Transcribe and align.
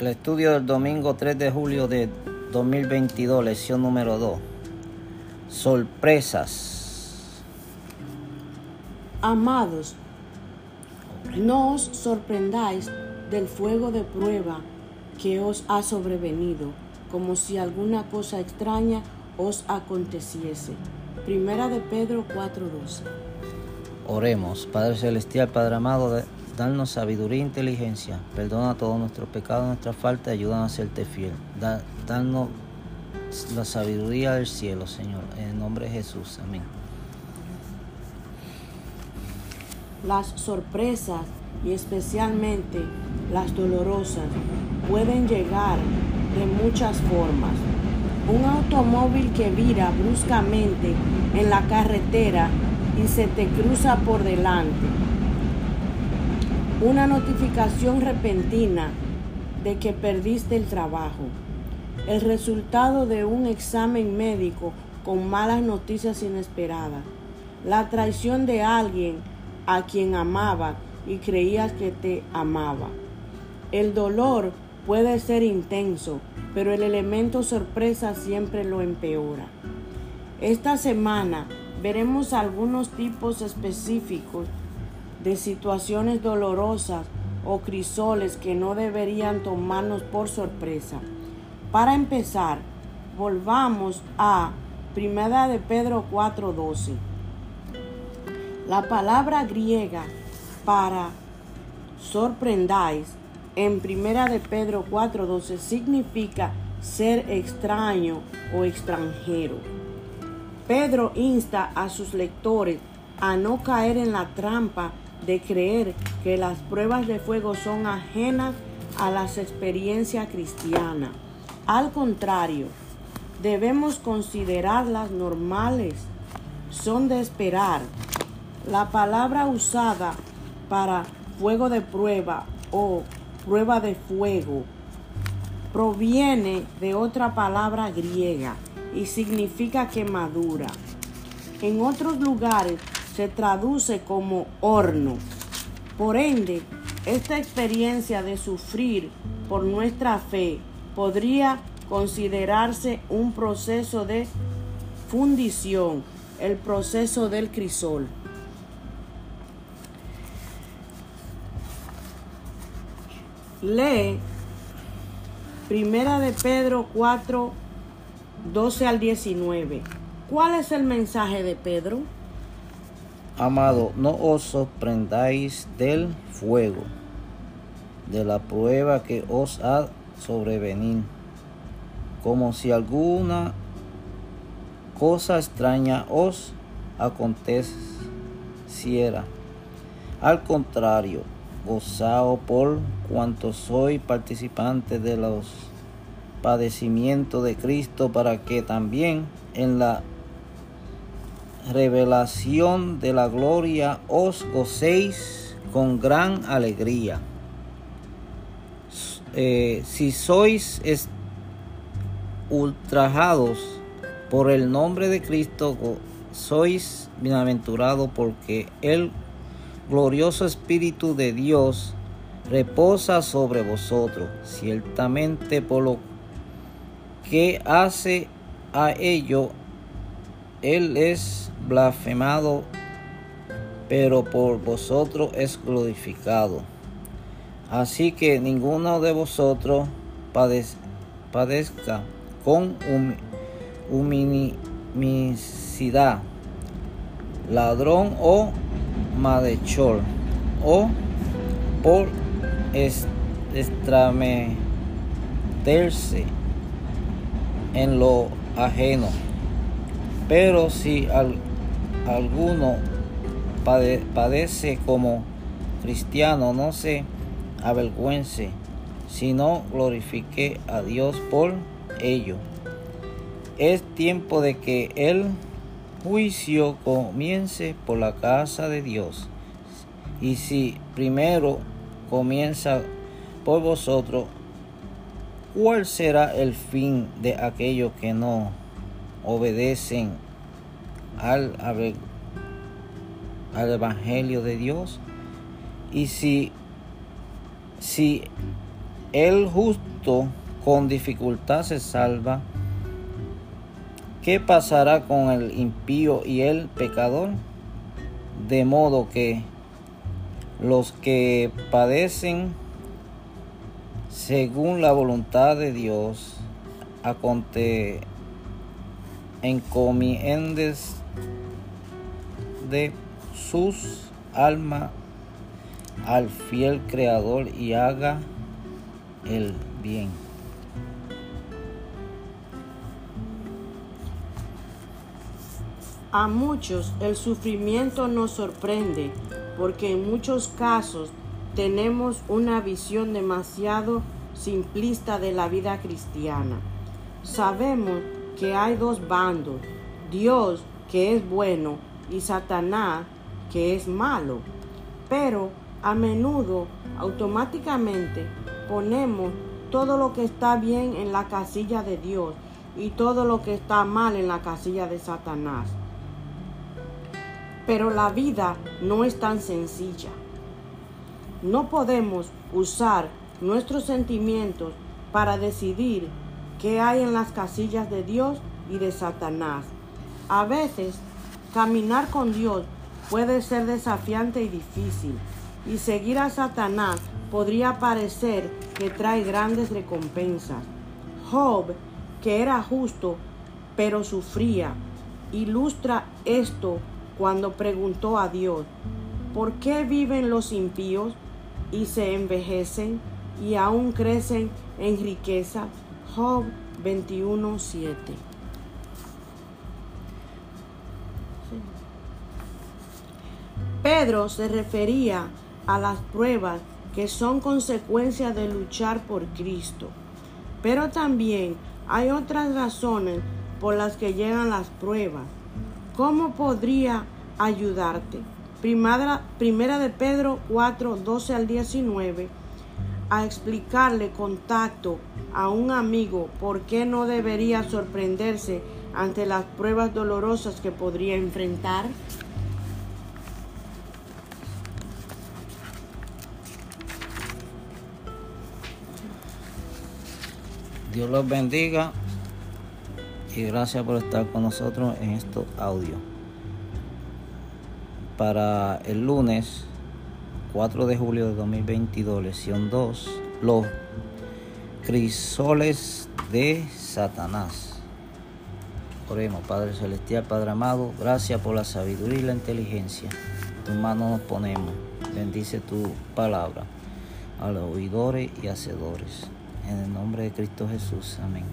El 0.00 0.06
estudio 0.06 0.52
del 0.52 0.64
domingo 0.64 1.14
3 1.14 1.38
de 1.38 1.50
julio 1.50 1.86
de 1.86 2.08
2022, 2.52 3.44
lección 3.44 3.82
número 3.82 4.18
2. 4.18 4.38
Sorpresas. 5.50 7.42
Amados, 9.20 9.94
no 11.36 11.74
os 11.74 11.82
sorprendáis 11.92 12.90
del 13.30 13.46
fuego 13.46 13.90
de 13.90 14.02
prueba 14.04 14.60
que 15.22 15.38
os 15.38 15.64
ha 15.68 15.82
sobrevenido, 15.82 16.68
como 17.12 17.36
si 17.36 17.58
alguna 17.58 18.04
cosa 18.04 18.40
extraña 18.40 19.02
os 19.36 19.64
aconteciese. 19.68 20.72
Primera 21.26 21.68
de 21.68 21.80
Pedro 21.80 22.24
4:12. 22.26 23.02
Oremos, 24.08 24.64
Padre 24.64 24.96
Celestial, 24.96 25.48
Padre 25.48 25.74
amado, 25.74 26.14
de- 26.14 26.24
danos 26.60 26.90
sabiduría 26.90 27.42
e 27.42 27.46
inteligencia. 27.46 28.20
Perdona 28.36 28.74
todos 28.74 28.98
nuestros 28.98 29.26
pecados, 29.30 29.66
nuestras 29.66 29.96
faltas, 29.96 30.34
ayúdanos 30.34 30.70
a 30.70 30.76
serte 30.76 31.06
fiel. 31.06 31.32
Da, 31.58 31.80
danos 32.06 32.48
la 33.54 33.64
sabiduría 33.64 34.34
del 34.34 34.46
cielo, 34.46 34.86
Señor. 34.86 35.22
En 35.38 35.48
el 35.48 35.58
nombre 35.58 35.86
de 35.86 35.92
Jesús. 35.92 36.38
Amén. 36.46 36.60
Las 40.06 40.26
sorpresas 40.36 41.22
y 41.64 41.72
especialmente 41.72 42.78
las 43.32 43.54
dolorosas 43.54 44.28
pueden 44.88 45.28
llegar 45.28 45.78
de 45.78 46.62
muchas 46.62 46.98
formas. 46.98 47.54
Un 48.28 48.44
automóvil 48.44 49.32
que 49.32 49.50
vira 49.50 49.90
bruscamente 49.98 50.94
en 51.34 51.48
la 51.48 51.62
carretera 51.62 52.50
y 53.02 53.08
se 53.08 53.28
te 53.28 53.46
cruza 53.46 53.96
por 53.96 54.22
delante. 54.22 55.09
Una 56.82 57.06
notificación 57.06 58.00
repentina 58.00 58.88
de 59.62 59.76
que 59.76 59.92
perdiste 59.92 60.56
el 60.56 60.64
trabajo. 60.64 61.24
El 62.08 62.22
resultado 62.22 63.04
de 63.04 63.26
un 63.26 63.44
examen 63.44 64.16
médico 64.16 64.72
con 65.04 65.28
malas 65.28 65.60
noticias 65.60 66.22
inesperadas. 66.22 67.02
La 67.66 67.90
traición 67.90 68.46
de 68.46 68.62
alguien 68.62 69.16
a 69.66 69.82
quien 69.82 70.14
amaba 70.14 70.76
y 71.06 71.18
creías 71.18 71.70
que 71.72 71.90
te 71.90 72.22
amaba. 72.32 72.88
El 73.72 73.92
dolor 73.92 74.52
puede 74.86 75.20
ser 75.20 75.42
intenso, 75.42 76.18
pero 76.54 76.72
el 76.72 76.82
elemento 76.82 77.42
sorpresa 77.42 78.14
siempre 78.14 78.64
lo 78.64 78.80
empeora. 78.80 79.48
Esta 80.40 80.78
semana 80.78 81.46
veremos 81.82 82.32
algunos 82.32 82.88
tipos 82.88 83.42
específicos 83.42 84.46
de 85.22 85.36
situaciones 85.36 86.22
dolorosas 86.22 87.06
o 87.44 87.60
crisoles 87.60 88.36
que 88.36 88.54
no 88.54 88.74
deberían 88.74 89.42
tomarnos 89.42 90.02
por 90.02 90.28
sorpresa. 90.28 90.98
Para 91.72 91.94
empezar, 91.94 92.58
volvamos 93.16 94.02
a 94.18 94.52
Primera 94.94 95.46
de 95.46 95.58
Pedro 95.58 96.04
4:12. 96.10 96.96
La 98.66 98.88
palabra 98.88 99.44
griega 99.44 100.04
para 100.64 101.10
sorprendáis 102.00 103.06
en 103.56 103.80
Primera 103.80 104.26
de 104.26 104.40
Pedro 104.40 104.84
4:12 104.90 105.58
significa 105.58 106.52
ser 106.80 107.30
extraño 107.30 108.20
o 108.56 108.64
extranjero. 108.64 109.56
Pedro 110.66 111.12
insta 111.14 111.72
a 111.74 111.88
sus 111.88 112.14
lectores 112.14 112.78
a 113.20 113.36
no 113.36 113.62
caer 113.62 113.96
en 113.96 114.12
la 114.12 114.28
trampa 114.34 114.92
de 115.26 115.40
creer 115.40 115.94
que 116.22 116.36
las 116.36 116.58
pruebas 116.58 117.06
de 117.06 117.18
fuego 117.18 117.54
son 117.54 117.86
ajenas 117.86 118.54
a 118.98 119.10
las 119.10 119.38
experiencias 119.38 120.28
cristianas. 120.28 121.10
Al 121.66 121.92
contrario, 121.92 122.66
debemos 123.42 123.98
considerarlas 123.98 125.10
normales, 125.10 125.94
son 126.70 127.08
de 127.08 127.20
esperar. 127.20 127.80
La 128.70 128.90
palabra 128.90 129.46
usada 129.46 130.14
para 130.68 131.04
fuego 131.38 131.70
de 131.70 131.80
prueba 131.80 132.44
o 132.70 133.02
prueba 133.44 133.80
de 133.80 133.94
fuego 133.94 134.64
proviene 135.72 136.64
de 136.80 136.94
otra 136.94 137.34
palabra 137.34 137.90
griega 137.90 138.56
y 138.94 139.06
significa 139.06 139.88
quemadura. 139.88 140.66
En 141.62 141.80
otros 141.80 142.18
lugares 142.18 142.80
se 143.20 143.28
traduce 143.28 144.00
como 144.00 144.46
horno. 144.62 145.18
Por 145.98 146.16
ende, 146.16 146.62
esta 147.04 147.36
experiencia 147.36 148.22
de 148.22 148.38
sufrir 148.38 149.10
por 149.46 149.62
nuestra 149.62 150.18
fe 150.18 150.58
podría 150.96 151.58
considerarse 151.90 153.00
un 153.10 153.32
proceso 153.32 154.06
de 154.06 154.26
fundición, 155.10 156.02
el 156.38 156.56
proceso 156.56 157.28
del 157.28 157.50
crisol. 157.50 158.06
Lee 163.60 164.18
Primera 165.68 166.20
de 166.20 166.32
Pedro 166.32 166.88
4, 166.94 167.52
12 168.54 168.86
al 168.86 168.98
19. 168.98 169.82
¿Cuál 170.30 170.54
es 170.54 170.72
el 170.72 170.84
mensaje 170.84 171.42
de 171.42 171.54
Pedro? 171.54 171.98
Amado, 173.40 173.92
no 173.96 174.10
os 174.10 174.42
sorprendáis 174.42 175.66
del 175.78 176.14
fuego, 176.30 176.82
de 178.06 178.22
la 178.22 178.38
prueba 178.38 179.02
que 179.02 179.24
os 179.30 179.60
ha 179.60 179.88
sobrevenido, 180.18 181.04
como 182.22 182.52
si 182.52 182.70
alguna 182.70 183.54
cosa 184.98 185.38
extraña 185.38 186.04
os 186.10 186.52
aconteciera. 186.98 189.24
Al 190.20 190.42
contrario, 190.42 191.22
gozaos 191.66 192.40
por 192.40 192.80
cuanto 193.08 193.54
soy 193.54 193.98
participante 193.98 194.98
de 194.98 195.16
los 195.16 195.46
padecimientos 196.42 197.42
de 197.42 197.56
Cristo, 197.56 198.12
para 198.12 198.42
que 198.42 198.60
también 198.60 199.24
en 199.54 199.78
la 199.78 200.02
revelación 201.72 203.00
de 203.00 203.12
la 203.12 203.28
gloria 203.28 204.00
os 204.08 204.46
gocéis 204.52 205.56
con 205.72 206.00
gran 206.00 206.44
alegría. 206.46 207.20
Eh, 209.34 209.82
si 209.84 210.10
sois 210.10 210.80
ultrajados 212.48 213.58
por 214.28 214.50
el 214.50 214.70
nombre 214.70 215.08
de 215.08 215.22
Cristo, 215.22 215.76
sois 216.32 217.08
bienaventurados 217.20 218.10
porque 218.14 218.66
el 218.82 219.12
glorioso 219.88 220.46
Espíritu 220.46 221.14
de 221.14 221.32
Dios 221.32 221.94
reposa 222.48 223.22
sobre 223.22 223.62
vosotros. 223.62 224.28
Ciertamente 224.42 225.62
por 225.62 225.84
lo 225.84 225.98
que 227.28 227.62
hace 227.64 228.28
a 228.72 228.92
ello 228.92 229.50
él 230.62 230.96
es 230.96 231.49
blasfemado, 231.68 232.62
pero 233.88 234.24
por 234.24 234.60
vosotros 234.60 235.30
es 235.34 235.58
glorificado. 235.64 236.62
Así 237.70 238.12
que 238.12 238.40
ninguno 238.40 239.00
de 239.00 239.12
vosotros 239.12 239.88
padez- 240.34 240.74
padezca 241.32 242.02
con 242.44 242.76
hum- 242.90 243.14
huminicidad, 244.90 246.18
ladrón 247.50 248.14
o 248.20 248.50
malhechor, 249.18 250.00
o 250.64 250.88
por 251.82 252.06
es- 252.72 253.06
extrameterse 253.54 256.24
en 257.74 257.98
lo 257.98 258.28
ajeno. 258.56 259.08
Pero 260.28 260.70
si 260.70 261.08
al- 261.08 261.34
alguno 262.06 262.76
pade- 263.64 264.02
padece 264.14 264.78
como 264.86 265.22
cristiano, 265.82 266.52
no 266.52 266.72
se 266.72 267.04
avergüence, 267.62 268.50
sino 269.08 269.62
glorifique 269.72 270.60
a 270.68 270.82
Dios 270.82 271.16
por 271.30 271.54
ello. 272.00 272.36
Es 273.58 273.82
tiempo 273.94 274.40
de 274.40 274.56
que 274.56 274.90
el 274.94 275.26
juicio 276.02 276.76
comience 276.84 277.74
por 277.86 277.98
la 277.98 278.14
casa 278.14 278.68
de 278.68 278.82
Dios. 278.82 279.28
Y 280.20 280.36
si 280.36 280.76
primero 280.94 281.58
comienza 282.08 282.80
por 283.44 283.60
vosotros, 283.60 284.24
¿cuál 285.54 285.84
será 285.86 286.34
el 286.34 286.54
fin 286.54 287.08
de 287.20 287.36
aquellos 287.36 287.92
que 288.00 288.14
no 288.14 288.50
obedecen 289.24 290.10
al, 291.20 291.54
al 293.54 293.70
Evangelio 293.70 294.42
de 294.42 294.56
Dios? 294.56 295.00
Y 295.92 296.06
si, 296.06 296.52
si 297.78 298.22
el 299.12 299.46
justo 299.46 300.26
con 300.64 300.88
dificultad 300.88 301.62
se 301.62 301.80
salva, 301.80 302.40
¿qué 304.22 304.40
pasará 304.40 305.02
con 305.02 305.30
el 305.30 305.58
impío 305.58 306.22
y 306.24 306.42
el 306.42 306.68
pecador? 306.68 307.30
De 308.48 308.64
modo 308.64 309.08
que 309.08 309.42
los 310.60 310.92
que 310.92 311.50
padecen 311.70 312.54
según 314.10 314.80
la 314.82 314.92
voluntad 314.92 315.56
de 315.56 315.72
Dios, 315.72 316.36
encomiendes 319.42 320.99
de 322.70 322.92
sus 323.34 324.10
almas 324.34 324.90
al 326.06 326.28
fiel 326.28 326.80
Creador 326.88 327.48
y 327.48 327.74
haga 327.74 328.20
el 329.24 329.54
bien. 329.82 330.08
A 336.12 336.26
muchos 336.26 336.92
el 337.00 337.14
sufrimiento 337.14 338.08
nos 338.08 338.32
sorprende 338.32 339.12
porque 339.56 339.92
en 339.92 340.10
muchos 340.10 340.48
casos 340.58 341.10
tenemos 341.54 342.22
una 342.28 342.60
visión 342.60 343.12
demasiado 343.12 344.02
simplista 344.34 345.18
de 345.18 345.32
la 345.32 345.48
vida 345.48 345.78
cristiana. 345.78 346.56
Sabemos 347.22 348.00
que 348.38 348.54
hay 348.54 348.76
dos 348.76 349.06
bandos, 349.06 349.60
Dios 350.10 350.62
que 350.90 351.14
es 351.14 351.28
bueno 351.28 351.76
y 352.10 352.20
Satanás 352.20 353.04
que 353.52 353.74
es 353.74 353.88
malo, 353.88 354.38
pero 355.08 355.50
a 355.82 355.94
menudo 355.94 356.66
automáticamente 356.98 358.26
ponemos 358.68 359.32
todo 359.70 359.96
lo 359.96 360.12
que 360.12 360.24
está 360.24 360.56
bien 360.56 360.94
en 360.96 361.12
la 361.12 361.26
casilla 361.28 361.82
de 361.82 361.96
Dios 361.96 362.34
y 362.76 362.90
todo 362.90 363.24
lo 363.24 363.42
que 363.42 363.54
está 363.54 363.84
mal 363.84 364.16
en 364.16 364.28
la 364.28 364.40
casilla 364.40 364.86
de 364.86 364.98
Satanás. 364.98 365.70
Pero 367.66 367.90
la 367.90 368.10
vida 368.10 368.56
no 368.82 369.04
es 369.04 369.18
tan 369.18 369.40
sencilla. 369.40 370.10
No 371.42 371.68
podemos 371.68 372.30
usar 372.52 373.08
nuestros 373.40 373.84
sentimientos 373.84 374.72
para 375.12 375.38
decidir 375.38 376.08
qué 376.58 376.80
hay 376.80 377.02
en 377.02 377.12
las 377.12 377.32
casillas 377.32 377.90
de 377.90 378.02
Dios 378.02 378.38
y 378.70 378.78
de 378.78 378.92
Satanás. 378.92 379.64
A 380.30 380.44
veces, 380.44 380.94
caminar 381.52 382.08
con 382.08 382.32
Dios 382.32 382.62
puede 383.10 383.42
ser 383.42 383.66
desafiante 383.66 384.42
y 384.42 384.48
difícil, 384.48 385.18
y 385.66 385.78
seguir 385.78 386.18
a 386.18 386.30
Satanás 386.30 387.00
podría 387.30 387.80
parecer 387.80 388.50
que 388.78 388.90
trae 388.90 389.24
grandes 389.24 389.70
recompensas. 389.70 390.62
Job, 391.30 391.74
que 392.22 392.40
era 392.40 392.62
justo, 392.62 393.16
pero 393.76 394.04
sufría, 394.04 394.72
ilustra 395.32 396.04
esto 396.24 396.78
cuando 397.18 397.52
preguntó 397.52 398.16
a 398.16 398.28
Dios, 398.28 398.64
¿por 399.34 399.52
qué 399.54 399.84
viven 399.84 400.30
los 400.30 400.52
impíos? 400.52 401.12
y 401.72 401.86
se 401.86 402.14
envejecen 402.14 403.00
y 403.42 403.54
aún 403.54 403.92
crecen 403.92 404.50
en 404.78 404.98
riqueza. 404.98 405.66
Job 406.14 406.44
21:7. 406.82 408.29
Pedro 413.82 414.28
se 414.28 414.46
refería 414.46 415.28
a 415.66 415.78
las 415.78 415.98
pruebas 416.12 416.60
que 416.94 417.08
son 417.08 417.40
consecuencia 417.40 418.30
de 418.30 418.46
luchar 418.46 419.00
por 419.04 419.24
Cristo. 419.28 419.88
Pero 420.62 420.90
también 420.90 421.56
hay 421.88 422.10
otras 422.10 422.54
razones 422.54 423.20
por 423.58 423.76
las 423.76 423.96
que 423.96 424.12
llegan 424.12 424.50
las 424.50 424.68
pruebas. 424.68 425.24
¿Cómo 425.96 426.32
podría 426.32 427.04
ayudarte? 427.38 428.18
Primera, 428.60 429.22
primera 429.38 429.78
de 429.78 429.88
Pedro 429.88 430.40
4, 430.50 430.96
12 430.96 431.34
al 431.34 431.46
19, 431.46 432.28
a 433.08 433.24
explicarle 433.24 434.10
contacto 434.10 434.98
a 435.32 435.48
un 435.48 435.70
amigo 435.70 436.28
por 436.38 436.60
qué 436.62 436.84
no 436.84 437.06
debería 437.06 437.62
sorprenderse 437.62 438.62
ante 438.94 439.24
las 439.24 439.44
pruebas 439.56 439.94
dolorosas 439.94 440.60
que 440.60 440.70
podría 440.70 441.16
enfrentar. 441.16 441.86
Dios 450.92 451.08
los 451.08 451.28
bendiga 451.28 451.92
y 453.36 453.42
gracias 453.44 453.84
por 453.84 453.96
estar 453.96 454.26
con 454.26 454.42
nosotros 454.42 454.96
en 455.00 455.10
estos 455.10 455.44
audios 455.56 455.98
para 458.20 458.82
el 458.84 459.06
lunes 459.06 459.64
4 460.52 460.86
de 460.86 460.96
julio 460.96 461.28
de 461.28 461.34
2022, 461.36 462.22
lección 462.22 462.68
2, 462.68 463.08
los 463.40 463.66
crisoles 464.84 466.08
de 466.32 466.66
Satanás. 466.76 467.80
Oremos, 469.08 469.40
Padre 469.46 469.72
Celestial, 469.74 470.24
Padre 470.24 470.50
amado, 470.50 470.92
gracias 470.98 471.40
por 471.40 471.54
la 471.54 471.64
sabiduría 471.64 472.18
y 472.18 472.22
la 472.22 472.34
inteligencia. 472.34 473.08
Tu 473.64 473.72
mano 473.72 474.10
nos 474.10 474.20
ponemos. 474.20 474.72
Bendice 475.14 475.60
tu 475.60 475.92
palabra 476.14 476.64
a 477.40 477.50
los 477.50 477.74
oidores 477.74 478.30
y 478.42 478.48
hacedores. 478.48 479.30
En 479.68 479.78
el 479.78 479.92
nombre 479.92 480.24
de 480.24 480.30
Cristo 480.32 480.68
Jesús. 480.68 481.18
Amén. 481.22 481.44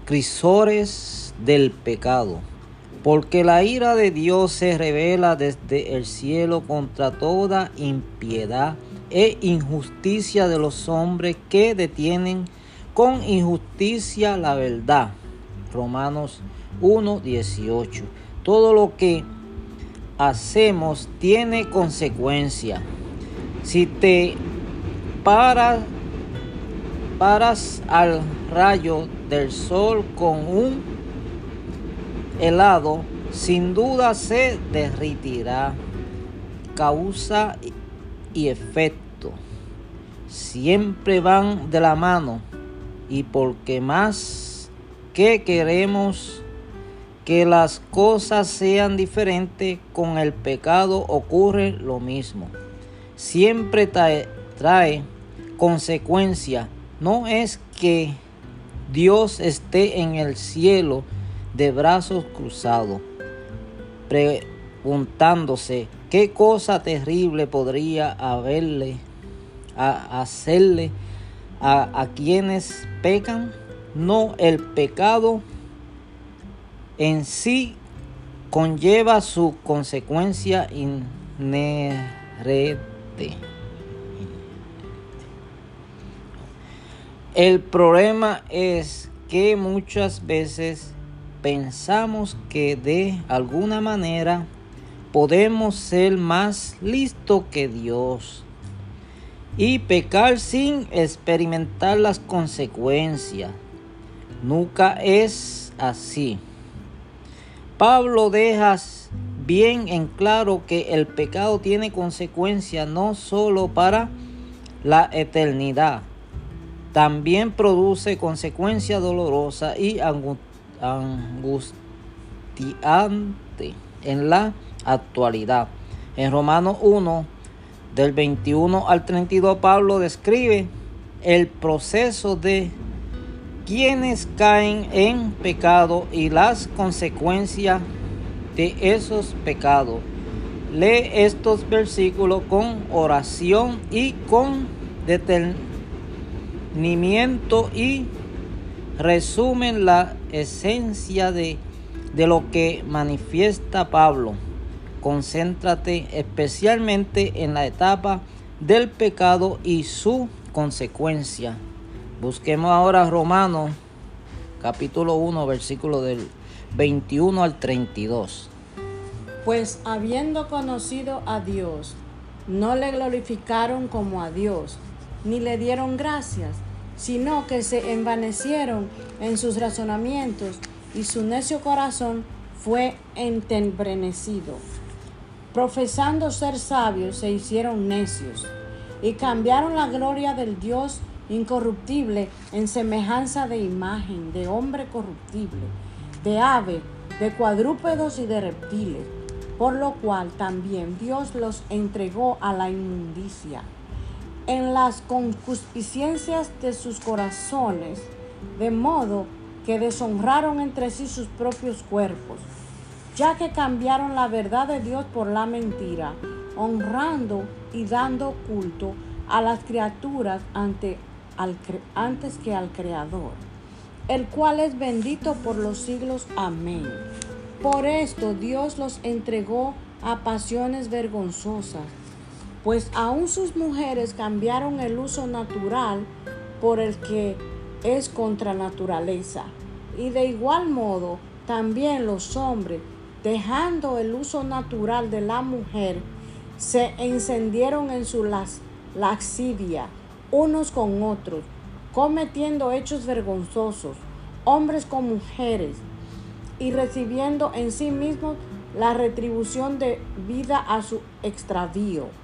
crisores 0.04 1.34
del 1.44 1.70
pecado. 1.70 2.40
Porque 3.02 3.44
la 3.44 3.62
ira 3.62 3.94
de 3.94 4.11
Dios 4.11 4.52
se 4.52 4.78
revela 4.78 5.37
desde 5.37 5.94
el 5.96 6.06
cielo 6.06 6.62
contra 6.62 7.11
toda 7.11 7.70
impiedad 7.76 8.76
e 9.11 9.37
injusticia 9.42 10.49
de 10.49 10.58
los 10.58 10.88
hombres 10.88 11.37
que 11.49 11.75
detienen 11.75 12.46
con 12.94 13.23
injusticia 13.23 14.37
la 14.37 14.54
verdad. 14.54 15.11
Romanos 15.73 16.40
1, 16.80 17.20
18. 17.20 18.04
Todo 18.42 18.72
lo 18.72 18.96
que 18.96 19.24
hacemos 20.18 21.09
tiene 21.18 21.68
consecuencia. 21.68 22.81
Si 23.62 23.87
te 23.87 24.37
paras, 25.22 25.81
paras 27.18 27.83
al 27.88 28.20
rayo 28.52 29.09
del 29.28 29.50
sol 29.52 30.04
con 30.16 30.46
un 30.46 30.82
helado 32.40 33.02
sin 33.30 33.74
duda 33.74 34.14
se 34.14 34.58
derritirá. 34.72 35.74
Causa 36.74 37.56
y 38.32 38.48
efecto 38.48 39.32
siempre 40.34 41.20
van 41.20 41.70
de 41.70 41.80
la 41.80 41.94
mano 41.94 42.40
y 43.08 43.22
porque 43.22 43.80
más 43.80 44.68
que 45.12 45.44
queremos 45.44 46.42
que 47.24 47.46
las 47.46 47.80
cosas 47.90 48.48
sean 48.48 48.96
diferentes, 48.96 49.78
con 49.92 50.18
el 50.18 50.32
pecado 50.32 50.98
ocurre 51.08 51.70
lo 51.70 52.00
mismo. 52.00 52.48
Siempre 53.16 53.87
trae, 53.87 54.28
trae 54.58 55.02
consecuencia. 55.56 56.68
No 57.00 57.26
es 57.26 57.60
que 57.80 58.12
Dios 58.94 59.40
esté 59.40 60.00
en 60.00 60.14
el 60.14 60.37
cielo 60.37 61.02
de 61.52 61.72
brazos 61.72 62.24
cruzados, 62.33 63.00
preguntándose 64.09 65.88
qué 66.11 66.30
cosa 66.30 66.85
terrible 66.85 67.48
podría 67.48 68.12
haberle 68.12 68.98
a 69.76 70.20
hacerle 70.20 70.92
a, 71.61 72.07
quienes 72.14 72.87
pecan. 73.02 73.52
No, 73.96 74.37
el 74.38 74.61
pecado 74.61 75.42
en 76.96 77.24
sí 77.24 77.74
conlleva 78.50 79.20
su 79.22 79.57
consecuencia 79.64 80.68
inherente. 80.72 82.04
El 87.35 87.59
problema 87.59 88.44
es 88.49 89.11
que 89.29 89.57
muchas 89.57 90.25
veces 90.25 90.92
pensamos 91.42 92.37
que 92.49 92.77
de 92.77 93.20
alguna 93.27 93.81
manera 93.81 94.47
podemos 95.11 95.75
ser 95.75 96.16
más 96.16 96.77
listos 96.81 97.42
que 97.51 97.66
Dios 97.66 98.44
y 99.57 99.81
pecar 99.81 100.38
sin 100.38 100.87
experimentar 100.92 101.99
las 101.99 102.20
consecuencias. 102.20 103.51
Nunca 104.44 104.92
es 104.92 105.73
así. 105.77 106.38
Pablo 107.79 108.31
deja 108.31 108.77
bien 109.44 109.88
en 109.88 110.07
claro 110.07 110.62
que 110.68 110.94
el 110.94 111.09
pecado 111.09 111.59
tiene 111.59 111.90
consecuencias 111.90 112.87
no 112.87 113.16
solo 113.16 113.66
para 113.66 114.09
la 114.85 115.11
eternidad, 115.12 116.03
también 116.94 117.52
produce 117.52 118.16
consecuencias 118.16 119.02
dolorosas 119.02 119.78
y 119.78 120.00
angustiosas 120.00 120.54
angustiante 120.80 123.74
en 124.02 124.30
la 124.30 124.52
actualidad. 124.85 125.68
En 126.16 126.33
Romanos 126.33 126.78
1, 126.80 127.26
del 127.94 128.12
21 128.12 128.88
al 128.88 129.04
32, 129.04 129.59
Pablo 129.59 129.98
describe 129.98 130.66
el 131.22 131.48
proceso 131.48 132.37
de 132.37 132.70
quienes 133.66 134.28
caen 134.37 134.88
en 134.92 135.30
pecado 135.30 136.07
y 136.12 136.28
las 136.28 136.68
consecuencias 136.76 137.80
de 138.57 138.74
esos 138.80 139.35
pecados. 139.44 140.00
Lee 140.72 141.11
estos 141.12 141.68
versículos 141.68 142.42
con 142.48 142.85
oración 142.92 143.78
y 143.90 144.12
con 144.28 144.66
y 146.76 148.06
resumen 148.98 149.84
la 149.84 150.16
esencia 150.32 151.30
de, 151.30 151.56
de 152.14 152.26
lo 152.26 152.50
que 152.50 152.84
manifiesta 152.88 153.90
Pablo. 153.90 154.34
Concéntrate 155.00 156.08
especialmente 156.12 157.44
en 157.44 157.54
la 157.54 157.66
etapa 157.66 158.22
del 158.58 158.88
pecado 158.88 159.58
y 159.62 159.84
su 159.84 160.28
consecuencia. 160.52 161.56
Busquemos 162.20 162.70
ahora 162.70 163.08
Romanos 163.08 163.70
capítulo 164.60 165.14
1 165.14 165.46
versículo 165.46 166.00
del 166.00 166.26
21 166.76 167.42
al 167.42 167.58
32. 167.60 168.48
Pues 169.44 169.80
habiendo 169.84 170.48
conocido 170.48 171.22
a 171.26 171.38
Dios, 171.38 171.94
no 172.48 172.74
le 172.74 172.90
glorificaron 172.92 173.88
como 173.88 174.22
a 174.22 174.30
Dios, 174.30 174.78
ni 175.24 175.38
le 175.38 175.58
dieron 175.58 175.96
gracias 175.96 176.63
sino 176.96 177.46
que 177.46 177.62
se 177.62 177.92
envanecieron 177.92 178.88
en 179.20 179.38
sus 179.38 179.59
razonamientos 179.59 180.59
y 180.94 181.04
su 181.04 181.22
necio 181.22 181.61
corazón 181.61 182.24
fue 182.59 182.96
entenebrecido. 183.14 184.54
Profesando 185.52 186.30
ser 186.30 186.59
sabios, 186.59 187.16
se 187.16 187.30
hicieron 187.30 187.88
necios 187.88 188.46
y 189.02 189.14
cambiaron 189.14 189.76
la 189.76 189.88
gloria 189.88 190.35
del 190.35 190.59
Dios 190.59 191.00
incorruptible 191.28 192.28
en 192.52 192.68
semejanza 192.68 193.46
de 193.48 193.59
imagen 193.59 194.33
de 194.33 194.48
hombre 194.48 194.87
corruptible, 194.92 195.62
de 196.22 196.38
ave, 196.38 196.80
de 197.20 197.33
cuadrúpedos 197.33 198.18
y 198.18 198.26
de 198.26 198.40
reptiles. 198.40 199.07
por 199.59 199.74
lo 199.74 199.92
cual 199.92 200.30
también 200.30 200.98
Dios 200.98 201.35
los 201.35 201.62
entregó 201.70 202.38
a 202.40 202.52
la 202.52 202.70
inmundicia. 202.70 203.62
En 204.46 204.74
las 204.74 205.00
concupiscencias 205.00 206.50
de 206.61 206.74
sus 206.74 207.00
corazones, 207.00 208.02
de 208.59 208.70
modo 208.70 209.24
que 209.64 209.78
deshonraron 209.78 210.61
entre 210.61 210.90
sí 210.90 211.07
sus 211.07 211.28
propios 211.28 211.83
cuerpos, 211.83 212.38
ya 213.16 213.38
que 213.38 213.52
cambiaron 213.52 214.14
la 214.14 214.28
verdad 214.28 214.68
de 214.68 214.80
Dios 214.80 215.07
por 215.14 215.28
la 215.28 215.46
mentira, 215.46 216.12
honrando 216.57 217.44
y 217.72 217.87
dando 217.87 218.35
culto 218.46 218.92
a 219.30 219.40
las 219.40 219.61
criaturas 219.64 220.42
ante, 220.52 220.98
antes 221.94 222.37
que 222.37 222.54
al 222.54 222.68
Creador, 222.68 223.33
el 224.09 224.26
cual 224.26 224.61
es 224.61 224.78
bendito 224.78 225.33
por 225.37 225.57
los 225.57 225.78
siglos. 225.78 226.26
Amén. 226.37 226.87
Por 227.62 227.87
esto 227.87 228.35
Dios 228.35 228.76
los 228.76 229.00
entregó 229.04 229.72
a 230.02 230.18
pasiones 230.18 230.90
vergonzosas, 230.90 231.87
pues 232.64 232.90
aún 232.94 233.29
sus 233.29 233.57
mujeres 233.57 234.14
cambiaron 234.14 234.81
el 234.81 234.98
uso 234.98 235.27
natural 235.27 236.07
por 236.62 236.81
el 236.81 236.96
que 236.96 237.37
es 237.85 238.09
contra 238.09 238.55
naturaleza. 238.55 239.44
Y 239.98 240.09
de 240.09 240.24
igual 240.24 240.70
modo, 240.70 241.18
también 241.46 242.07
los 242.07 242.38
hombres, 242.38 242.81
dejando 243.22 243.98
el 243.98 244.14
uso 244.14 244.42
natural 244.42 245.11
de 245.11 245.20
la 245.20 245.42
mujer, 245.42 246.00
se 246.57 246.94
encendieron 246.96 247.90
en 247.90 248.07
su 248.07 248.24
laxidia 248.94 249.87
unos 250.31 250.70
con 250.70 251.03
otros, 251.03 251.44
cometiendo 251.92 252.72
hechos 252.72 253.05
vergonzosos, 253.05 253.96
hombres 254.44 254.87
con 254.87 255.09
mujeres, 255.09 255.77
y 256.59 256.70
recibiendo 256.70 257.53
en 257.55 257.70
sí 257.70 257.90
mismos 257.90 258.37
la 258.77 258.94
retribución 258.94 259.79
de 259.79 260.00
vida 260.27 260.59
a 260.59 260.83
su 260.83 261.00
extravío. 261.22 262.23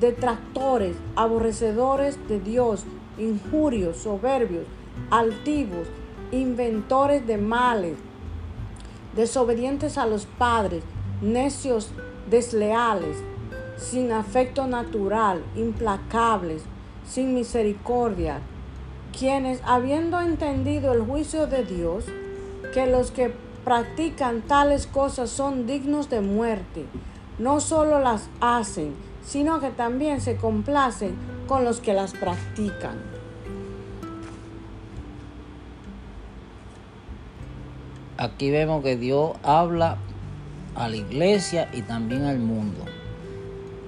detractores, 0.00 0.96
aborrecedores 1.16 2.18
de 2.28 2.40
Dios, 2.40 2.84
injurios, 3.18 3.96
soberbios, 3.98 4.64
altivos, 5.10 5.88
inventores 6.30 7.26
de 7.26 7.38
males, 7.38 7.96
desobedientes 9.16 9.98
a 9.98 10.06
los 10.06 10.26
padres, 10.26 10.82
necios, 11.20 11.90
desleales, 12.30 13.16
sin 13.76 14.12
afecto 14.12 14.66
natural, 14.66 15.42
implacables, 15.56 16.62
sin 17.08 17.34
misericordia, 17.34 18.40
quienes, 19.18 19.60
habiendo 19.64 20.20
entendido 20.20 20.92
el 20.92 21.02
juicio 21.02 21.46
de 21.46 21.64
Dios, 21.64 22.04
que 22.74 22.86
los 22.86 23.10
que 23.10 23.32
practican 23.64 24.42
tales 24.42 24.86
cosas 24.86 25.30
son 25.30 25.66
dignos 25.66 26.10
de 26.10 26.20
muerte. 26.20 26.84
No 27.38 27.60
solo 27.60 28.00
las 28.00 28.28
hacen, 28.40 28.94
sino 29.28 29.60
que 29.60 29.68
también 29.68 30.22
se 30.22 30.36
complacen 30.36 31.14
con 31.46 31.62
los 31.62 31.80
que 31.80 31.92
las 31.92 32.14
practican. 32.14 32.96
Aquí 38.16 38.50
vemos 38.50 38.82
que 38.82 38.96
Dios 38.96 39.32
habla 39.42 39.98
a 40.74 40.88
la 40.88 40.96
iglesia 40.96 41.68
y 41.74 41.82
también 41.82 42.24
al 42.24 42.38
mundo. 42.38 42.84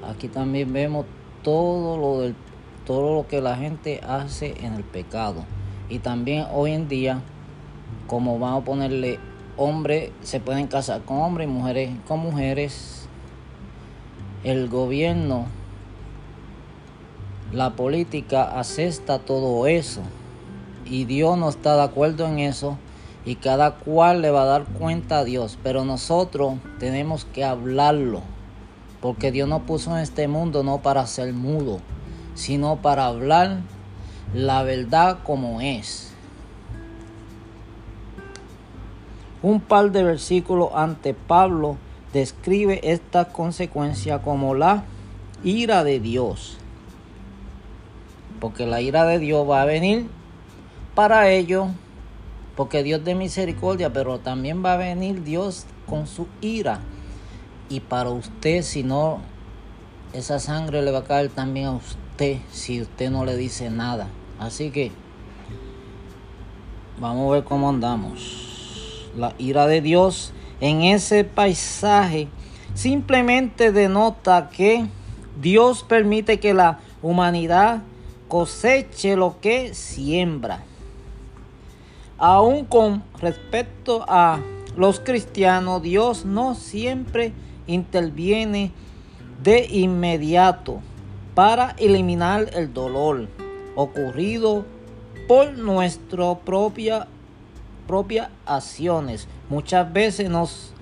Aquí 0.07 0.29
también 0.29 0.75
vemos 0.75 1.07
todo 1.43 1.97
lo 1.97 2.21
del 2.21 2.35
todo 2.85 3.15
lo 3.15 3.27
que 3.27 3.41
la 3.41 3.57
gente 3.57 4.01
hace 4.07 4.55
en 4.65 4.75
el 4.75 4.85
pecado. 4.85 5.45
Y 5.89 6.01
también 6.01 6.47
hoy 6.53 6.73
en 6.73 6.89
día, 6.89 7.23
como 8.07 8.39
vamos 8.39 8.63
a 8.63 8.65
ponerle 8.67 9.19
hombres 9.57 10.11
se 10.23 10.41
pueden 10.41 10.67
casar 10.67 11.03
con 11.03 11.19
hombres 11.19 11.49
y 11.49 11.51
mujeres 11.51 11.91
con 12.07 12.21
mujeres. 12.21 13.00
El 14.43 14.71
gobierno, 14.71 15.45
la 17.53 17.77
política 17.77 18.59
acepta 18.59 19.19
todo 19.19 19.67
eso. 19.67 20.01
Y 20.87 21.05
Dios 21.05 21.37
no 21.37 21.51
está 21.51 21.77
de 21.77 21.83
acuerdo 21.83 22.27
en 22.27 22.39
eso. 22.39 22.79
Y 23.27 23.35
cada 23.35 23.73
cual 23.73 24.23
le 24.23 24.31
va 24.31 24.45
a 24.45 24.47
dar 24.47 24.65
cuenta 24.65 25.19
a 25.19 25.25
Dios. 25.25 25.59
Pero 25.63 25.85
nosotros 25.85 26.55
tenemos 26.79 27.27
que 27.27 27.45
hablarlo. 27.45 28.23
Porque 29.03 29.31
Dios 29.31 29.47
no 29.47 29.67
puso 29.67 29.95
en 29.95 30.03
este 30.03 30.27
mundo 30.27 30.63
no 30.63 30.79
para 30.79 31.07
ser 31.07 31.35
mudo, 31.35 31.81
sino 32.35 32.77
para 32.77 33.07
hablar 33.07 33.59
la 34.33 34.63
verdad 34.63 35.19
como 35.23 35.61
es. 35.61 36.15
Un 39.43 39.61
par 39.61 39.91
de 39.91 40.03
versículos 40.03 40.71
ante 40.75 41.13
Pablo 41.13 41.77
describe 42.13 42.81
esta 42.83 43.27
consecuencia 43.27 44.21
como 44.21 44.55
la 44.55 44.85
ira 45.45 45.85
de 45.85 46.01
Dios. 46.01 46.57
Porque 48.41 48.67
la 48.67 48.81
ira 48.81 49.05
de 49.05 49.19
Dios 49.19 49.49
va 49.49 49.63
a 49.63 49.67
venir 49.67 50.07
para 50.95 51.31
ellos, 51.31 51.69
porque 52.57 52.83
Dios 52.83 53.05
de 53.05 53.15
misericordia, 53.15 53.93
pero 53.93 54.19
también 54.19 54.65
va 54.65 54.75
a 54.75 54.77
venir 54.77 55.23
Dios 55.25 55.67
con 55.87 56.07
su 56.07 56.27
ira. 56.41 56.81
Y 57.69 57.81
para 57.81 58.11
usted, 58.11 58.63
si 58.63 58.83
no, 58.83 59.21
esa 60.13 60.39
sangre 60.39 60.83
le 60.83 60.91
va 60.91 61.01
a 61.01 61.05
caer 61.05 61.31
también 61.31 61.67
a 61.67 61.73
usted 61.73 62.39
si 62.51 62.83
usted 62.83 63.11
no 63.11 63.25
le 63.25 63.37
dice 63.37 63.71
nada. 63.71 64.09
Así 64.39 64.71
que 64.71 64.91
vamos 66.99 67.31
a 67.31 67.35
ver 67.35 67.45
cómo 67.45 67.69
andamos 67.69 69.11
la 69.17 69.35
ira 69.39 69.67
de 69.67 69.81
Dios 69.81 70.33
en 70.61 70.83
ese 70.83 71.25
paisaje 71.25 72.29
simplemente 72.75 73.73
denota 73.73 74.51
que 74.51 74.87
Dios 75.41 75.83
permite 75.83 76.39
que 76.39 76.55
la 76.55 76.81
humanidad 77.03 77.83
coseche 78.29 79.17
lo 79.17 79.41
que 79.41 79.75
siembra. 79.75 80.63
Aún 82.19 82.67
con 82.67 83.03
respecto 83.21 84.05
a 84.07 84.41
los 84.77 85.01
cristianos, 85.01 85.83
Dios 85.83 86.25
no 86.25 86.55
siempre 86.55 87.33
interviene 87.67 88.73
de 89.43 89.67
inmediato 89.67 90.81
para 91.35 91.71
eliminar 91.79 92.51
el 92.53 92.73
dolor 92.75 93.29
ocurrido 93.75 94.65
por 95.27 95.57
nuestra 95.57 96.35
propia 96.35 97.07
propias 97.87 98.29
acciones. 98.47 99.27
Muchas 99.51 99.93
veces 99.93 100.31
nos 100.31 100.73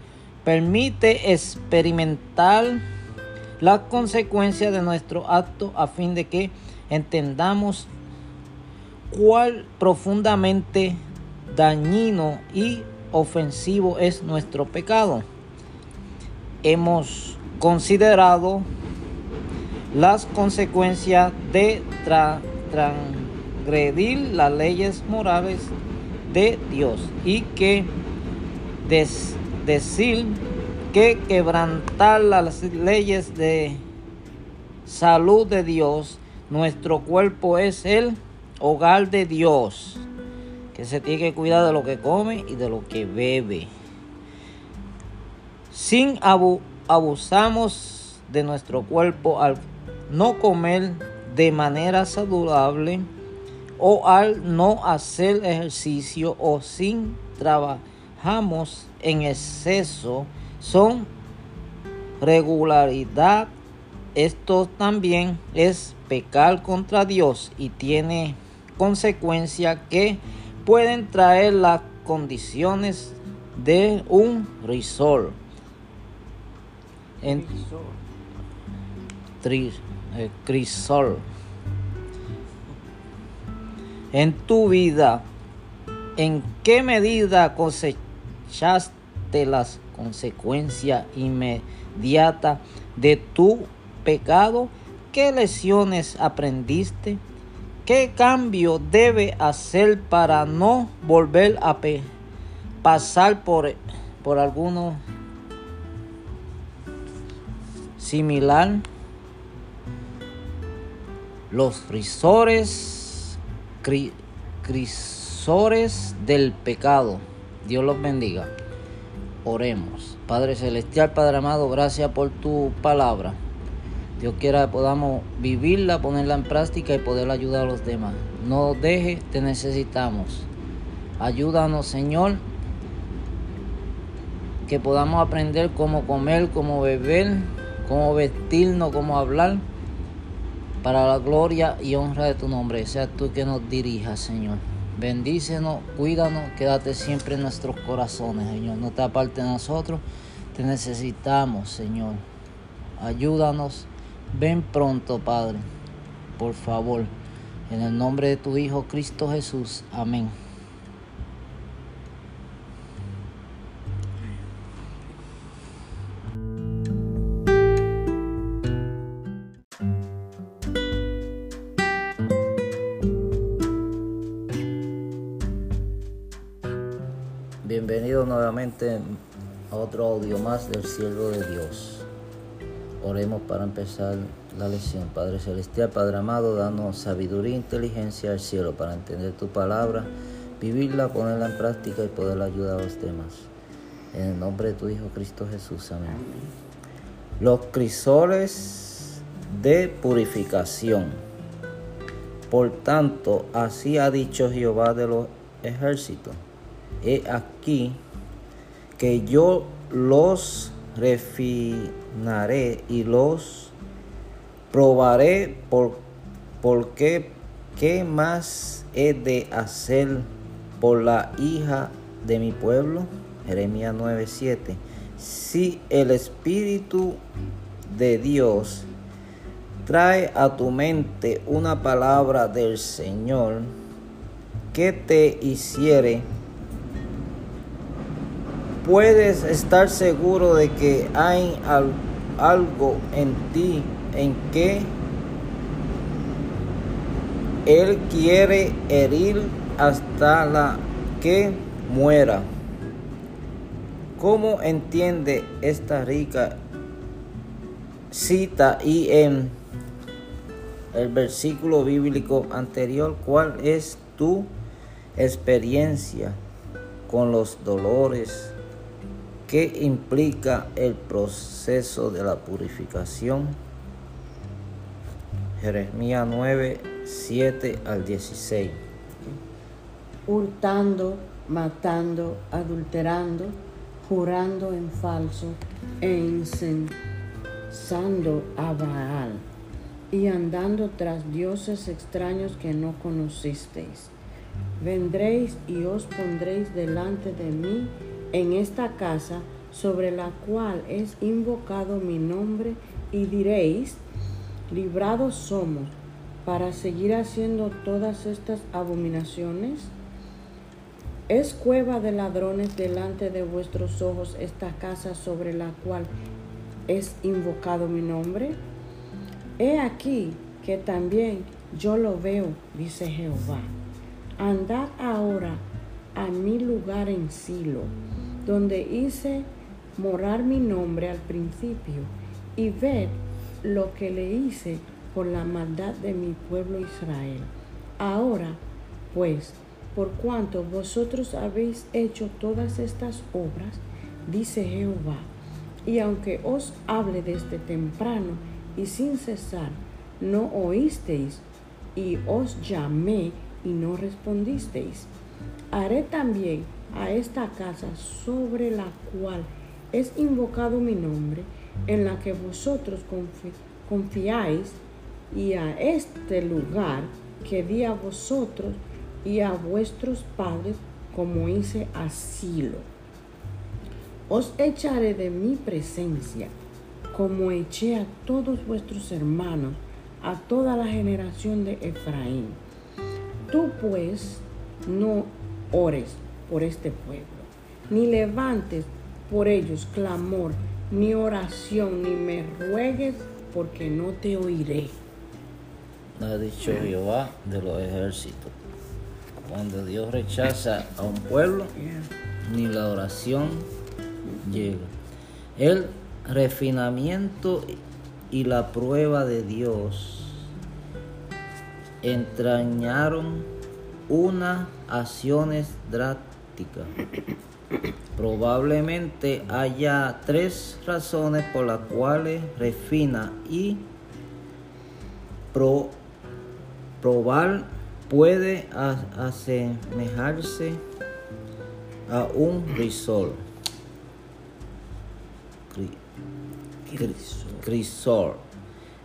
permite 0.44 1.32
experimentar 1.32 2.66
las 3.60 3.80
consecuencias 3.80 4.72
de 4.72 4.82
nuestro 4.82 5.28
acto 5.30 5.72
a 5.74 5.86
fin 5.86 6.14
de 6.14 6.26
que 6.26 6.50
entendamos 6.90 7.88
cuál 9.10 9.64
profundamente 9.78 10.96
dañino 11.56 12.38
y 12.52 12.82
ofensivo 13.10 13.98
es 13.98 14.22
nuestro 14.22 14.66
pecado. 14.66 15.22
Hemos 16.62 17.38
considerado 17.58 18.60
las 19.94 20.26
consecuencias 20.26 21.32
de 21.52 21.82
transgredir 22.74 24.18
las 24.34 24.52
leyes 24.52 25.02
morales 25.08 25.58
de 26.34 26.58
Dios 26.70 27.00
y 27.24 27.40
que 27.40 27.86
decir 28.88 30.26
que 30.92 31.18
quebrantar 31.28 32.22
las 32.22 32.62
leyes 32.62 33.36
de 33.36 33.76
salud 34.86 35.46
de 35.46 35.62
Dios, 35.62 36.18
nuestro 36.48 37.00
cuerpo 37.00 37.58
es 37.58 37.84
el 37.84 38.16
hogar 38.60 39.10
de 39.10 39.26
Dios, 39.26 39.98
que 40.74 40.84
se 40.84 41.00
tiene 41.00 41.18
que 41.20 41.34
cuidar 41.34 41.66
de 41.66 41.72
lo 41.72 41.84
que 41.84 41.98
come 41.98 42.44
y 42.48 42.54
de 42.54 42.68
lo 42.70 42.86
que 42.88 43.04
bebe. 43.04 43.68
Sin 45.70 46.18
abusamos 46.88 48.18
de 48.32 48.42
nuestro 48.42 48.82
cuerpo 48.82 49.42
al 49.42 49.58
no 50.10 50.38
comer 50.38 50.92
de 51.36 51.52
manera 51.52 52.06
saludable 52.06 53.00
o 53.78 54.08
al 54.08 54.56
no 54.56 54.84
hacer 54.84 55.44
ejercicio 55.44 56.34
o 56.38 56.60
sin 56.60 57.16
en 59.02 59.22
exceso 59.22 60.26
son 60.60 61.06
regularidad 62.20 63.48
esto 64.18 64.68
también 64.78 65.38
es 65.54 65.94
pecar 66.08 66.62
contra 66.62 67.04
Dios 67.04 67.52
y 67.56 67.68
tiene 67.68 68.34
consecuencias 68.76 69.78
que 69.90 70.18
pueden 70.64 71.08
traer 71.08 71.52
las 71.52 71.82
condiciones 72.04 73.14
de 73.64 74.02
un 74.08 74.48
risol. 74.66 75.30
En, 77.22 77.46
eh, 79.44 80.30
crisol. 80.44 81.18
En 84.12 84.32
tu 84.32 84.68
vida, 84.68 85.22
¿en 86.16 86.42
qué 86.64 86.82
medida 86.82 87.54
cosechaste 87.54 88.07
las 89.46 89.78
consecuencias 89.96 91.04
inmediatas 91.16 92.58
de 92.96 93.16
tu 93.16 93.66
pecado? 94.04 94.68
¿Qué 95.12 95.32
lecciones 95.32 96.16
aprendiste? 96.20 97.18
¿Qué 97.84 98.12
cambio 98.16 98.78
debe 98.78 99.34
hacer 99.38 100.00
para 100.00 100.44
no 100.44 100.90
volver 101.06 101.58
a 101.62 101.78
pasar 102.82 103.44
por, 103.44 103.74
por 104.22 104.38
alguno 104.38 104.96
similar? 107.96 108.76
Los 111.50 111.76
frisores, 111.76 113.38
crisores 114.62 116.14
del 116.26 116.52
pecado. 116.52 117.18
Dios 117.68 117.84
los 117.84 118.00
bendiga. 118.00 118.48
Oremos. 119.44 120.16
Padre 120.26 120.56
Celestial, 120.56 121.12
Padre 121.12 121.36
amado, 121.36 121.68
gracias 121.68 122.10
por 122.12 122.30
tu 122.30 122.72
palabra. 122.80 123.34
Dios 124.22 124.34
quiera 124.40 124.62
que 124.62 124.72
podamos 124.72 125.20
vivirla, 125.38 126.00
ponerla 126.00 126.34
en 126.34 126.44
práctica 126.44 126.94
y 126.94 126.98
poder 126.98 127.30
ayudar 127.30 127.64
a 127.64 127.70
los 127.70 127.84
demás. 127.84 128.14
No 128.48 128.72
deje, 128.72 129.18
te 129.32 129.42
necesitamos. 129.42 130.44
Ayúdanos, 131.20 131.86
Señor, 131.86 132.36
que 134.66 134.80
podamos 134.80 135.20
aprender 135.20 135.68
cómo 135.76 136.06
comer, 136.06 136.48
cómo 136.48 136.80
beber, 136.80 137.36
cómo 137.86 138.14
vestirnos, 138.14 138.92
cómo 138.94 139.18
hablar, 139.18 139.58
para 140.82 141.06
la 141.06 141.18
gloria 141.18 141.76
y 141.82 141.96
honra 141.96 142.24
de 142.24 142.34
tu 142.34 142.48
nombre. 142.48 142.86
Sea 142.86 143.08
tú 143.08 143.30
que 143.30 143.44
nos 143.44 143.68
dirijas, 143.68 144.20
Señor. 144.20 144.56
Bendícenos, 144.98 145.80
cuídanos, 145.96 146.50
quédate 146.56 146.94
siempre 146.94 147.36
en 147.36 147.42
nuestros 147.42 147.78
corazones, 147.80 148.48
Señor. 148.48 148.76
No 148.78 148.90
te 148.90 149.02
aparte 149.02 149.42
de 149.42 149.46
nosotros, 149.48 150.00
te 150.56 150.62
necesitamos, 150.62 151.70
Señor. 151.70 152.14
Ayúdanos 153.00 153.86
Ven 154.34 154.62
pronto, 154.62 155.18
Padre, 155.18 155.58
por 156.38 156.52
favor. 156.52 157.04
En 157.70 157.80
el 157.80 157.96
nombre 157.96 158.28
de 158.28 158.36
tu 158.36 158.56
Hijo 158.56 158.84
Cristo 158.84 159.30
Jesús. 159.30 159.84
Amén. 159.90 160.28
Nuevamente 178.58 178.98
a 179.70 179.76
otro 179.76 180.06
audio 180.06 180.38
más 180.38 180.68
del 180.68 180.84
cielo 180.84 181.30
de 181.30 181.48
Dios. 181.48 182.04
Oremos 183.04 183.40
para 183.42 183.62
empezar 183.62 184.16
la 184.58 184.68
lección. 184.68 185.08
Padre 185.14 185.38
Celestial, 185.38 185.90
Padre 185.90 186.16
amado, 186.16 186.56
danos 186.56 186.98
sabiduría 186.98 187.54
e 187.54 187.58
inteligencia 187.58 188.32
al 188.32 188.40
cielo 188.40 188.72
para 188.72 188.94
entender 188.94 189.32
tu 189.32 189.46
palabra, 189.46 190.04
vivirla, 190.60 191.12
ponerla 191.12 191.50
en 191.50 191.56
práctica 191.56 192.02
y 192.02 192.08
poder 192.08 192.42
ayudar 192.42 192.80
a 192.80 192.82
los 192.82 193.00
demás. 193.00 193.34
En 194.12 194.22
el 194.22 194.40
nombre 194.40 194.68
de 194.68 194.74
tu 194.74 194.88
Hijo 194.88 195.06
Cristo 195.14 195.46
Jesús. 195.48 195.92
Amén. 195.92 196.16
Los 197.40 197.60
crisores 197.70 199.20
de 199.62 199.88
purificación. 199.88 201.12
Por 202.50 202.72
tanto, 202.82 203.46
así 203.52 203.98
ha 203.98 204.10
dicho 204.10 204.50
Jehová 204.50 204.94
de 204.94 205.06
los 205.06 205.26
ejércitos. 205.62 206.34
He 207.04 207.22
aquí 207.30 207.94
que 208.98 209.24
yo 209.24 209.64
los 209.90 210.72
refinaré 210.96 212.82
y 212.88 213.04
los 213.04 213.70
probaré 214.72 215.56
por, 215.70 215.98
porque 216.60 217.30
qué 217.78 218.04
más 218.04 218.84
he 218.92 219.14
de 219.14 219.46
hacer 219.52 220.20
por 220.80 221.02
la 221.02 221.32
hija 221.38 221.90
de 222.26 222.38
mi 222.38 222.52
pueblo. 222.52 223.06
Jeremías 223.46 223.94
9:7. 223.94 224.76
Si 225.16 225.80
el 225.88 226.10
Espíritu 226.10 227.14
de 227.96 228.18
Dios 228.18 228.84
trae 229.86 230.30
a 230.34 230.56
tu 230.56 230.70
mente 230.70 231.40
una 231.46 231.82
palabra 231.82 232.46
del 232.46 232.76
Señor 232.78 233.62
que 234.72 234.92
te 234.92 235.38
hiciere 235.40 236.22
puedes 238.88 239.44
estar 239.44 239.90
seguro 239.90 240.54
de 240.54 240.70
que 240.70 241.10
hay 241.12 241.54
algo 242.38 242.96
en 243.14 243.34
ti 243.52 243.82
en 244.14 244.34
que 244.50 244.80
Él 247.66 247.98
quiere 248.10 248.72
herir 248.88 249.42
hasta 249.76 250.46
la 250.46 250.78
que 251.20 251.52
muera. 251.92 252.40
¿Cómo 254.18 254.62
entiende 254.62 255.44
esta 255.60 256.02
rica 256.06 256.56
cita 258.10 258.78
y 258.82 259.10
en 259.10 259.50
el 260.94 261.08
versículo 261.08 261.84
bíblico 261.84 262.46
anterior 262.50 263.16
cuál 263.26 263.56
es 263.62 263.98
tu 264.16 264.46
experiencia 265.18 266.32
con 267.10 267.32
los 267.32 267.58
dolores 267.64 268.54
¿Qué 269.48 269.78
implica 269.80 270.68
el 270.76 270.92
proceso 270.92 272.10
de 272.10 272.22
la 272.22 272.36
purificación? 272.36 273.48
Jeremías 275.62 276.28
9, 276.30 276.80
7 277.06 277.78
al 277.86 278.04
16. 278.04 278.70
Hurtando, 280.26 281.16
matando, 281.48 282.36
adulterando, 282.50 283.46
jurando 284.10 284.74
en 284.74 284.90
falso 284.90 285.54
e 286.02 286.12
incensando 286.12 286.92
a 288.58 288.74
Baal 288.74 289.32
y 290.12 290.26
andando 290.26 290.90
tras 290.94 291.32
dioses 291.32 291.88
extraños 291.88 292.58
que 292.60 292.74
no 292.74 292.92
conocisteis. 293.02 294.10
Vendréis 294.84 295.56
y 295.66 295.84
os 295.84 296.04
pondréis 296.04 296.74
delante 296.74 297.32
de 297.32 297.50
mí 297.50 297.88
en 298.32 298.52
esta 298.52 298.96
casa 298.96 299.40
sobre 299.70 300.10
la 300.10 300.30
cual 300.46 300.82
es 300.88 301.16
invocado 301.20 301.96
mi 301.96 302.18
nombre 302.18 302.74
y 303.12 303.26
diréis, 303.26 303.96
librados 304.70 305.34
somos 305.34 305.84
para 306.44 306.72
seguir 306.72 307.14
haciendo 307.14 307.70
todas 307.84 308.26
estas 308.26 308.60
abominaciones? 308.72 309.80
¿Es 311.28 311.52
cueva 311.52 312.00
de 312.00 312.12
ladrones 312.12 312.76
delante 312.76 313.28
de 313.28 313.42
vuestros 313.42 314.00
ojos 314.00 314.36
esta 314.40 314.70
casa 314.78 315.14
sobre 315.14 315.52
la 315.52 315.72
cual 315.84 316.04
es 316.86 317.16
invocado 317.22 317.86
mi 317.86 318.00
nombre? 318.00 318.52
He 319.58 319.78
aquí 319.78 320.32
que 320.64 320.78
también 320.78 321.44
yo 321.78 321.98
lo 321.98 322.18
veo, 322.18 322.46
dice 322.78 323.10
Jehová. 323.10 323.60
Andad 324.38 324.88
ahora 324.98 325.56
a 326.14 326.28
mi 326.28 326.58
lugar 326.58 327.08
en 327.08 327.30
Silo 327.30 327.82
donde 328.48 328.80
hice 328.80 329.42
morar 329.98 330.42
mi 330.42 330.58
nombre 330.58 331.10
al 331.10 331.18
principio, 331.18 332.00
y 332.56 332.70
ved 332.70 333.08
lo 333.62 333.92
que 333.92 334.10
le 334.10 334.32
hice 334.32 334.78
por 335.14 335.26
la 335.26 335.44
maldad 335.44 335.94
de 335.96 336.14
mi 336.14 336.34
pueblo 336.48 336.80
Israel. 336.80 337.40
Ahora, 337.98 338.56
pues, 339.14 339.52
por 339.94 340.12
cuanto 340.12 340.64
vosotros 340.64 341.34
habéis 341.34 341.86
hecho 341.92 342.30
todas 342.40 342.78
estas 342.78 343.22
obras, 343.34 343.78
dice 344.32 344.64
Jehová, 344.64 345.18
y 345.84 345.98
aunque 345.98 346.40
os 346.42 346.72
hable 346.86 347.20
desde 347.20 347.58
temprano 347.58 348.32
y 348.78 348.86
sin 348.86 349.18
cesar, 349.18 349.70
no 350.22 350.46
oísteis, 350.54 351.42
y 351.94 352.16
os 352.26 352.56
llamé 352.66 353.30
y 353.62 353.68
no 353.68 353.96
respondisteis. 353.96 355.06
Haré 355.70 356.02
también 356.02 356.64
a 356.94 357.10
esta 357.10 357.48
casa 357.50 357.88
sobre 357.96 358.70
la 358.70 358.86
cual 359.12 359.42
es 359.92 360.12
invocado 360.16 360.80
mi 360.80 360.94
nombre, 360.94 361.42
en 361.86 362.04
la 362.04 362.18
que 362.18 362.32
vosotros 362.32 363.00
confiáis 363.88 364.72
y 365.34 365.54
a 365.54 365.78
este 365.80 366.42
lugar 366.42 367.02
que 367.48 367.62
di 367.62 367.84
a 367.84 367.94
vosotros 367.94 368.74
y 369.24 369.40
a 369.40 369.52
vuestros 369.52 370.24
padres 370.36 370.76
como 371.14 371.48
hice 371.48 371.86
asilo. 371.94 372.78
Os 374.28 374.52
echaré 374.58 375.14
de 375.14 375.30
mi 375.30 375.56
presencia 375.56 376.48
como 377.16 377.50
eché 377.50 377.96
a 377.96 378.06
todos 378.26 378.64
vuestros 378.66 379.10
hermanos, 379.10 379.74
a 380.22 380.34
toda 380.36 380.76
la 380.76 380.86
generación 380.86 381.64
de 381.64 381.78
Efraín. 381.80 382.46
Tú 383.50 383.70
pues 383.80 384.38
no 384.86 385.24
ores 385.72 386.14
por 386.50 386.62
este 386.62 386.90
pueblo, 386.90 387.26
ni 387.90 388.06
levantes 388.06 388.84
por 389.30 389.48
ellos 389.48 389.86
clamor, 389.94 390.52
ni 390.90 391.14
oración, 391.14 392.02
ni 392.02 392.10
me 392.10 392.44
ruegues, 392.58 393.14
porque 393.52 393.90
no 393.90 394.10
te 394.12 394.36
oiré. 394.36 394.88
Ha 396.20 396.36
dicho 396.36 396.72
Jehová 396.82 397.30
de 397.44 397.62
los 397.62 397.80
ejércitos. 397.80 398.50
Cuando 399.48 399.84
Dios 399.84 400.10
rechaza 400.10 400.86
a 400.96 401.02
un 401.02 401.14
pueblo, 401.14 401.64
ni 402.54 402.66
la 402.66 402.88
oración 402.88 403.48
llega. 404.52 404.76
Él 405.58 405.86
refinamiento 406.26 407.64
y 408.30 408.44
la 408.44 408.72
prueba 408.72 409.24
de 409.24 409.42
Dios 409.42 410.24
entrañaron 412.02 413.42
unas 414.08 414.66
acciones 414.88 415.68
Probablemente 418.16 419.44
haya 419.48 420.20
tres 420.26 420.78
razones 420.86 421.44
por 421.52 421.66
las 421.66 421.80
cuales 421.80 422.42
refina 422.58 423.32
y 423.48 423.76
probar 427.00 427.64
puede 428.08 428.66
asemejarse 429.16 430.72
a 432.10 432.24
un 432.34 432.64
risol. 432.76 433.32
Crisol. 437.62 438.34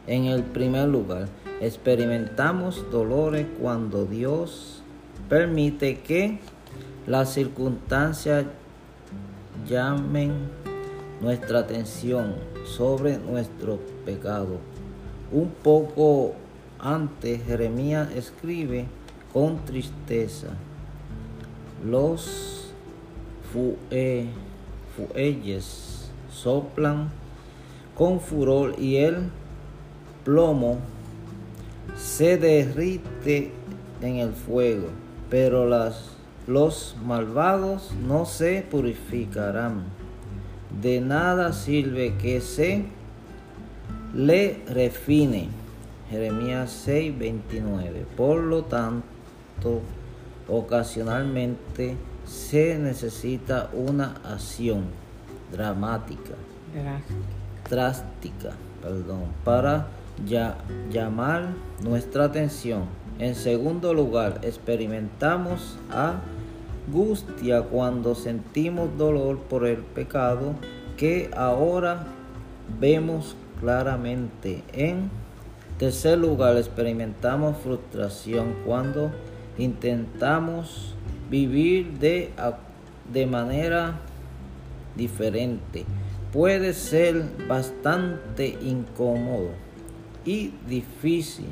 En 0.07 0.25
el 0.25 0.43
primer 0.43 0.87
lugar, 0.87 1.27
experimentamos 1.61 2.89
dolores 2.91 3.45
cuando 3.61 4.05
Dios 4.05 4.81
permite 5.29 5.99
que 5.99 6.39
las 7.07 7.33
circunstancias 7.33 8.45
llamen 9.67 10.33
nuestra 11.21 11.59
atención 11.59 12.35
sobre 12.65 13.17
nuestro 13.17 13.79
pecado. 14.05 14.57
Un 15.31 15.49
poco 15.49 16.33
antes 16.79 17.43
Jeremías 17.45 18.09
escribe 18.15 18.85
con 19.31 19.63
tristeza, 19.65 20.49
los 21.85 22.73
fuelles 24.95 26.09
soplan 26.31 27.09
con 27.95 28.19
furor 28.19 28.75
y 28.79 28.97
el 28.97 29.29
plomo 30.23 30.79
se 31.95 32.37
derrite 32.37 33.51
en 34.01 34.17
el 34.17 34.33
fuego, 34.33 34.87
pero 35.29 35.67
las, 35.67 36.12
los 36.47 36.95
malvados 37.05 37.91
no 38.07 38.25
se 38.25 38.61
purificarán. 38.69 39.83
De 40.81 41.01
nada 41.01 41.53
sirve 41.53 42.15
que 42.17 42.41
se 42.41 42.85
le 44.13 44.63
refine. 44.67 45.49
Jeremías 46.09 46.71
6, 46.85 47.17
29. 47.17 48.05
Por 48.17 48.41
lo 48.41 48.63
tanto, 48.65 49.81
ocasionalmente 50.47 51.95
se 52.25 52.77
necesita 52.77 53.69
una 53.73 54.15
acción 54.23 54.85
dramática 55.51 56.33
drástica 57.69 58.53
perdón, 58.83 59.23
para 59.45 59.87
ya, 60.25 60.57
llamar 60.91 61.53
nuestra 61.81 62.25
atención. 62.25 62.83
En 63.23 63.35
segundo 63.35 63.93
lugar, 63.93 64.41
experimentamos 64.43 65.77
angustia 66.89 67.61
cuando 67.61 68.15
sentimos 68.15 68.97
dolor 68.97 69.39
por 69.39 69.65
el 69.65 69.77
pecado 69.77 70.55
que 70.97 71.31
ahora 71.33 72.05
vemos 72.81 73.37
claramente. 73.61 74.61
En 74.73 75.09
tercer 75.77 76.17
lugar, 76.17 76.57
experimentamos 76.57 77.55
frustración 77.59 78.55
cuando 78.65 79.09
intentamos 79.57 80.93
vivir 81.29 81.97
de, 81.99 82.29
de 83.09 83.25
manera 83.25 84.01
diferente 84.97 85.85
puede 86.33 86.73
ser 86.73 87.23
bastante 87.47 88.57
incómodo 88.61 89.51
y 90.25 90.51
difícil 90.67 91.47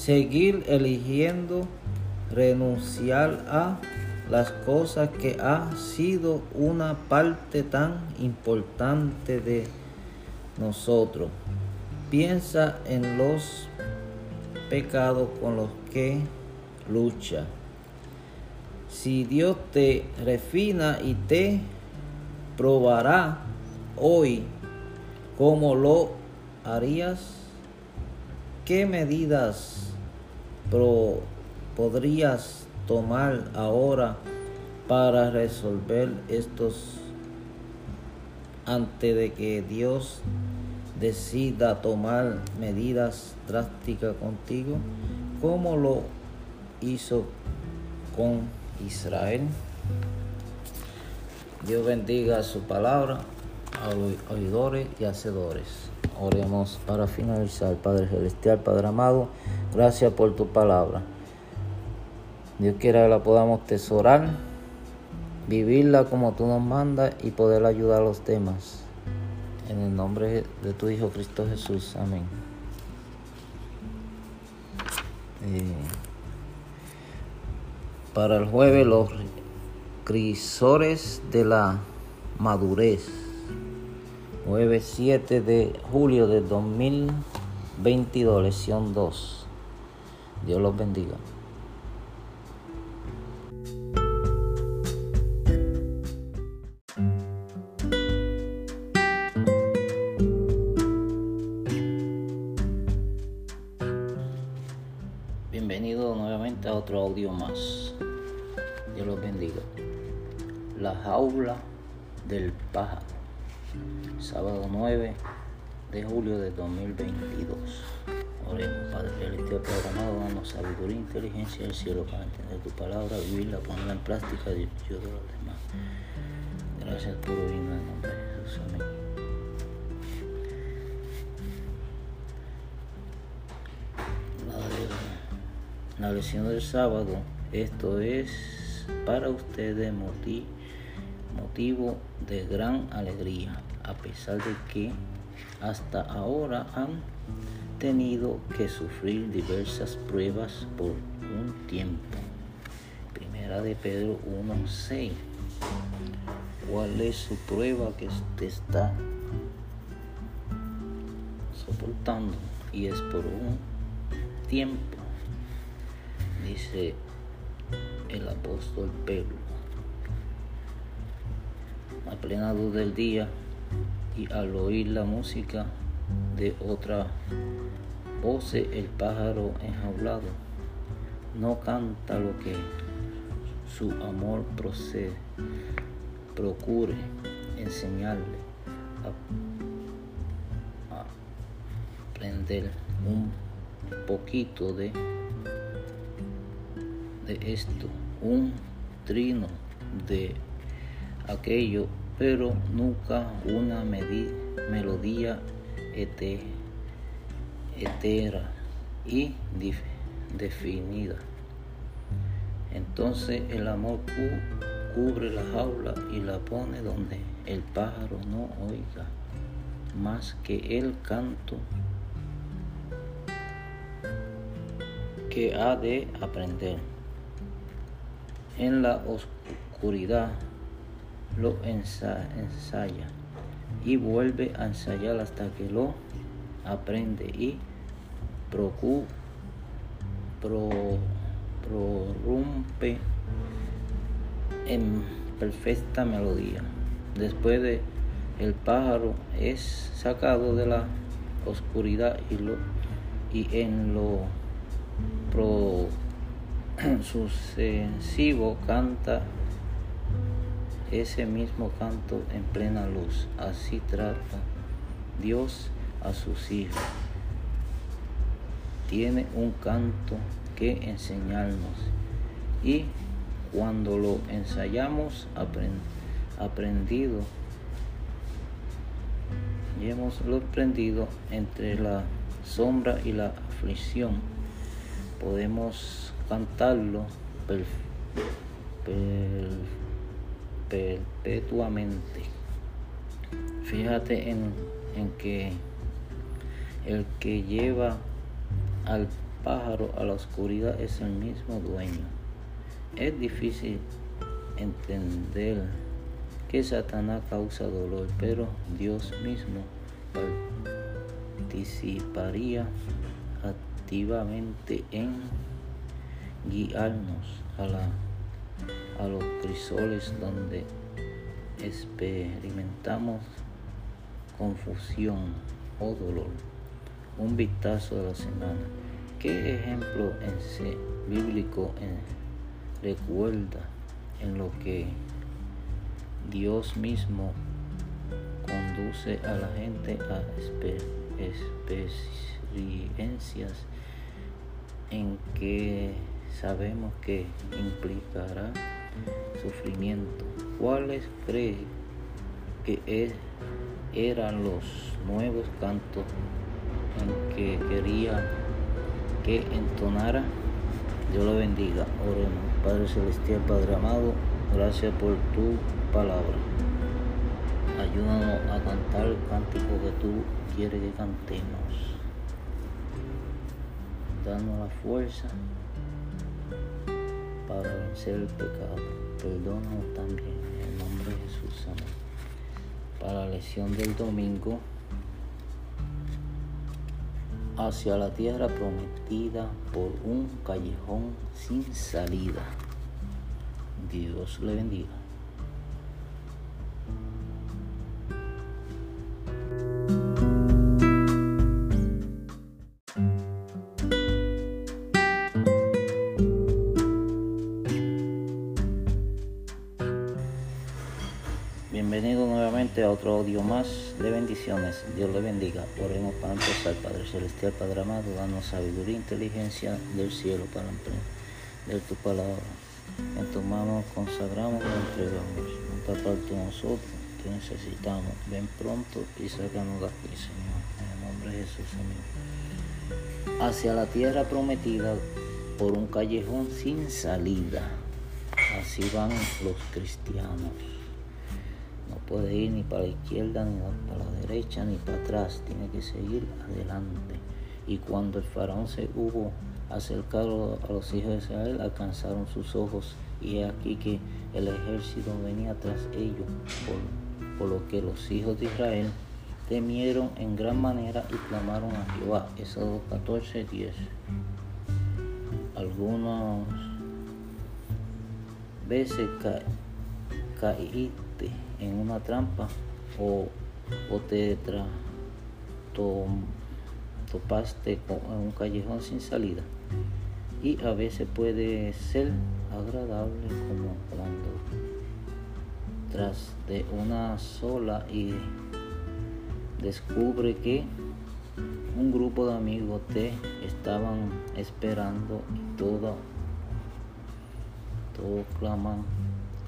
seguir 0.00 0.64
eligiendo 0.66 1.66
renunciar 2.30 3.44
a 3.50 3.78
las 4.30 4.50
cosas 4.50 5.10
que 5.10 5.36
ha 5.42 5.76
sido 5.76 6.40
una 6.54 6.94
parte 6.94 7.62
tan 7.62 8.00
importante 8.18 9.40
de 9.40 9.66
nosotros. 10.58 11.28
Piensa 12.10 12.78
en 12.86 13.18
los 13.18 13.68
pecados 14.70 15.28
con 15.38 15.56
los 15.56 15.68
que 15.92 16.20
lucha. 16.88 17.44
Si 18.88 19.24
Dios 19.24 19.58
te 19.70 20.04
refina 20.24 20.98
y 21.04 21.12
te 21.12 21.60
probará 22.56 23.40
hoy 23.98 24.44
cómo 25.36 25.74
lo 25.74 26.12
harías, 26.64 27.34
qué 28.64 28.86
medidas 28.86 29.89
podrías 31.76 32.66
tomar 32.86 33.50
ahora 33.54 34.16
para 34.88 35.30
resolver 35.30 36.12
estos 36.28 36.96
antes 38.66 39.16
de 39.16 39.32
que 39.32 39.62
Dios 39.62 40.20
decida 41.00 41.80
tomar 41.80 42.38
medidas 42.58 43.34
drásticas 43.48 44.14
contigo, 44.16 44.76
como 45.40 45.76
lo 45.76 46.02
hizo 46.80 47.24
con 48.16 48.42
Israel. 48.86 49.42
Dios 51.66 51.84
bendiga 51.84 52.42
su 52.42 52.60
palabra 52.60 53.20
a 53.82 54.32
oidores 54.32 54.86
y 54.98 55.04
hacedores. 55.04 55.89
Oremos 56.20 56.78
para 56.86 57.06
finalizar, 57.06 57.74
Padre 57.76 58.06
Celestial, 58.06 58.58
Padre 58.58 58.88
amado, 58.88 59.28
gracias 59.74 60.12
por 60.12 60.36
tu 60.36 60.48
palabra. 60.48 61.00
Dios 62.58 62.76
quiera 62.78 63.04
que 63.04 63.08
la 63.08 63.22
podamos 63.22 63.64
tesorar, 63.64 64.28
vivirla 65.48 66.04
como 66.04 66.32
tú 66.32 66.46
nos 66.46 66.60
mandas 66.60 67.14
y 67.22 67.30
poder 67.30 67.64
ayudar 67.64 68.02
a 68.02 68.04
los 68.04 68.22
demás. 68.26 68.82
En 69.70 69.80
el 69.80 69.96
nombre 69.96 70.44
de 70.62 70.72
tu 70.74 70.90
Hijo 70.90 71.08
Cristo 71.08 71.46
Jesús. 71.48 71.96
Amén. 71.96 72.24
Eh, 75.42 75.74
para 78.12 78.36
el 78.36 78.44
jueves 78.44 78.86
los 78.86 79.08
Crisores 80.04 81.22
de 81.30 81.46
la 81.46 81.78
Madurez. 82.38 83.19
9-7 84.46 85.42
de 85.42 85.78
julio 85.92 86.26
de 86.26 86.40
2022, 86.40 88.42
lección 88.42 88.94
2. 88.94 89.46
Dios 90.46 90.60
los 90.60 90.76
bendiga. 90.76 91.16
Bienvenido 105.52 106.14
nuevamente 106.14 106.68
a 106.68 106.74
otro 106.74 107.00
audio 107.00 107.30
más. 107.30 107.94
Dios 108.94 109.06
los 109.06 109.20
bendiga. 109.20 109.60
La 110.78 110.94
jaula 110.94 111.56
del 112.26 112.52
pájaro 112.72 113.09
sábado 114.20 114.68
9 114.70 115.14
de 115.92 116.04
julio 116.04 116.38
de 116.38 116.50
2022. 116.50 117.58
Oremos, 118.46 118.92
Padre 118.92 119.10
el 119.20 119.30
Celestial, 119.30 119.60
programado, 119.62 120.20
danos 120.20 120.48
sabiduría, 120.48 120.96
e 120.96 121.00
inteligencia 121.00 121.62
del 121.62 121.74
cielo 121.74 122.04
para 122.04 122.24
entender 122.24 122.58
tu 122.58 122.70
palabra, 122.70 123.16
vivirla, 123.18 123.58
ponerla 123.58 123.92
en 123.92 123.98
práctica 124.00 124.50
y 124.50 124.68
yo 124.88 124.98
de 124.98 125.10
los 125.10 125.22
demás. 125.38 125.56
Gracias 126.80 127.16
por 127.16 127.38
oírme 127.38 127.76
en 127.76 127.86
nombre 127.86 128.10
de 128.10 128.42
Jesús. 128.42 128.60
Amén. 128.68 128.82
La, 135.98 136.08
la 136.08 136.12
lección 136.12 136.48
del 136.48 136.62
sábado, 136.62 137.18
esto 137.52 138.00
es 138.00 138.86
para 139.06 139.28
ustedes 139.28 139.92
motivo 139.92 140.59
de 142.26 142.46
gran 142.46 142.88
alegría, 142.90 143.60
a 143.84 143.92
pesar 143.92 144.38
de 144.38 144.54
que 144.72 144.92
hasta 145.60 146.00
ahora 146.00 146.66
han 146.74 147.02
tenido 147.78 148.38
que 148.56 148.66
sufrir 148.66 149.30
diversas 149.30 149.96
pruebas 150.08 150.66
por 150.78 150.92
un 150.92 151.66
tiempo. 151.66 152.16
Primera 153.12 153.60
de 153.60 153.74
Pedro 153.74 154.18
1.6. 154.46 155.10
¿Cuál 156.70 156.98
es 157.02 157.16
su 157.16 157.36
prueba 157.36 157.94
que 157.98 158.06
usted 158.06 158.46
está 158.46 158.94
soportando? 161.66 162.38
Y 162.72 162.86
es 162.86 162.98
por 163.02 163.26
un 163.26 163.58
tiempo, 164.48 164.96
dice 166.46 166.94
el 168.08 168.26
apóstol 168.26 168.90
Pedro. 169.04 169.59
A 172.10 172.14
plena 172.16 172.52
del 172.52 172.94
día 172.94 173.28
y 174.16 174.30
al 174.32 174.56
oír 174.56 174.88
la 174.88 175.04
música 175.04 175.66
de 176.36 176.56
otra 176.66 177.06
voz, 178.22 178.52
el 178.54 178.86
pájaro 178.98 179.52
enjaulado 179.62 180.28
no 181.38 181.60
canta 181.60 182.18
lo 182.18 182.36
que 182.40 182.54
su 183.78 183.92
amor 183.92 184.42
procede, 184.56 185.12
procure 186.34 186.94
enseñarle 187.56 188.38
a, 190.90 191.04
aprender 192.10 192.72
un 193.06 193.30
poquito 194.06 194.74
de, 194.74 194.92
de 197.26 197.52
esto, 197.52 197.86
un 198.20 198.52
trino 199.06 199.46
de 200.08 200.34
aquello, 201.28 201.86
pero 202.20 202.52
nunca 202.74 203.32
una 203.46 203.82
melodía 203.82 205.40
etera 207.74 208.42
y 209.06 209.34
definida. 210.36 211.14
Entonces 212.74 213.40
el 213.48 213.66
amor 213.66 214.00
cubre 214.94 215.30
la 215.30 215.42
jaula 215.54 215.94
y 216.12 216.20
la 216.20 216.38
pone 216.40 216.82
donde 216.82 217.20
el 217.46 217.62
pájaro 217.62 218.20
no 218.30 218.50
oiga 218.68 219.06
más 219.98 220.36
que 220.42 220.78
el 220.78 220.94
canto 221.00 221.56
que 225.30 225.54
ha 225.54 225.74
de 225.74 226.06
aprender. 226.20 226.76
En 228.58 228.82
la 228.82 229.02
oscuridad 229.06 230.32
lo 231.38 231.56
ensaya 231.62 233.06
y 233.84 233.96
vuelve 233.96 234.52
a 234.58 234.66
ensayar 234.66 235.18
hasta 235.20 235.48
que 235.50 235.68
lo 235.68 235.94
aprende 236.64 237.24
y 237.26 237.58
procura 238.50 239.06
prorrumpe 241.62 242.98
en 244.66 245.02
perfecta 245.38 246.04
melodía. 246.04 246.62
Después 247.14 247.62
de 247.62 247.80
el 248.38 248.54
pájaro 248.54 249.14
es 249.38 249.90
sacado 249.94 250.54
de 250.54 250.66
la 250.66 250.84
oscuridad 251.46 252.18
y, 252.30 252.36
lo, 252.36 252.54
y 253.32 253.48
en 253.58 253.94
lo 253.94 254.20
pro, 255.30 255.88
sucesivo 257.02 258.56
canta 258.66 259.22
ese 260.90 261.26
mismo 261.26 261.70
canto 261.78 262.22
en 262.34 262.42
plena 262.42 262.86
luz. 262.86 263.28
Así 263.38 263.80
trata 263.90 264.38
Dios 265.22 265.70
a 266.02 266.12
sus 266.12 266.50
hijos. 266.50 266.82
Tiene 268.88 269.26
un 269.34 269.52
canto 269.52 270.16
que 270.56 270.90
enseñarnos 270.90 271.76
y 272.64 272.84
cuando 273.52 273.98
lo 273.98 274.18
ensayamos 274.28 275.26
aprendido 276.38 277.20
y 279.80 279.88
hemos 279.88 280.20
lo 280.22 280.36
aprendido 280.36 281.08
entre 281.30 281.76
la 281.76 282.02
sombra 282.44 283.00
y 283.04 283.12
la 283.12 283.32
aflicción 283.48 284.20
podemos 285.20 286.12
cantarlo 286.28 287.06
perpetuamente 290.70 292.40
fíjate 293.70 294.30
en, 294.30 294.52
en 294.96 295.10
que 295.18 295.52
el 296.86 297.04
que 297.20 297.42
lleva 297.42 297.98
al 298.84 299.06
pájaro 299.44 299.92
a 299.96 300.04
la 300.04 300.14
oscuridad 300.14 300.80
es 300.80 301.00
el 301.00 301.10
mismo 301.10 301.60
dueño. 301.60 302.04
Es 302.96 303.18
difícil 303.20 303.78
entender 304.56 305.68
que 306.50 306.64
Satanás 306.64 307.22
causa 307.30 307.64
dolor, 307.64 308.08
pero 308.18 308.48
Dios 308.76 309.12
mismo 309.22 309.62
participaría 311.38 312.66
activamente 313.44 314.82
en 314.90 315.14
guiarnos 316.50 317.40
a, 317.56 317.66
la, 317.66 317.88
a 319.00 319.08
los 319.08 319.24
crisoles 319.42 320.14
donde 320.20 320.64
experimentamos 321.62 323.22
confusión 324.36 325.32
o 325.78 325.94
dolor. 325.94 326.30
Un 327.18 327.36
vistazo 327.36 327.96
de 327.96 328.08
la 328.08 328.14
semana. 328.14 328.60
¿Qué 329.18 329.54
ejemplo 329.54 330.12
en 330.20 330.38
sí 330.40 330.76
bíblico 331.08 331.72
recuerda 332.82 333.60
en 334.20 334.36
lo 334.38 334.50
que 334.62 334.86
Dios 336.30 336.76
mismo 336.76 337.32
conduce 338.42 339.18
a 339.26 339.32
la 339.32 339.48
gente 339.56 339.98
a 340.10 340.22
experiencias 341.18 343.66
en 344.90 345.18
que 345.34 345.94
sabemos 346.40 346.92
que 347.02 347.26
implicará 347.58 348.52
sufrimiento? 349.42 350.24
¿Cuáles 350.58 351.04
cree 351.26 351.56
que 352.64 352.80
eran 353.92 354.44
los 354.44 354.62
nuevos 355.06 355.46
cantos 355.60 356.04
en 357.00 357.34
que 357.34 357.58
quería 357.68 358.24
que 359.24 359.42
entonara. 359.52 360.22
Dios 361.12 361.24
lo 361.24 361.36
bendiga. 361.36 361.86
Oremos. 362.08 362.50
Padre 362.64 362.86
Celestial, 362.86 363.40
Padre 363.48 363.74
amado, 363.74 364.12
gracias 364.54 364.92
por 364.94 365.14
tu 365.34 365.56
palabra. 365.92 366.36
Ayúdanos 367.80 368.40
a 368.50 368.62
cantar 368.62 369.06
el 369.06 369.16
cántico 369.28 369.80
que 369.82 369.90
tú 370.00 370.12
quieres 370.54 370.80
que 370.80 370.90
cantemos. 370.90 371.96
Danos 374.24 374.58
la 374.60 374.68
fuerza 374.82 375.28
para 377.50 377.74
vencer 377.74 378.14
el 378.14 378.26
pecado. 378.26 378.76
Perdónanos 379.20 379.94
también 379.94 380.38
en 380.54 380.68
el 380.68 380.78
nombre 380.78 381.10
de 381.10 381.16
Jesús. 381.22 381.66
Amén. 381.66 381.84
Para 383.00 383.12
la 383.24 383.30
lección 383.30 383.76
del 383.76 383.96
domingo 383.96 384.60
hacia 387.56 387.96
la 387.96 388.10
tierra 388.10 388.46
prometida 388.46 389.50
por 389.72 389.92
un 390.04 390.30
callejón 390.46 391.14
sin 391.34 391.74
salida. 391.74 392.42
Dios 393.90 394.38
le 394.40 394.54
bendiga. 394.54 394.99
Otro 413.00 413.14
audio 413.14 413.42
más 413.42 413.66
de 413.98 414.10
bendiciones. 414.10 414.84
Dios 414.94 415.08
le 415.10 415.22
bendiga. 415.22 415.64
Oremos 415.82 416.14
para 416.16 416.34
empezar, 416.34 416.74
Padre 416.82 417.06
Celestial, 417.10 417.50
Padre 417.52 417.80
amado, 417.80 418.14
danos 418.14 418.44
sabiduría 418.44 418.94
e 418.94 418.98
inteligencia 418.98 419.78
del 419.96 420.12
cielo 420.12 420.44
para 420.52 420.68
emprender 420.68 421.80
tu 421.88 421.94
palabra. 421.94 422.44
En 423.18 423.24
tu 423.32 423.40
mano 423.40 423.82
consagramos 423.94 424.62
y 424.62 425.00
entregamos. 425.00 425.60
Parte 425.86 426.34
de 426.34 426.44
nosotros 426.44 426.80
que 427.24 427.30
necesitamos. 427.30 428.12
Ven 428.30 428.46
pronto 428.58 429.02
y 429.18 429.30
sácanos 429.30 429.80
de 429.80 429.86
aquí, 429.86 430.12
Señor. 430.14 430.60
En 430.76 430.92
el 430.92 431.00
nombre 431.00 431.30
de 431.38 431.44
Jesús, 431.46 431.72
amén. 431.80 433.40
Hacia 433.40 433.72
la 433.72 433.86
tierra 433.86 434.24
prometida 434.24 434.94
por 435.58 435.72
un 435.72 435.86
callejón 435.86 436.50
sin 436.50 436.90
salida. 436.90 437.66
Así 438.60 438.82
van 438.94 439.10
los 439.42 439.56
cristianos. 439.72 440.52
Puede 442.10 442.34
ir 442.34 442.50
ni 442.50 442.64
para 442.64 442.82
la 442.82 442.88
izquierda, 442.88 443.44
ni 443.44 443.56
para 443.88 444.04
la 444.04 444.20
derecha, 444.20 444.64
ni 444.64 444.74
para 444.74 444.98
atrás. 444.98 445.42
Tiene 445.46 445.68
que 445.68 445.80
seguir 445.80 446.26
adelante. 446.44 447.14
Y 447.68 447.78
cuando 447.78 448.18
el 448.18 448.24
faraón 448.24 448.66
se 448.66 448.90
hubo 448.96 449.30
acercado 449.70 450.58
a 450.68 450.72
los 450.72 450.92
hijos 450.92 451.10
de 451.10 451.18
Israel, 451.18 451.60
alcanzaron 451.60 452.26
sus 452.26 452.56
ojos. 452.56 452.96
Y 453.20 453.38
es 453.38 453.50
aquí 453.52 453.76
que 453.76 454.00
el 454.34 454.48
ejército 454.48 455.12
venía 455.24 455.54
tras 455.54 455.78
ellos, 455.96 456.26
por, 456.66 457.38
por 457.38 457.48
lo 457.48 457.68
que 457.68 457.80
los 457.80 458.10
hijos 458.10 458.40
de 458.40 458.46
Israel 458.46 458.88
temieron 459.48 460.10
en 460.16 460.34
gran 460.34 460.60
manera 460.60 461.04
y 461.10 461.28
clamaron 461.28 461.70
a 461.76 461.84
Jehová. 461.94 462.28
Éxodo 462.36 462.80
14, 462.90 463.44
10. 463.44 463.72
Algunas 465.54 466.40
veces 468.68 469.08
caíste 470.40 471.09
en 471.60 471.78
una 471.78 472.00
trampa 472.00 472.48
o, 472.98 473.28
o 473.90 473.98
te 474.00 474.36
tra, 474.36 474.66
topaste 477.10 477.78
en 477.88 478.16
un 478.16 478.32
callejón 478.32 478.80
sin 478.80 479.00
salida. 479.00 479.42
Y 480.42 480.62
a 480.64 480.72
veces 480.72 481.06
puede 481.12 481.72
ser 481.72 482.12
agradable 482.50 483.28
como 483.28 483.76
cuando 483.90 484.30
tras 485.92 486.34
de 486.46 486.64
una 486.72 487.18
sola 487.18 487.84
y 487.92 488.14
descubre 489.60 490.36
que 490.36 490.64
un 491.78 491.92
grupo 491.92 492.26
de 492.26 492.34
amigos 492.34 492.80
te 492.92 493.12
estaban 493.44 494.10
esperando 494.36 495.22
y 495.34 495.56
todo, 495.58 495.96
todos 497.96 498.26
claman 498.38 498.84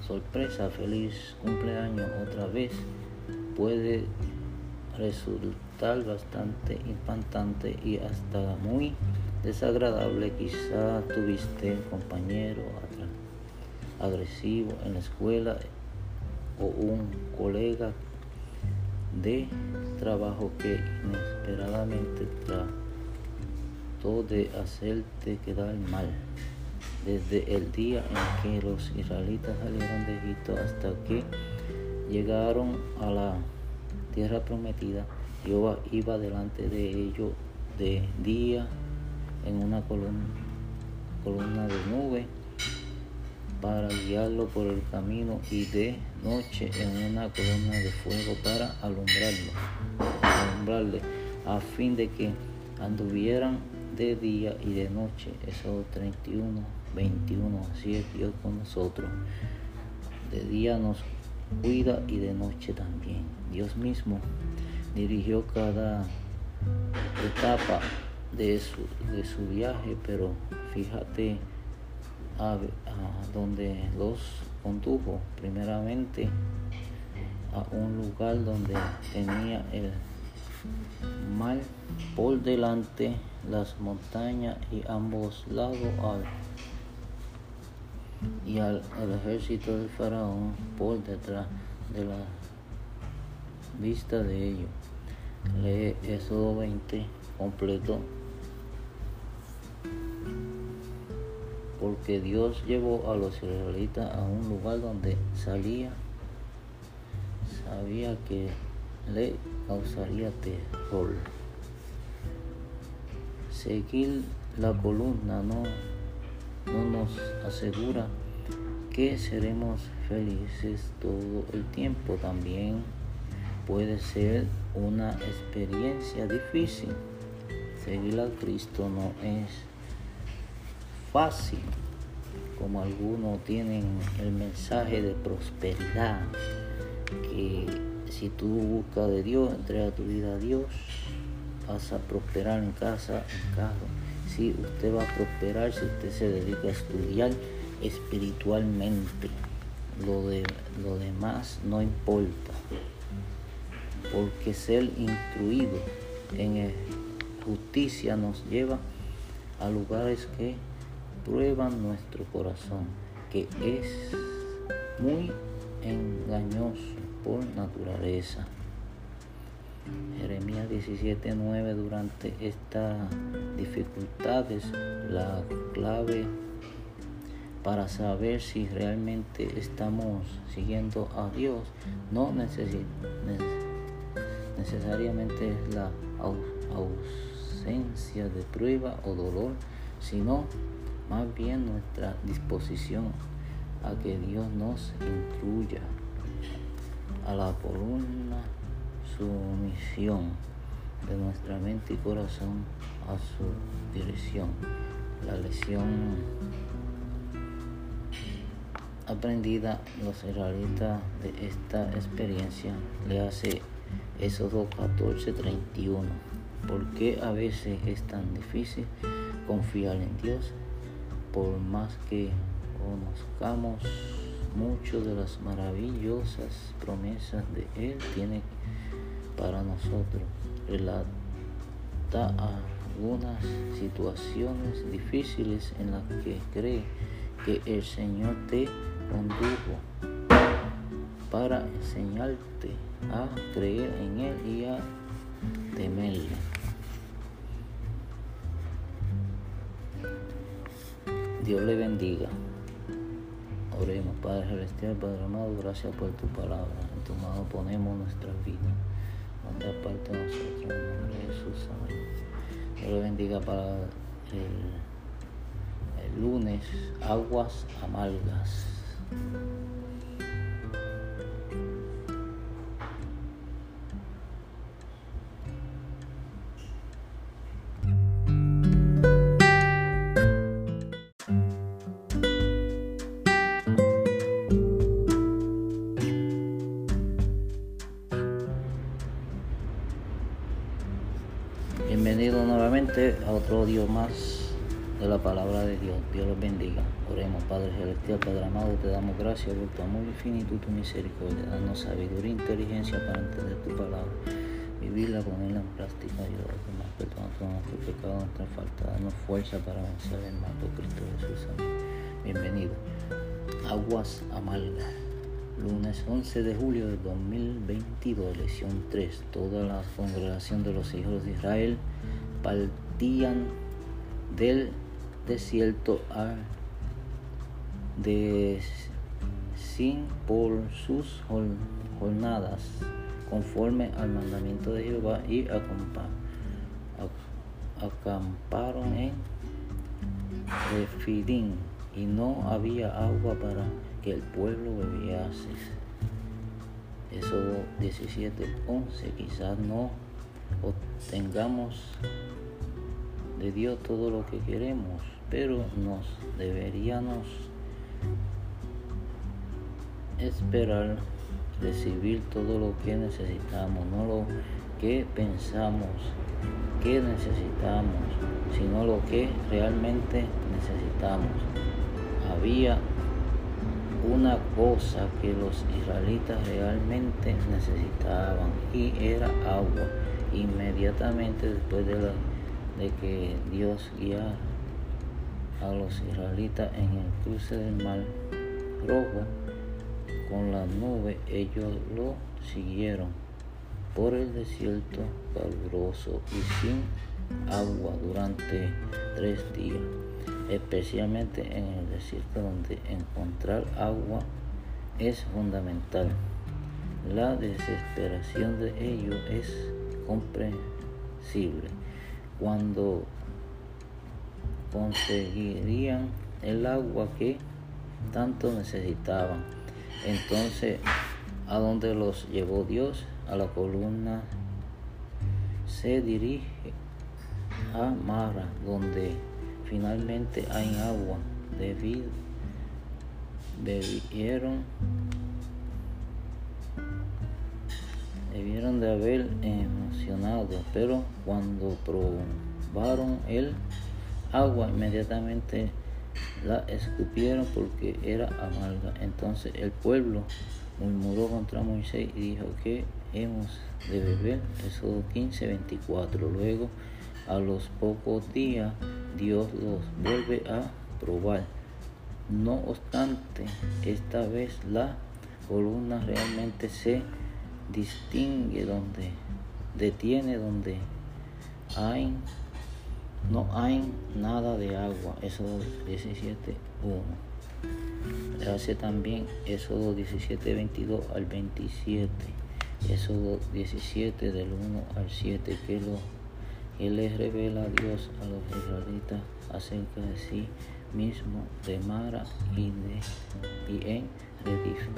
sorpresa, 0.07 0.69
feliz 0.69 1.35
cumpleaños 1.41 2.09
otra 2.27 2.47
vez. 2.47 2.71
Puede 3.55 4.05
resultar 4.97 6.03
bastante 6.03 6.73
impactante 6.85 7.77
y 7.83 7.97
hasta 7.97 8.55
muy 8.61 8.93
desagradable. 9.43 10.31
Quizá 10.31 11.01
tuviste 11.13 11.73
un 11.73 11.81
compañero 11.83 12.63
agresivo 13.99 14.73
en 14.85 14.93
la 14.93 14.99
escuela 14.99 15.57
o 16.59 16.65
un 16.65 17.07
colega 17.37 17.91
de 19.21 19.47
trabajo 19.99 20.51
que 20.57 20.79
inesperadamente 21.05 22.27
trató 22.45 24.23
de 24.23 24.49
hacerte 24.61 25.37
quedar 25.45 25.75
mal. 25.89 26.07
Desde 27.05 27.53
el 27.53 27.71
día 27.73 28.01
en 28.09 28.61
que 28.61 28.65
los 28.65 28.91
israelitas 28.95 29.57
salieron 29.59 30.05
de 30.05 30.17
Egipto 30.19 30.55
hasta 30.55 30.93
que 31.03 31.23
llegaron 32.09 32.77
a 33.01 33.09
la 33.09 33.35
tierra 34.15 34.39
prometida, 34.39 35.05
Jehová 35.43 35.79
iba 35.91 36.17
delante 36.17 36.69
de 36.69 36.89
ellos 36.91 37.33
de 37.77 38.07
día 38.23 38.67
en 39.45 39.63
una 39.63 39.81
columna, 39.81 41.67
de 41.67 41.91
nube 41.91 42.25
para 43.61 43.87
guiarlo 43.87 44.47
por 44.47 44.67
el 44.67 44.81
camino 44.91 45.39
y 45.51 45.65
de 45.65 45.97
noche 46.23 46.69
en 46.79 47.11
una 47.11 47.29
columna 47.29 47.77
de 47.77 47.91
fuego 47.91 48.33
para 48.43 48.75
alumbrarlo, 48.81 49.51
alumbrarle, 50.21 51.01
a 51.45 51.59
fin 51.59 51.95
de 51.95 52.09
que 52.09 52.31
anduvieran 52.79 53.59
de 53.97 54.15
día 54.15 54.55
y 54.63 54.73
de 54.73 54.89
noche. 54.89 55.31
Eso 55.47 55.83
31, 55.93 56.61
21, 56.95 57.61
así 57.71 57.95
es 57.95 58.13
Dios 58.13 58.33
con 58.41 58.59
nosotros. 58.59 59.09
De 60.31 60.43
día 60.43 60.77
nos 60.77 60.97
cuida 61.61 62.01
y 62.07 62.17
de 62.17 62.33
noche 62.33 62.73
también. 62.73 63.23
Dios 63.51 63.75
mismo 63.75 64.19
dirigió 64.95 65.45
cada 65.47 66.05
etapa 67.37 67.79
de 68.35 68.59
su, 68.59 68.87
de 69.11 69.25
su 69.25 69.47
viaje, 69.47 69.95
pero 70.05 70.31
fíjate, 70.73 71.37
a, 72.39 72.57
donde 73.33 73.89
los 73.97 74.19
condujo 74.61 75.19
primeramente 75.39 76.29
a 77.53 77.75
un 77.75 77.97
lugar 77.97 78.43
donde 78.43 78.73
tenía 79.11 79.63
el 79.71 79.91
mar 81.37 81.57
por 82.15 82.41
delante, 82.41 83.15
las 83.49 83.79
montañas 83.79 84.57
y 84.71 84.81
ambos 84.87 85.45
lados 85.49 85.77
al, 86.01 86.23
y 88.45 88.59
al 88.59 88.81
ejército 89.21 89.77
del 89.77 89.89
faraón 89.89 90.53
por 90.77 91.03
detrás 91.03 91.47
de 91.93 92.05
la 92.05 92.17
vista 93.79 94.21
de 94.23 94.49
ellos. 94.49 94.69
Lee 95.61 95.95
Éxodo 96.03 96.57
20 96.57 97.05
completo 97.37 97.99
porque 101.83 102.21
Dios 102.21 102.63
llevó 102.65 103.11
a 103.11 103.15
los 103.17 103.35
israelitas 103.35 104.15
a 104.15 104.21
un 104.21 104.47
lugar 104.47 104.79
donde 104.79 105.17
salía, 105.35 105.91
sabía 107.65 108.15
que 108.25 108.47
le 109.13 109.35
causaría 109.67 110.31
terror. 110.31 111.13
Seguir 113.51 114.23
la 114.57 114.71
columna 114.71 115.43
no, 115.43 115.63
no 116.65 116.83
nos 116.85 117.17
asegura 117.45 118.07
que 118.91 119.17
seremos 119.17 119.81
felices 120.07 120.91
todo 121.01 121.45
el 121.53 121.63
tiempo. 121.65 122.15
También 122.21 122.83
puede 123.65 123.99
ser 123.99 124.45
una 124.75 125.13
experiencia 125.13 126.27
difícil. 126.27 126.89
Seguir 127.83 128.19
a 128.19 128.29
Cristo 128.39 128.87
no 128.89 129.11
es 129.27 129.49
fácil, 131.11 131.59
como 132.57 132.81
algunos 132.81 133.43
tienen 133.43 133.83
el 134.19 134.31
mensaje 134.31 135.01
de 135.01 135.13
prosperidad, 135.13 136.21
que 137.23 137.65
si 138.09 138.29
tú 138.29 138.47
buscas 138.47 139.09
de 139.09 139.23
Dios, 139.23 139.53
entrega 139.53 139.91
tu 139.91 140.03
vida 140.03 140.33
a 140.33 140.37
Dios, 140.37 140.65
vas 141.67 141.91
a 141.91 141.97
prosperar 141.97 142.63
en 142.63 142.71
casa, 142.71 143.25
en 143.27 143.55
carro. 143.55 143.92
Si 144.35 144.49
usted 144.51 144.95
va 144.95 145.03
a 145.03 145.15
prosperar, 145.15 145.73
si 145.73 145.85
usted 145.85 146.11
se 146.11 146.29
dedica 146.29 146.67
a 146.67 146.71
estudiar 146.71 147.31
espiritualmente, 147.81 149.29
lo, 150.05 150.27
de, 150.27 150.43
lo 150.83 150.97
demás 150.97 151.59
no 151.63 151.81
importa, 151.81 152.51
porque 154.11 154.53
ser 154.53 154.83
instruido 154.97 155.79
en 156.35 156.73
justicia 157.45 158.15
nos 158.15 158.43
lleva 158.49 158.79
a 159.59 159.69
lugares 159.69 160.27
que 160.37 160.55
prueban 161.25 161.83
nuestro 161.83 162.23
corazón, 162.25 162.87
que 163.31 163.47
es 163.63 163.87
muy 164.99 165.31
engañoso 165.83 166.81
por 167.23 167.45
naturaleza. 167.55 168.47
Jeremías 170.17 170.69
17:9 170.69 171.73
durante 171.75 172.33
estas 172.39 172.97
dificultades 173.57 174.65
la 175.09 175.43
clave 175.73 176.25
para 177.63 177.87
saber 177.87 178.41
si 178.41 178.67
realmente 178.67 179.57
estamos 179.57 180.23
siguiendo 180.53 181.09
a 181.15 181.29
Dios 181.29 181.61
no 182.11 182.33
necesariamente 184.57 185.51
es 185.51 185.73
la 185.73 185.89
ausencia 186.75 188.27
de 188.27 188.41
prueba 188.43 188.99
o 189.05 189.15
dolor, 189.15 189.53
sino 189.99 190.45
más 191.09 191.33
bien 191.35 191.65
nuestra 191.65 192.15
disposición 192.25 193.11
a 193.83 193.93
que 194.01 194.17
Dios 194.17 194.49
nos 194.51 194.93
incluya. 194.99 195.81
A 197.25 197.33
la 197.33 197.53
columna 197.61 198.41
sumisión 199.17 200.31
de 201.07 201.15
nuestra 201.15 201.57
mente 201.57 201.93
y 201.93 201.97
corazón 201.97 202.63
a 203.07 203.17
su 203.17 203.97
dirección. 203.97 204.49
La 205.25 205.35
lección 205.37 206.15
aprendida 209.07 209.79
los 210.03 210.23
israelitas 210.23 211.01
de 211.21 211.47
esta 211.47 211.89
experiencia 211.91 212.73
le 213.07 213.19
hace 213.21 213.61
Éxodo 214.19 214.67
14, 214.77 215.33
31. 215.33 216.07
¿Por 216.67 216.85
qué 216.93 217.19
a 217.21 217.31
veces 217.31 217.79
es 217.85 218.03
tan 218.03 218.33
difícil 218.33 218.85
confiar 219.47 219.97
en 219.97 220.17
Dios? 220.21 220.53
por 221.33 221.57
más 221.57 221.97
que 222.09 222.29
conozcamos 222.77 223.81
mucho 224.55 225.01
de 225.01 225.15
las 225.15 225.41
maravillosas 225.41 226.73
promesas 226.79 227.43
de 227.55 227.67
Él, 227.75 227.97
tiene 228.13 228.41
para 229.37 229.61
nosotros 229.63 230.21
relata 230.67 232.33
algunas 232.95 233.43
situaciones 233.79 234.89
difíciles 234.91 235.73
en 235.79 235.91
las 235.91 236.03
que 236.23 236.37
cree 236.53 236.83
que 237.45 237.61
el 237.65 237.83
Señor 237.83 238.35
te 238.49 238.67
condujo 239.11 239.77
para 241.31 241.65
enseñarte 241.65 242.71
a 243.11 243.27
creer 243.53 243.91
en 243.99 244.19
Él 244.19 244.47
y 244.47 244.65
a 244.65 244.77
temerle. 245.75 246.37
Dios 251.43 251.61
le 251.63 251.75
bendiga. 251.75 252.29
Oremos, 253.81 254.15
Padre 254.21 254.47
Celestial, 254.47 254.95
Padre 254.95 255.25
amado, 255.25 255.57
gracias 255.61 255.93
por 255.95 256.09
tu 256.11 256.27
palabra. 256.27 256.67
En 256.95 257.03
tu 257.03 257.13
mano 257.15 257.43
ponemos 257.51 257.97
nuestra 257.97 258.31
vida. 258.45 258.92
Manda 259.43 259.83
parte 259.83 260.11
de 260.11 260.25
nosotros, 260.25 260.63
en 260.63 260.71
el 260.71 260.99
nombre 260.99 261.17
de 261.17 261.25
Jesús. 261.27 261.69
Amén. 261.69 262.03
Dios 262.75 262.91
le 262.91 262.99
bendiga 262.99 263.39
para 263.39 263.75
el 266.01 266.21
lunes, 266.21 266.61
aguas 267.01 267.65
amargas. 267.83 268.65
A 292.93 293.31
otro 293.31 293.65
día 293.65 293.83
más 293.87 294.53
de 294.99 295.07
la 295.07 295.17
palabra 295.17 295.61
de 295.61 295.79
Dios. 295.79 295.97
Dios 296.13 296.27
los 296.27 296.39
bendiga. 296.39 296.83
Oremos, 297.11 297.41
Padre 297.45 297.71
Celestial, 297.71 298.19
Padre 298.19 298.45
amado, 298.45 298.69
te 298.83 298.89
damos 298.89 299.17
gracias 299.17 299.55
por 299.55 299.67
tu 299.69 299.81
amor 299.81 300.03
infinito 300.03 300.53
tu 300.63 300.69
misericordia. 300.69 301.43
Danos 301.49 301.79
sabiduría 301.79 302.29
e 302.29 302.33
inteligencia 302.35 303.03
para 303.07 303.19
entender 303.19 303.57
tu 303.63 303.75
palabra, 303.75 304.11
vivirla, 304.79 305.21
ponerla 305.21 305.61
en 305.61 305.67
práctica, 305.75 306.13
ayudarte 306.21 306.69
más, 306.77 306.87
perdonar 306.99 307.31
todos 307.39 307.51
nuestros 307.51 307.79
pecados, 307.81 308.23
nuestra 308.25 308.45
falta, 308.55 308.91
darnos 308.91 309.13
fuerza 309.25 309.57
para 309.57 309.81
vencer 309.81 310.19
el 310.25 310.35
mal 310.35 310.51
por 310.61 310.69
Cristo 310.77 311.01
Jesús. 311.17 311.67
Bienvenido. 312.23 312.73
Aguas 313.67 314.21
amargas. 314.31 314.93
Lunes 315.57 316.03
11 316.07 316.43
de 316.43 316.55
julio 316.55 316.85
de 316.85 316.97
2022, 316.97 318.37
lección 318.37 318.83
3. 318.91 319.23
Toda 319.31 319.63
la 319.63 319.81
congregación 319.97 320.63
de 320.63 320.73
los 320.73 320.93
hijos 320.93 321.25
de 321.25 321.31
Israel 321.31 321.77
partían 323.03 323.47
del 324.37 324.71
desierto 325.27 325.99
a 326.09 326.35
de 328.01 328.61
sin 329.55 330.05
por 330.25 330.61
sus 330.71 331.21
jornadas, 331.99 332.61
conforme 333.29 333.91
al 333.97 334.09
mandamiento 334.09 334.73
de 334.73 334.83
Jehová, 334.85 335.19
y 335.27 335.47
acamparon 337.81 338.93
en 338.93 339.11
Refidim, 340.71 341.51
y 341.95 342.05
no 342.05 342.47
había 342.49 342.87
agua 343.05 343.35
para 343.35 343.65
que 344.01 344.13
el 344.13 344.21
pueblo 344.21 344.77
bebiese. 344.77 345.49
Eso 347.11 347.35
17, 347.79 348.55
11, 348.67 349.11
quizás 349.17 349.59
no 349.59 349.91
obtengamos 350.61 351.81
de 353.43 353.51
Dios 353.51 353.77
todo 353.83 354.09
lo 354.09 354.25
que 354.25 354.39
queremos, 354.39 355.01
pero 355.29 355.65
nos 355.75 356.05
deberíamos 356.37 357.27
esperar 360.17 360.95
recibir 361.61 362.21
todo 362.31 362.57
lo 362.57 362.73
que 362.85 362.95
necesitamos, 362.95 363.85
no 363.87 364.05
lo 364.05 364.25
que 364.79 365.05
pensamos 365.13 365.89
que 366.81 367.01
necesitamos, 367.01 368.01
sino 368.57 368.85
lo 368.85 368.99
que 369.09 369.29
realmente 369.49 370.23
necesitamos. 370.55 371.31
Había 372.31 372.77
una 374.09 374.37
cosa 374.55 375.07
que 375.21 375.33
los 375.33 375.65
israelitas 375.81 376.47
realmente 376.47 377.35
necesitaban 377.51 378.51
y 378.73 378.93
era 378.99 379.27
agua. 379.45 379.87
Inmediatamente 380.33 381.53
después 381.53 381.85
de, 381.85 382.11
de 382.83 382.89
que 383.01 383.35
Dios 383.51 383.89
guiara 383.97 384.35
a 385.61 385.71
los 385.71 386.01
israelitas 386.11 386.71
en 386.75 386.89
el 386.97 387.05
cruce 387.23 387.55
del 387.55 387.83
mar 387.83 388.03
rojo 388.85 389.25
con 390.29 390.51
la 390.51 390.65
nube, 390.65 391.17
ellos 391.27 391.73
lo 391.95 392.15
siguieron 392.53 393.07
por 393.95 394.13
el 394.13 394.33
desierto 394.33 394.99
caluroso 395.33 396.21
y 396.31 396.41
sin 396.61 396.83
agua 397.49 397.93
durante 398.03 398.69
tres 399.15 399.41
días 399.53 399.79
especialmente 400.49 401.41
en 401.41 401.65
el 401.65 401.89
desierto 401.89 402.41
donde 402.41 402.79
encontrar 402.89 403.65
agua 403.77 404.19
es 404.99 405.23
fundamental. 405.33 406.09
La 407.13 407.35
desesperación 407.35 408.59
de 408.59 408.93
ellos 408.93 409.17
es 409.29 409.69
comprensible. 410.07 411.69
Cuando 412.43 413.05
conseguirían 414.73 416.09
el 416.41 416.65
agua 416.65 417.07
que 417.17 417.37
tanto 418.11 418.51
necesitaban, 418.51 419.45
entonces 420.05 420.81
a 421.47 421.57
donde 421.57 421.95
los 421.95 422.27
llevó 422.27 422.65
Dios, 422.65 423.05
a 423.29 423.37
la 423.37 423.47
columna, 423.47 424.23
se 425.67 426.01
dirige 426.01 426.73
a 427.73 427.91
Mara, 427.91 428.49
donde 428.65 429.13
finalmente 429.63 430.45
hay 430.51 430.75
agua. 430.81 431.19
Debido, 431.57 432.09
debieron, 433.63 434.63
debieron 438.33 438.79
de 438.79 438.91
haber 438.91 439.29
emocionado, 439.41 440.47
pero 440.73 441.03
cuando 441.25 441.77
probaron 441.85 443.19
el 443.27 443.53
agua 444.31 444.67
inmediatamente 444.69 445.69
la 446.45 446.59
escupieron 446.67 447.45
porque 447.53 447.97
era 448.03 448.27
amarga. 448.27 448.93
Entonces 449.01 449.53
el 449.55 449.71
pueblo 449.71 450.23
murmuró 450.79 451.27
contra 451.27 451.61
Moisés 451.61 452.09
y 452.15 452.19
dijo 452.19 452.45
que 452.63 452.85
hemos 453.13 453.47
de 453.89 453.99
beber. 453.99 454.39
Éxodo 454.65 455.03
15, 455.13 455.47
24. 455.47 456.29
Luego 456.29 456.69
a 457.27 457.37
los 457.37 457.69
pocos 457.79 458.31
días 458.33 458.73
Dios 459.17 459.47
los 459.53 459.81
vuelve 460.01 460.43
a 460.49 460.71
probar. 460.99 461.43
No 462.29 462.55
obstante, 462.55 463.45
esta 463.85 464.25
vez 464.25 464.57
la 464.69 464.95
columna 465.47 465.99
realmente 466.05 466.69
se 466.69 467.01
distingue 467.73 468.65
donde 468.65 469.11
detiene 469.77 470.37
donde 470.37 470.77
hay 471.75 472.13
no 473.31 473.47
hay 473.53 473.81
nada 474.15 474.57
de 474.57 474.75
agua. 474.75 475.15
Eso 475.21 475.43
17.1. 475.87 477.01
Hace 478.53 478.75
también 478.75 479.25
Éxodo 479.45 479.93
17, 479.93 480.53
22 480.53 481.09
al 481.15 481.25
27. 481.25 482.09
Éxodo 482.89 483.39
17 483.53 484.31
del 484.33 484.51
1 484.51 484.83
al 484.97 485.09
7 485.09 485.57
que 485.65 485.79
lo 485.79 485.99
él 486.79 486.95
les 486.95 487.17
revela 487.17 487.61
a 487.61 487.67
Dios 487.67 488.09
a 488.21 488.25
los 488.25 488.41
israelitas 488.49 489.21
acerca 489.53 490.01
de 490.01 490.17
sí 490.17 490.47
mismo, 490.93 491.45
de 491.65 491.79
Mara 491.79 492.25
y, 492.57 492.71
de, 492.71 492.99
y 493.69 493.89
en 493.89 494.09
Redif. 494.43 494.89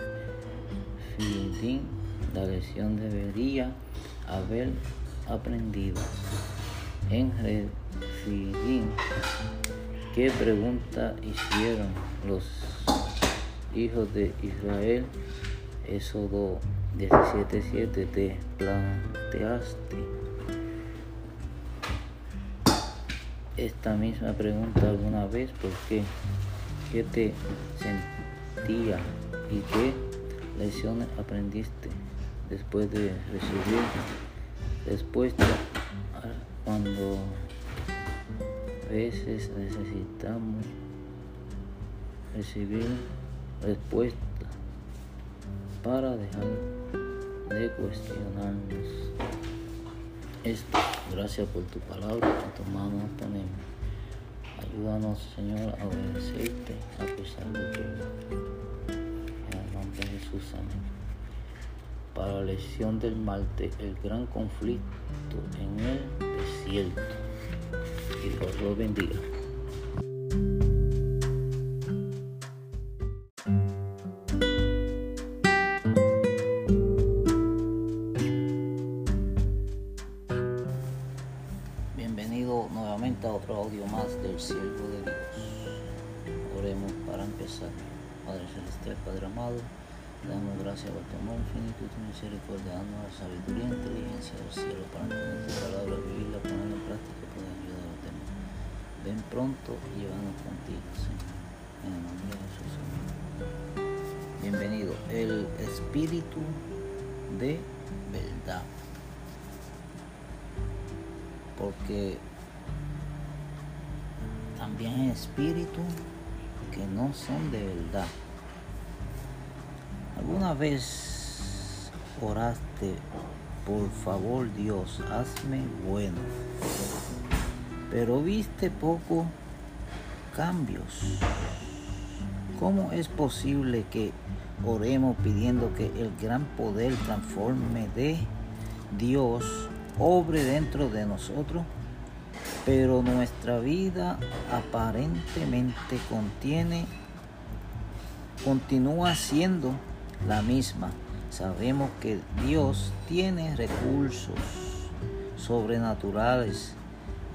La 2.33 2.45
lección 2.45 2.97
debería 2.97 3.71
haber 4.27 4.69
aprendido. 5.27 6.01
En 7.09 7.31
Refidim, 7.37 8.85
¿qué 10.13 10.31
pregunta 10.31 11.15
hicieron 11.21 11.87
los 12.27 12.43
hijos 13.75 14.13
de 14.13 14.33
Israel? 14.41 15.05
Éxodo 15.87 16.59
17:7 16.97 18.05
te 18.07 18.37
planteaste 18.57 19.97
esta 23.57 23.95
misma 23.95 24.33
pregunta 24.33 24.89
alguna 24.89 25.27
vez, 25.27 25.49
¿por 25.51 25.71
qué? 25.87 26.03
¿Qué 26.91 27.03
te 27.03 27.33
sentía 27.77 28.99
y 29.51 29.59
qué 29.71 29.93
lecciones 30.57 31.07
aprendiste 31.19 31.89
después 32.49 32.89
de 32.91 33.11
recibir 33.31 33.81
respuesta 34.85 35.45
cuando 36.63 37.19
veces 38.89 39.49
necesitamos 39.57 40.65
recibir 42.35 42.87
respuesta 43.61 44.17
para 45.83 46.15
dejar 46.15 46.45
de 47.49 47.69
cuestionarnos 47.71 48.87
esto. 50.43 50.79
Gracias 51.11 51.47
por 51.49 51.63
tu 51.63 51.79
palabra 51.79 52.37
que 52.39 52.63
tomamos, 52.63 53.09
ponemos. 53.19 53.49
Ayúdanos, 54.59 55.33
Señor, 55.35 55.75
a 55.79 55.85
obedecerte 55.85 56.75
a 56.99 57.05
pesar 57.15 57.45
de 57.51 57.71
todo. 57.71 58.05
En 58.89 59.57
el 59.57 59.73
nombre 59.73 59.99
de 59.99 60.07
Jesús, 60.07 60.53
amén. 60.53 60.94
Para 62.15 62.31
la 62.35 62.43
lesión 62.43 62.97
del 62.97 63.17
malte, 63.17 63.69
el 63.77 63.93
gran 64.01 64.25
conflicto 64.27 65.35
en 65.59 65.79
el 65.81 65.99
desierto. 66.37 67.01
Y 68.23 68.29
Dios 68.29 68.61
los 68.61 68.77
bendiga. 68.77 69.19
Bienvenido 81.97 82.69
nuevamente 82.71 83.27
a 83.27 83.33
otro 83.33 83.55
audio 83.55 83.85
más 83.87 84.07
del 84.23 84.39
siervo 84.39 84.87
de 84.87 85.01
Dios. 85.01 85.17
Oremos 86.57 86.93
para 87.05 87.25
empezar. 87.25 87.69
Padre 88.25 88.47
Celestial, 88.55 88.95
Padre 89.05 89.25
amado, 89.25 89.57
damos 90.27 90.57
gracias 90.59 90.91
por 90.91 91.03
tu 91.09 91.15
amor 91.17 91.37
infinito 91.39 91.79
y 91.85 91.89
tu 91.93 91.99
misericordia, 92.05 92.79
dando 92.79 92.95
la 93.05 93.11
sabiduría 93.13 93.65
e 93.65 93.75
inteligencia 93.77 94.33
del 94.39 94.51
cielo 94.51 94.83
para 94.91 95.05
entender 95.05 95.47
tu 95.47 95.53
palabra, 95.61 95.93
vivirla, 95.95 96.37
ponerla 96.39 96.75
en 96.75 96.85
práctica 96.85 97.19
y 97.21 97.29
poder 97.33 97.51
ayudar 97.55 97.81
a 97.81 97.89
los 97.89 98.01
demás. 98.05 98.29
Ven 99.05 99.19
pronto 99.29 99.71
y 99.75 100.05
llévanos 100.05 100.35
contigo, 100.41 100.85
Señor. 100.97 101.31
En 101.85 101.91
el 101.93 102.01
nombre 102.05 102.27
de 102.29 102.47
Jesús. 102.55 102.73
Amén. 102.81 103.05
Bienvenido. 104.41 104.93
El 105.09 105.47
espíritu 105.59 106.41
de 107.39 107.59
verdad 108.11 108.63
porque 111.57 112.17
también 114.57 114.93
hay 114.93 115.09
espíritus 115.09 115.85
que 116.71 116.85
no 116.87 117.13
son 117.13 117.51
de 117.51 117.63
verdad. 117.63 118.07
¿Alguna 120.17 120.53
vez 120.53 121.91
oraste, 122.21 122.95
por 123.65 123.89
favor 123.89 124.51
Dios, 124.55 125.01
hazme 125.11 125.61
bueno? 125.87 126.17
Pero 127.91 128.21
viste 128.21 128.69
poco 128.69 129.25
cambios. 130.35 131.19
¿Cómo 132.59 132.91
es 132.91 133.07
posible 133.07 133.85
que 133.91 134.11
oremos 134.65 135.17
pidiendo 135.23 135.73
que 135.75 135.87
el 135.87 136.11
gran 136.21 136.45
poder 136.57 136.95
transforme 136.95 137.89
de 137.95 138.17
Dios 138.97 139.69
obre 139.99 140.43
dentro 140.43 140.89
de 140.89 141.05
nosotros, 141.05 141.63
pero 142.65 143.01
nuestra 143.01 143.59
vida 143.59 144.17
aparentemente 144.51 145.97
contiene, 146.09 146.85
continúa 148.43 149.15
siendo 149.15 149.73
la 150.27 150.41
misma. 150.41 150.91
Sabemos 151.29 151.89
que 152.01 152.19
Dios 152.45 152.91
tiene 153.07 153.55
recursos 153.55 154.39
sobrenaturales 155.37 156.73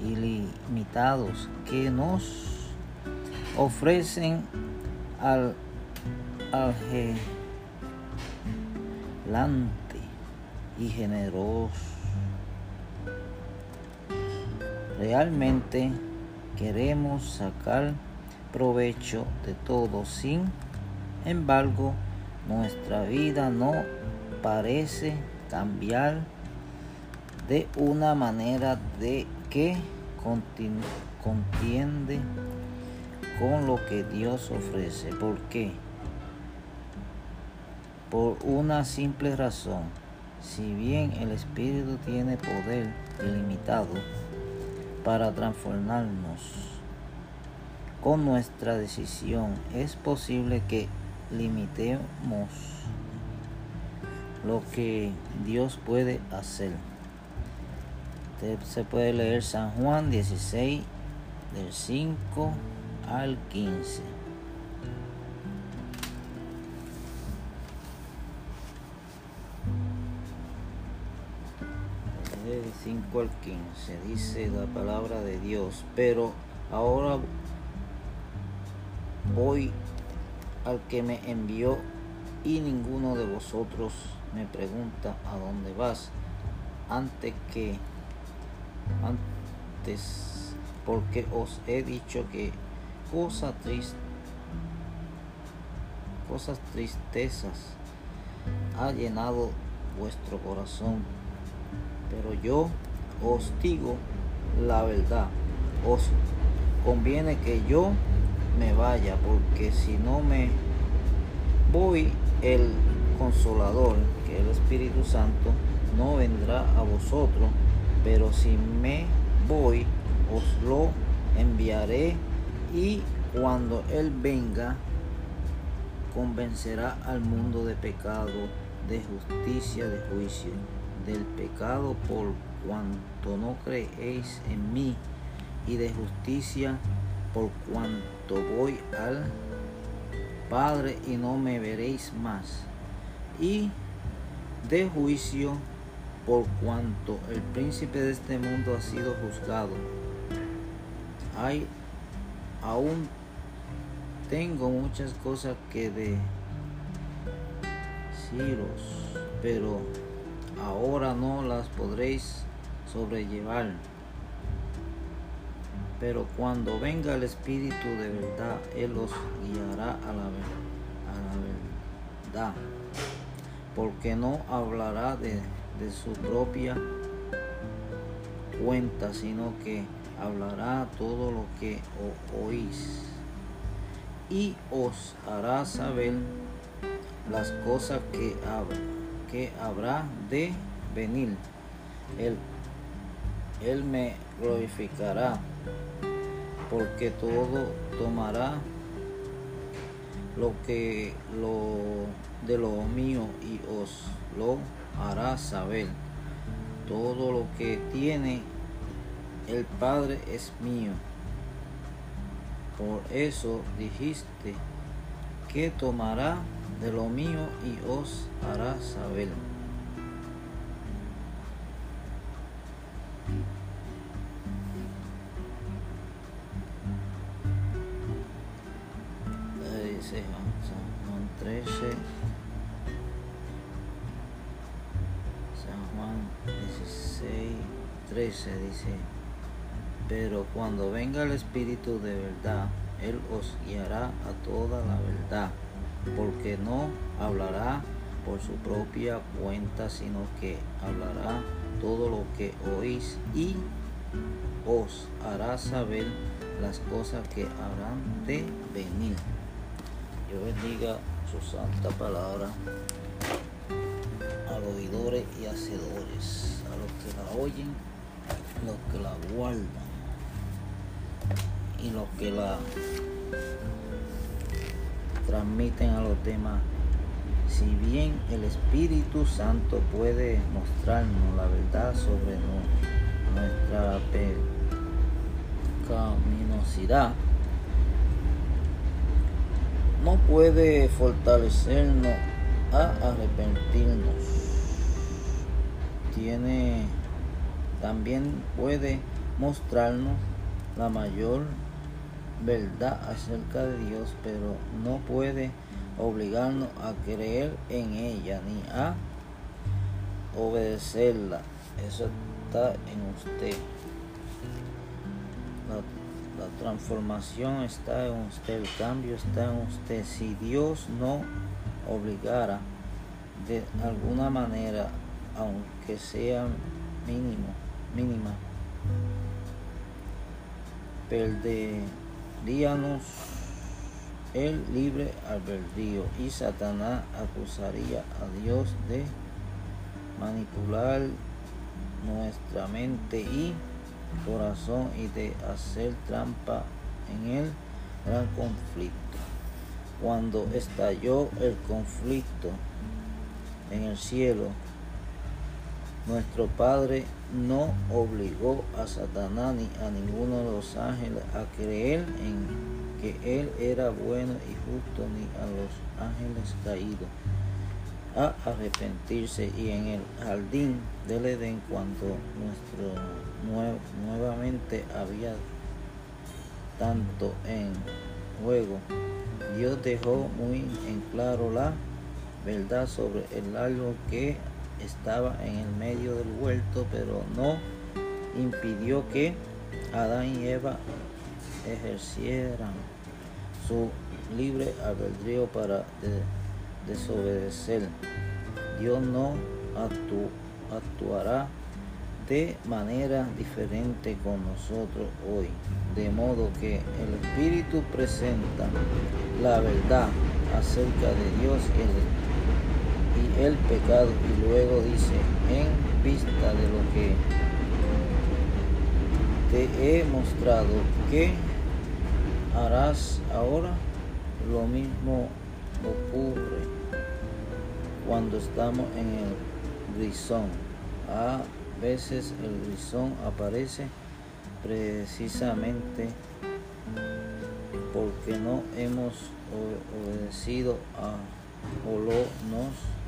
ilimitados 0.01 1.47
que 1.69 1.91
nos 1.91 2.69
ofrecen 3.57 4.43
al 5.19 5.55
algelante 6.51 7.19
y 10.79 10.89
generoso 10.89 11.91
realmente 15.01 15.91
queremos 16.59 17.31
sacar 17.31 17.93
provecho 18.53 19.25
de 19.47 19.55
todo. 19.55 20.05
Sin 20.05 20.43
embargo, 21.25 21.93
nuestra 22.47 23.03
vida 23.03 23.49
no 23.49 23.73
parece 24.41 25.15
cambiar 25.49 26.21
de 27.47 27.67
una 27.77 28.15
manera 28.15 28.79
de 28.99 29.27
que 29.49 29.77
contiende 31.23 32.19
con 33.39 33.67
lo 33.67 33.77
que 33.87 34.03
Dios 34.03 34.51
ofrece. 34.51 35.09
¿Por 35.09 35.37
qué? 35.49 35.71
Por 38.09 38.37
una 38.43 38.85
simple 38.85 39.35
razón. 39.35 39.83
Si 40.41 40.73
bien 40.73 41.11
el 41.13 41.31
Espíritu 41.31 41.97
tiene 41.97 42.37
poder 42.37 42.91
ilimitado, 43.23 43.89
para 45.03 45.31
transformarnos. 45.31 46.41
Con 48.03 48.25
nuestra 48.25 48.77
decisión 48.77 49.53
es 49.75 49.95
posible 49.95 50.63
que 50.67 50.87
limitemos 51.31 52.49
lo 54.45 54.61
que 54.73 55.11
Dios 55.45 55.79
puede 55.85 56.19
hacer. 56.31 56.71
se 58.65 58.83
puede 58.83 59.13
leer 59.13 59.43
San 59.43 59.71
Juan 59.71 60.09
16 60.09 60.81
del 61.53 61.71
5 61.71 62.53
al 63.07 63.37
15. 63.49 64.01
del 72.45 72.73
5 72.83 73.19
al 73.19 73.29
15 73.29 73.99
dice 74.07 74.49
la 74.49 74.65
palabra 74.65 75.21
de 75.21 75.39
Dios, 75.39 75.85
pero 75.95 76.33
ahora 76.71 77.17
voy 79.35 79.71
al 80.65 80.79
que 80.87 81.03
me 81.03 81.19
envió 81.29 81.77
y 82.43 82.59
ninguno 82.59 83.15
de 83.15 83.25
vosotros 83.25 83.93
me 84.35 84.45
pregunta 84.45 85.15
a 85.25 85.37
dónde 85.37 85.73
vas 85.73 86.09
antes 86.89 87.33
que 87.53 87.77
antes 89.03 90.55
porque 90.85 91.25
os 91.33 91.59
he 91.67 91.83
dicho 91.83 92.25
que 92.31 92.51
cosas 93.11 93.53
tristes 93.61 93.95
cosas 96.29 96.59
tristezas 96.71 97.75
ha 98.79 98.91
llenado 98.91 99.49
vuestro 99.99 100.37
corazón 100.39 101.03
pero 102.09 102.33
yo 102.41 102.69
os 103.23 103.51
digo 103.61 103.95
la 104.59 104.83
verdad. 104.83 105.27
Os 105.87 106.09
conviene 106.85 107.37
que 107.37 107.61
yo 107.67 107.91
me 108.59 108.73
vaya, 108.73 109.15
porque 109.17 109.71
si 109.71 109.97
no 109.97 110.21
me 110.21 110.49
voy, 111.71 112.11
el 112.41 112.73
consolador, 113.17 113.95
que 114.25 114.35
es 114.35 114.41
el 114.41 114.49
Espíritu 114.49 115.03
Santo, 115.03 115.51
no 115.97 116.15
vendrá 116.15 116.65
a 116.77 116.81
vosotros, 116.81 117.49
pero 118.03 118.33
si 118.33 118.57
me 118.81 119.05
voy, 119.47 119.85
os 120.33 120.43
lo 120.63 120.89
enviaré 121.37 122.15
y 122.73 123.01
cuando 123.33 123.83
Él 123.91 124.11
venga, 124.11 124.75
convencerá 126.13 126.97
al 127.05 127.21
mundo 127.21 127.65
de 127.65 127.75
pecado, 127.75 128.31
de 128.89 129.01
justicia, 129.01 129.87
de 129.87 129.99
juicio 130.09 130.51
del 131.05 131.23
pecado 131.23 131.95
por 132.07 132.33
cuanto 132.67 133.37
no 133.37 133.55
creéis 133.63 134.41
en 134.49 134.73
mí 134.73 134.95
y 135.67 135.77
de 135.77 135.91
justicia 135.91 136.77
por 137.33 137.49
cuanto 137.71 138.20
voy 138.35 138.79
al 138.97 139.25
Padre 140.49 140.97
y 141.07 141.15
no 141.15 141.37
me 141.37 141.59
veréis 141.59 142.11
más 142.13 142.63
y 143.39 143.71
de 144.69 144.87
juicio 144.89 145.53
por 146.25 146.45
cuanto 146.63 147.19
el 147.29 147.41
príncipe 147.41 147.99
de 147.99 148.11
este 148.11 148.37
mundo 148.37 148.75
ha 148.77 148.81
sido 148.81 149.15
juzgado. 149.15 149.71
Hay 151.37 151.65
aún 152.61 153.07
tengo 154.29 154.69
muchas 154.69 155.13
cosas 155.23 155.55
que 155.71 155.89
deciros, 158.29 158.81
pero 159.41 159.81
ahora 160.63 161.13
no 161.13 161.41
las 161.41 161.67
podréis 161.69 162.43
sobrellevar. 162.91 163.73
Pero 166.01 166.25
cuando 166.35 166.79
venga 166.79 167.13
el 167.13 167.21
Espíritu 167.21 167.87
de 167.87 168.09
verdad, 168.09 168.57
Él 168.75 168.97
os 168.97 169.11
guiará 169.45 169.91
a 169.91 170.11
la, 170.11 170.29
verdad. 172.33 172.53
Porque 173.75 174.15
no 174.15 174.41
hablará 174.49 175.15
de, 175.15 175.39
su 175.91 176.11
propia 176.13 176.75
cuenta, 178.65 179.13
sino 179.13 179.53
que 179.63 179.83
hablará 180.19 180.87
todo 180.97 181.31
lo 181.31 181.45
que 181.59 181.79
oís 182.45 183.03
y 184.31 184.55
os 184.71 185.13
hará 185.29 185.65
saber 185.65 186.13
las 187.29 187.51
cosas 187.65 187.99
que, 188.11 188.35
que 189.29 189.51
habrá 189.61 190.05
de 190.29 190.53
venir. 190.95 191.35
Él, 192.17 192.37
él 193.63 193.83
me 193.83 194.15
glorificará, 194.41 195.39
porque 196.71 197.11
todo 197.11 197.65
tomará 197.99 198.53
lo 200.37 200.53
que 200.65 201.13
lo 201.37 202.07
de 202.47 202.57
lo 202.57 202.83
mío 202.83 203.27
y 203.43 203.59
os 203.69 204.05
lo 204.37 204.57
hará 204.97 205.37
saber. 205.37 205.87
Todo 206.87 207.33
lo 207.33 207.45
que 207.57 207.77
tiene 207.91 208.41
el 209.47 209.65
Padre 209.65 210.19
es 210.31 210.53
mío. 210.61 210.93
Por 212.77 213.01
eso 213.13 213.61
dijiste 213.77 214.55
que 215.51 215.71
tomará 215.71 216.37
de 216.79 216.91
lo 216.91 217.09
mío 217.09 217.47
y 217.65 217.77
os 217.87 218.27
hará 218.49 218.81
saber. 218.81 219.27
13 238.51 238.65
dice 238.65 238.87
pero 240.11 240.45
cuando 240.53 240.91
venga 240.91 241.23
el 241.23 241.31
Espíritu 241.31 241.97
de 242.01 242.13
verdad, 242.13 242.67
Él 243.01 243.17
os 243.31 243.55
guiará 243.65 244.07
a 244.07 244.43
toda 244.43 244.79
la 244.85 244.99
verdad, 244.99 245.51
porque 246.17 246.57
no 246.57 246.89
hablará 247.17 247.81
por 248.25 248.41
su 248.41 248.51
propia 248.55 249.21
cuenta, 249.41 249.89
sino 249.89 250.19
que 250.41 250.57
hablará 250.83 251.41
todo 251.79 252.09
lo 252.09 252.25
que 252.37 252.53
oís 252.77 253.17
y 253.33 253.55
os 254.67 255.07
hará 255.25 255.57
saber 255.57 256.07
las 256.61 256.79
cosas 256.79 257.25
que 257.29 257.43
habrán 257.43 258.25
de 258.27 258.43
venir. 258.73 259.15
Yo 260.29 260.43
bendiga 260.43 260.97
su 261.31 261.39
santa 261.39 261.87
palabra 261.97 262.49
a 264.49 264.59
los 264.59 264.75
oidores 264.75 265.23
y 265.41 265.45
hacedores, 265.45 266.61
a 266.69 266.75
los 266.75 266.91
que 266.99 267.15
la 267.17 267.41
oyen, 267.41 267.90
los 268.65 268.75
que 268.91 268.99
la 269.01 269.13
guardan 269.33 269.67
y 271.83 271.89
los 271.91 272.07
que 272.19 272.31
la 272.31 272.57
transmiten 275.27 275.89
a 275.91 276.01
los 276.01 276.23
demás. 276.23 276.61
Si 277.47 277.65
bien 277.65 278.13
el 278.29 278.43
Espíritu 278.43 279.25
Santo 279.25 279.79
puede 279.95 280.39
mostrarnos 280.53 281.35
la 281.35 281.47
verdad 281.47 281.95
sobre 281.95 282.37
nuestra 283.33 283.99
pecaminosidad, 285.87 287.13
no 290.03 290.15
puede 290.27 290.89
fortalecernos 290.89 292.13
a 292.73 292.93
arrepentirnos. 293.01 294.15
Tiene 296.15 296.85
también 297.81 298.43
puede 298.55 298.99
mostrarnos 299.39 300.13
la 300.77 300.89
mayor 300.89 301.43
verdad 302.45 302.99
acerca 303.09 303.63
de 303.63 303.77
Dios, 303.85 304.15
pero 304.23 304.55
no 304.83 304.97
puede 304.97 305.51
obligarnos 305.97 306.69
a 306.81 306.93
creer 307.05 307.55
en 307.69 307.93
ella 307.93 308.41
ni 308.47 308.61
a 308.71 308.95
obedecerla. 310.37 311.41
Eso 311.87 312.09
está 312.45 312.73
en 312.73 313.01
usted. 313.15 313.57
La, 315.69 315.81
transformación 316.59 317.63
está 317.63 318.07
en 318.07 318.13
usted, 318.25 318.61
el 318.61 318.69
cambio 318.77 319.15
está 319.15 319.45
en 319.45 319.67
usted. 319.67 320.03
Si 320.05 320.35
Dios 320.35 320.87
no 320.99 321.21
obligara 321.87 322.59
de 323.47 323.63
alguna 323.83 324.29
manera, 324.29 324.89
aunque 325.37 325.97
sea 325.97 326.47
mínimo, 327.07 327.47
mínima, 327.95 328.31
perderíamos 331.09 333.01
el 334.33 334.63
libre 334.73 335.11
albedrío 335.29 336.05
y 336.19 336.29
Satanás 336.29 337.03
acusaría 337.17 337.99
a 338.21 338.41
Dios 338.41 338.69
de 338.87 339.03
manipular 340.19 341.01
nuestra 342.05 342.67
mente 342.67 343.21
y 343.21 343.53
corazón 344.25 344.89
y 344.97 345.07
de 345.07 345.33
hacer 345.51 345.93
trampa 346.07 346.63
en 347.13 347.31
el 347.31 347.51
gran 348.05 348.25
conflicto. 348.27 348.95
Cuando 350.01 350.47
estalló 350.53 351.29
el 351.39 351.55
conflicto 351.67 352.49
en 353.69 353.83
el 353.83 353.97
cielo, 353.97 354.47
nuestro 356.07 356.47
Padre 356.47 357.05
no 357.33 357.73
obligó 357.93 358.63
a 358.77 358.87
Satanás 358.87 359.55
ni 359.55 359.69
a 359.85 359.89
ninguno 359.89 360.39
de 360.39 360.51
los 360.51 360.75
ángeles 360.75 361.23
a 361.33 361.45
creer 361.55 361.99
en 361.99 362.47
que 363.01 363.39
Él 363.39 363.51
era 363.59 363.89
bueno 363.89 364.33
y 364.33 364.53
justo, 364.65 365.07
ni 365.15 365.25
a 365.39 365.45
los 365.45 365.71
ángeles 365.99 366.55
caídos 366.63 367.09
a 368.15 368.33
arrepentirse. 368.49 369.51
Y 369.57 369.71
en 369.71 369.87
el 369.87 370.01
jardín 370.23 370.79
del 371.07 371.25
Edén 371.25 371.61
cuando 371.69 372.17
nuestro 372.37 373.01
nuevamente 374.05 374.85
había 374.95 375.33
tanto 376.77 377.33
en 377.47 377.73
juego 378.43 378.79
Dios 379.57 379.81
dejó 379.83 380.29
muy 380.37 380.59
en 380.87 381.03
claro 381.11 381.51
la 381.51 381.73
verdad 382.45 382.87
sobre 382.87 383.25
el 383.35 383.55
árbol 383.55 383.95
que 384.09 384.37
estaba 384.85 385.35
en 385.43 385.57
el 385.57 385.75
medio 385.75 386.15
del 386.15 386.27
huerto, 386.39 386.85
pero 386.91 387.23
no 387.35 387.57
impidió 388.39 389.07
que 389.09 389.33
Adán 389.93 390.27
y 390.27 390.47
Eva 390.47 390.77
ejercieran 391.67 392.73
su 393.67 393.89
libre 394.35 394.73
albedrío 394.85 395.45
para 395.47 395.83
desobedecer. 396.87 397.83
Dios 398.79 399.01
no 399.01 399.33
actuará 400.71 401.47
de 402.27 402.55
manera 402.65 403.27
diferente 403.37 404.17
con 404.23 404.39
nosotros 404.45 405.07
hoy, 405.29 405.47
de 405.95 406.09
modo 406.09 406.49
que 406.59 406.75
el 406.77 407.13
Espíritu 407.21 407.81
presenta 407.91 408.67
la 409.41 409.59
verdad 409.59 410.07
acerca 410.57 411.07
de 411.07 411.41
Dios 411.41 411.59
y 411.77 411.81
el 411.81 412.40
y 413.17 413.43
el 413.43 413.55
pecado. 413.55 414.09
Y 414.09 414.47
luego 414.47 414.81
dice, 414.81 415.13
en 415.49 416.03
vista 416.03 416.53
de 416.53 416.67
lo 416.69 416.81
que 416.93 417.15
te 419.51 419.99
he 419.99 420.03
mostrado, 420.05 420.67
que 421.09 421.33
harás 422.55 423.19
ahora? 423.33 423.73
Lo 424.51 424.63
mismo 424.63 425.27
ocurre 425.85 426.63
cuando 428.07 428.37
estamos 428.37 428.85
en 428.97 429.07
el 429.07 429.99
grisón. 429.99 430.45
A 431.09 431.41
veces 431.81 432.33
el 432.43 432.71
grisón 432.71 433.13
aparece 433.25 433.87
precisamente 434.63 436.09
porque 437.93 438.37
no 438.39 438.63
hemos 438.77 439.13
obedecido 439.51 440.77
a 440.97 441.15
o 441.87 441.99
lo 441.99 442.11
nos 442.49 443.00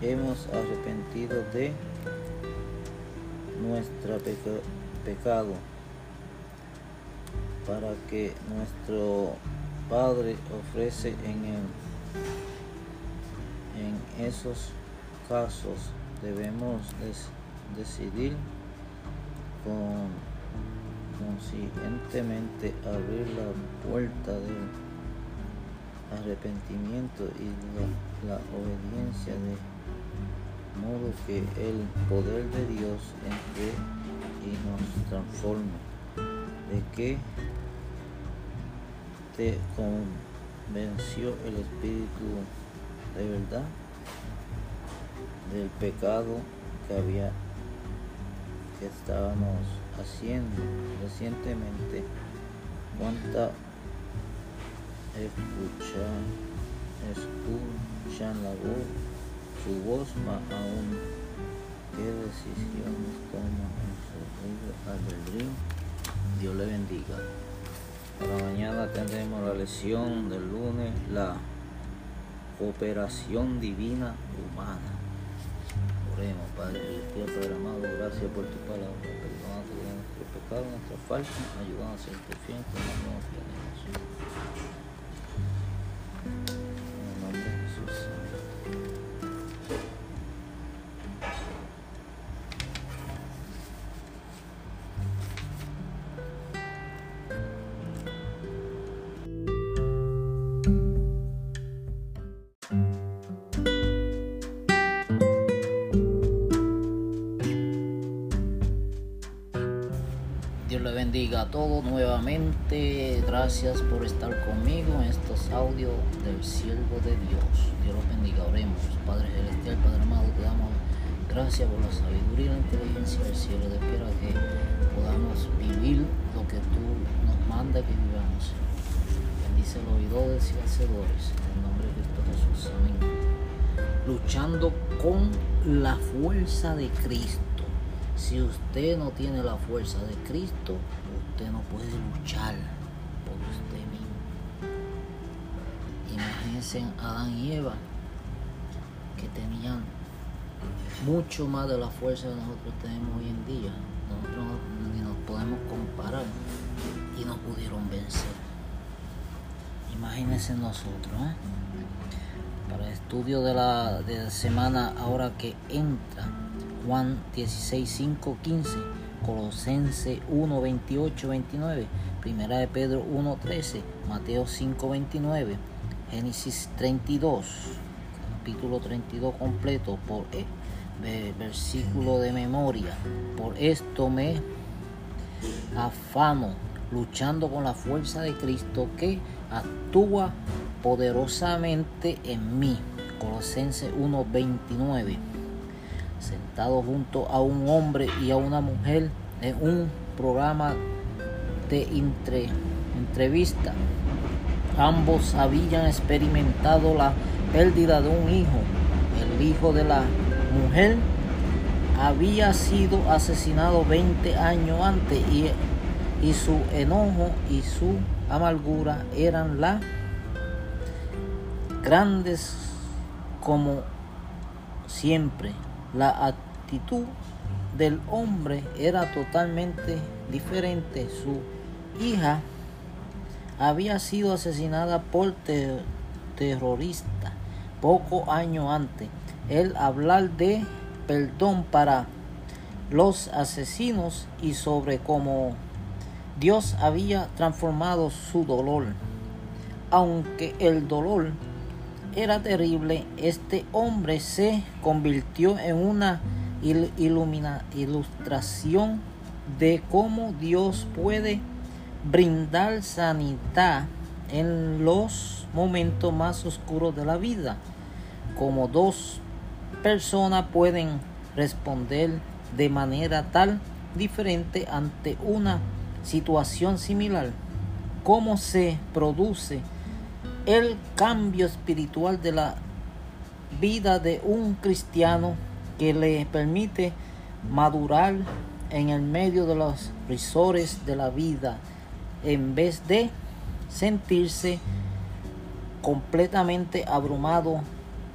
hemos 0.00 0.46
arrepentido 0.48 1.42
de 1.52 1.72
nuestro 3.60 4.18
pecado 5.04 5.52
para 7.66 7.94
que 8.10 8.32
nuestro 8.54 9.36
Padre 9.88 10.36
ofrece 10.58 11.10
en, 11.24 11.44
el, 11.44 11.64
en 13.78 14.26
esos 14.26 14.70
casos 15.28 15.90
debemos 16.22 16.80
decidir 17.76 18.34
con, 19.64 20.08
conscientemente 21.22 22.74
abrir 22.86 23.26
la 23.36 23.88
puerta 23.88 24.32
del 24.32 24.81
arrepentimiento 26.18 27.24
y 27.38 28.26
la 28.26 28.38
obediencia 28.54 29.32
de 29.34 29.56
modo 30.80 31.12
que 31.26 31.38
el 31.38 31.86
poder 32.08 32.44
de 32.50 32.66
Dios 32.66 33.00
entre 33.24 33.68
y 34.44 34.52
nos 34.66 35.08
transforme. 35.08 35.92
¿De 36.70 36.82
qué 36.96 37.18
te 39.36 39.58
convenció 39.76 41.34
el 41.46 41.56
Espíritu 41.56 42.26
de 43.16 43.28
verdad? 43.28 43.64
Del 45.52 45.68
pecado 45.80 46.38
que 46.88 46.96
había 46.96 47.30
que 48.78 48.86
estábamos 48.86 49.60
haciendo 50.00 50.62
recientemente. 51.02 52.02
¿Cuánta 52.98 53.50
escuchan, 55.26 56.22
escuchan 57.10 58.42
la 58.42 58.50
voz, 58.50 58.86
su 59.64 59.72
voz 59.88 60.08
más 60.26 60.42
aún 60.50 60.98
qué 61.94 62.02
decisiones 62.02 63.14
toman 63.30 63.70
en 63.84 63.94
su 64.02 64.18
libre 64.42 64.72
albedrío. 64.88 65.50
Dios 66.40 66.56
le 66.56 66.66
bendiga. 66.66 67.18
Para 68.18 68.44
mañana 68.44 68.86
tendremos 68.92 69.42
la 69.44 69.54
lección 69.54 70.28
del 70.28 70.50
lunes, 70.50 70.92
la 71.12 71.36
cooperación 72.58 73.60
divina 73.60 74.14
humana. 74.38 74.92
Oremos, 76.14 76.48
Padre 76.56 76.80
Celestial, 76.80 77.26
Padre 77.26 77.54
amado, 77.54 77.80
gracias 77.80 78.30
por 78.34 78.44
tu 78.46 78.58
palabra. 78.68 79.00
Perdona 79.02 79.58
todos 79.66 79.84
nuestros 79.96 80.28
pecados, 80.34 80.66
nuestras 80.70 81.00
faltas, 81.08 81.42
ayúdanos 81.60 82.00
a 82.00 82.04
ser 82.04 82.14
fiel 82.46 82.62
con 82.70 82.80
la 82.80 82.94
nuestra 83.06 83.42
todos 111.52 111.84
nuevamente. 111.84 113.22
Gracias 113.26 113.80
por 113.82 114.04
estar 114.04 114.34
conmigo 114.46 114.94
en 114.94 115.02
estos 115.02 115.50
audios 115.50 115.92
del 116.24 116.42
siervo 116.42 116.96
de 117.04 117.12
Dios. 117.28 117.44
Dios 117.84 117.94
los 117.94 118.08
bendiga. 118.08 118.42
Oremos. 118.44 118.80
Padre 119.06 119.28
Celestial, 119.28 119.76
Padre 119.84 120.02
amado, 120.02 120.26
te 120.34 120.42
damos 120.42 120.70
gracias 121.28 121.68
por 121.68 121.80
la 121.80 121.92
sabiduría 121.92 122.46
y 122.46 122.48
la 122.48 122.56
inteligencia 122.56 123.22
del 123.22 123.36
cielo. 123.36 123.68
De 123.68 123.76
espera 123.76 124.06
que 124.18 124.32
podamos 124.96 125.48
vivir 125.58 126.06
lo 126.34 126.48
que 126.48 126.56
tú 126.56 126.82
nos 127.26 127.38
manda 127.46 127.80
que 127.80 127.92
vivamos. 127.92 128.52
Bendice 129.46 129.78
los 129.84 129.94
oidores 129.94 130.54
y 130.56 130.64
hacedores. 130.64 131.22
En 131.36 131.52
el 131.52 131.62
nombre 131.68 131.86
de 131.86 131.92
Cristo 131.92 132.20
Jesús. 132.32 132.72
Amén. 132.72 132.96
Luchando 134.06 134.72
con 135.02 135.30
la 135.82 135.96
fuerza 135.96 136.74
de 136.74 136.88
Cristo. 136.88 137.42
Si 138.16 138.40
usted 138.40 138.98
no 138.98 139.10
tiene 139.10 139.42
la 139.42 139.56
fuerza 139.56 139.98
de 140.04 140.14
Cristo, 140.28 140.76
no 141.50 141.60
puede 141.62 141.90
luchar 141.90 142.54
por 143.24 143.34
usted 143.50 143.84
mismo. 143.90 144.12
Imagínense 146.12 146.84
Adán 147.00 147.32
y 147.36 147.52
Eva 147.52 147.74
que 149.16 149.28
tenían 149.28 149.82
mucho 151.06 151.46
más 151.46 151.68
de 151.68 151.78
la 151.78 151.88
fuerza 151.88 152.28
que 152.28 152.34
nosotros 152.34 152.74
tenemos 152.82 153.16
hoy 153.18 153.28
en 153.28 153.46
día. 153.46 153.72
Nosotros 154.08 154.46
ni 154.94 155.00
nos 155.00 155.16
podemos 155.26 155.58
comparar 155.68 156.24
y 157.20 157.24
no 157.24 157.36
pudieron 157.38 157.88
vencer. 157.90 158.32
Imagínense 159.94 160.54
nosotros, 160.54 161.12
¿eh? 161.12 161.34
para 162.70 162.86
el 162.86 162.92
estudio 162.92 163.42
de 163.42 163.54
la, 163.54 164.02
de 164.02 164.30
semana 164.30 164.94
ahora 164.98 165.36
que 165.36 165.54
entra 165.68 166.28
Juan 166.86 167.18
16, 167.34 167.88
5, 167.88 168.38
15, 168.42 168.70
Colosense 169.24 170.20
1, 170.28 170.60
28, 170.60 171.28
29, 171.28 171.86
Primera 172.20 172.58
de 172.58 172.66
Pedro 172.66 173.04
1, 173.08 173.38
13, 173.40 173.82
Mateo 174.08 174.46
5, 174.46 174.88
29, 174.88 175.56
Génesis 176.10 176.68
32, 176.76 177.46
capítulo 178.38 178.80
32 178.80 179.34
completo 179.36 179.98
por 180.08 180.24
eh, 180.32 181.34
versículo 181.38 182.18
de 182.18 182.32
memoria. 182.32 182.96
Por 183.36 183.56
esto 183.58 184.10
me 184.10 184.34
afano, 185.76 186.54
luchando 186.90 187.48
con 187.48 187.64
la 187.64 187.74
fuerza 187.74 188.22
de 188.22 188.34
Cristo 188.34 188.88
que 188.96 189.20
actúa 189.50 190.32
poderosamente 190.82 192.18
en 192.24 192.58
mí. 192.58 192.78
Colosense 193.20 193.92
1, 193.92 194.26
29 194.32 195.31
sentado 196.22 196.82
junto 196.82 197.28
a 197.28 197.40
un 197.40 197.68
hombre 197.68 198.06
y 198.22 198.30
a 198.30 198.36
una 198.36 198.60
mujer 198.60 199.10
en 199.40 199.56
un 199.60 199.90
programa 200.16 200.74
de 201.68 201.82
entre, 201.82 202.48
entrevista. 202.96 203.72
Ambos 204.78 205.34
habían 205.34 205.86
experimentado 205.86 206.94
la 206.94 207.12
pérdida 207.52 208.00
de 208.00 208.08
un 208.08 208.30
hijo. 208.30 208.60
El 209.20 209.46
hijo 209.46 209.72
de 209.72 209.84
la 209.84 210.02
mujer 210.62 210.96
había 212.00 212.54
sido 212.54 213.10
asesinado 213.10 213.84
20 213.84 214.36
años 214.36 214.80
antes 214.80 215.18
y, 215.28 215.50
y 216.24 216.32
su 216.32 216.58
enojo 216.72 217.30
y 217.50 217.62
su 217.62 217.96
amargura 218.30 219.04
eran 219.16 219.60
las 219.60 219.82
grandes 221.82 222.56
como 223.40 223.80
siempre 224.86 225.52
la 225.94 226.26
actitud 226.26 227.04
del 227.76 228.00
hombre 228.10 228.64
era 228.78 229.12
totalmente 229.12 229.98
diferente. 230.30 231.08
Su 231.08 231.40
hija 232.02 232.40
había 233.58 233.98
sido 233.98 234.32
asesinada 234.32 235.02
por 235.02 235.34
terrorista 236.36 237.32
poco 237.80 238.30
años 238.30 238.70
antes. 238.70 239.08
El 239.48 239.76
hablar 239.76 240.30
de 240.30 240.64
perdón 241.06 241.64
para 241.64 242.06
los 242.90 243.28
asesinos 243.28 244.26
y 244.40 244.54
sobre 244.54 244.98
cómo 244.98 245.52
Dios 246.38 246.76
había 246.80 247.26
transformado 247.36 248.10
su 248.10 248.44
dolor. 248.44 248.86
Aunque 249.90 250.54
el 250.58 250.88
dolor 250.88 251.32
era 252.14 252.42
terrible, 252.42 253.04
este 253.16 253.64
hombre 253.72 254.20
se 254.20 254.62
convirtió 254.82 255.58
en 255.58 255.76
una 255.76 256.20
ilumina, 256.62 257.64
ilustración 257.74 259.00
de 259.58 259.82
cómo 259.90 260.32
Dios 260.38 260.86
puede 260.94 261.40
brindar 262.04 262.82
sanidad 262.82 263.86
en 264.30 264.84
los 264.84 265.46
momentos 265.54 266.12
más 266.12 266.44
oscuros 266.44 266.94
de 266.94 267.04
la 267.04 267.16
vida. 267.16 267.56
Como 268.38 268.68
dos 268.68 269.20
personas 269.82 270.46
pueden 270.52 271.00
responder 271.34 272.20
de 272.56 272.68
manera 272.68 273.24
tal 273.24 273.58
diferente 273.96 274.68
ante 274.70 275.16
una 275.24 275.60
situación 276.02 276.78
similar. 276.78 277.30
Cómo 278.04 278.36
se 278.36 278.78
produce 278.92 279.60
el 280.46 280.76
cambio 280.96 281.46
espiritual 281.46 282.20
de 282.20 282.32
la 282.32 282.56
vida 283.60 283.98
de 283.98 284.20
un 284.24 284.54
cristiano 284.54 285.34
que 285.78 285.94
le 285.94 286.26
permite 286.26 286.92
madurar 287.50 288.14
en 288.70 288.88
el 288.88 289.02
medio 289.02 289.46
de 289.46 289.54
los 289.54 289.90
risores 290.08 290.84
de 290.86 290.96
la 290.96 291.10
vida 291.10 291.58
en 292.24 292.54
vez 292.54 292.86
de 292.88 293.10
sentirse 293.68 294.58
completamente 295.80 296.84
abrumado 296.86 297.60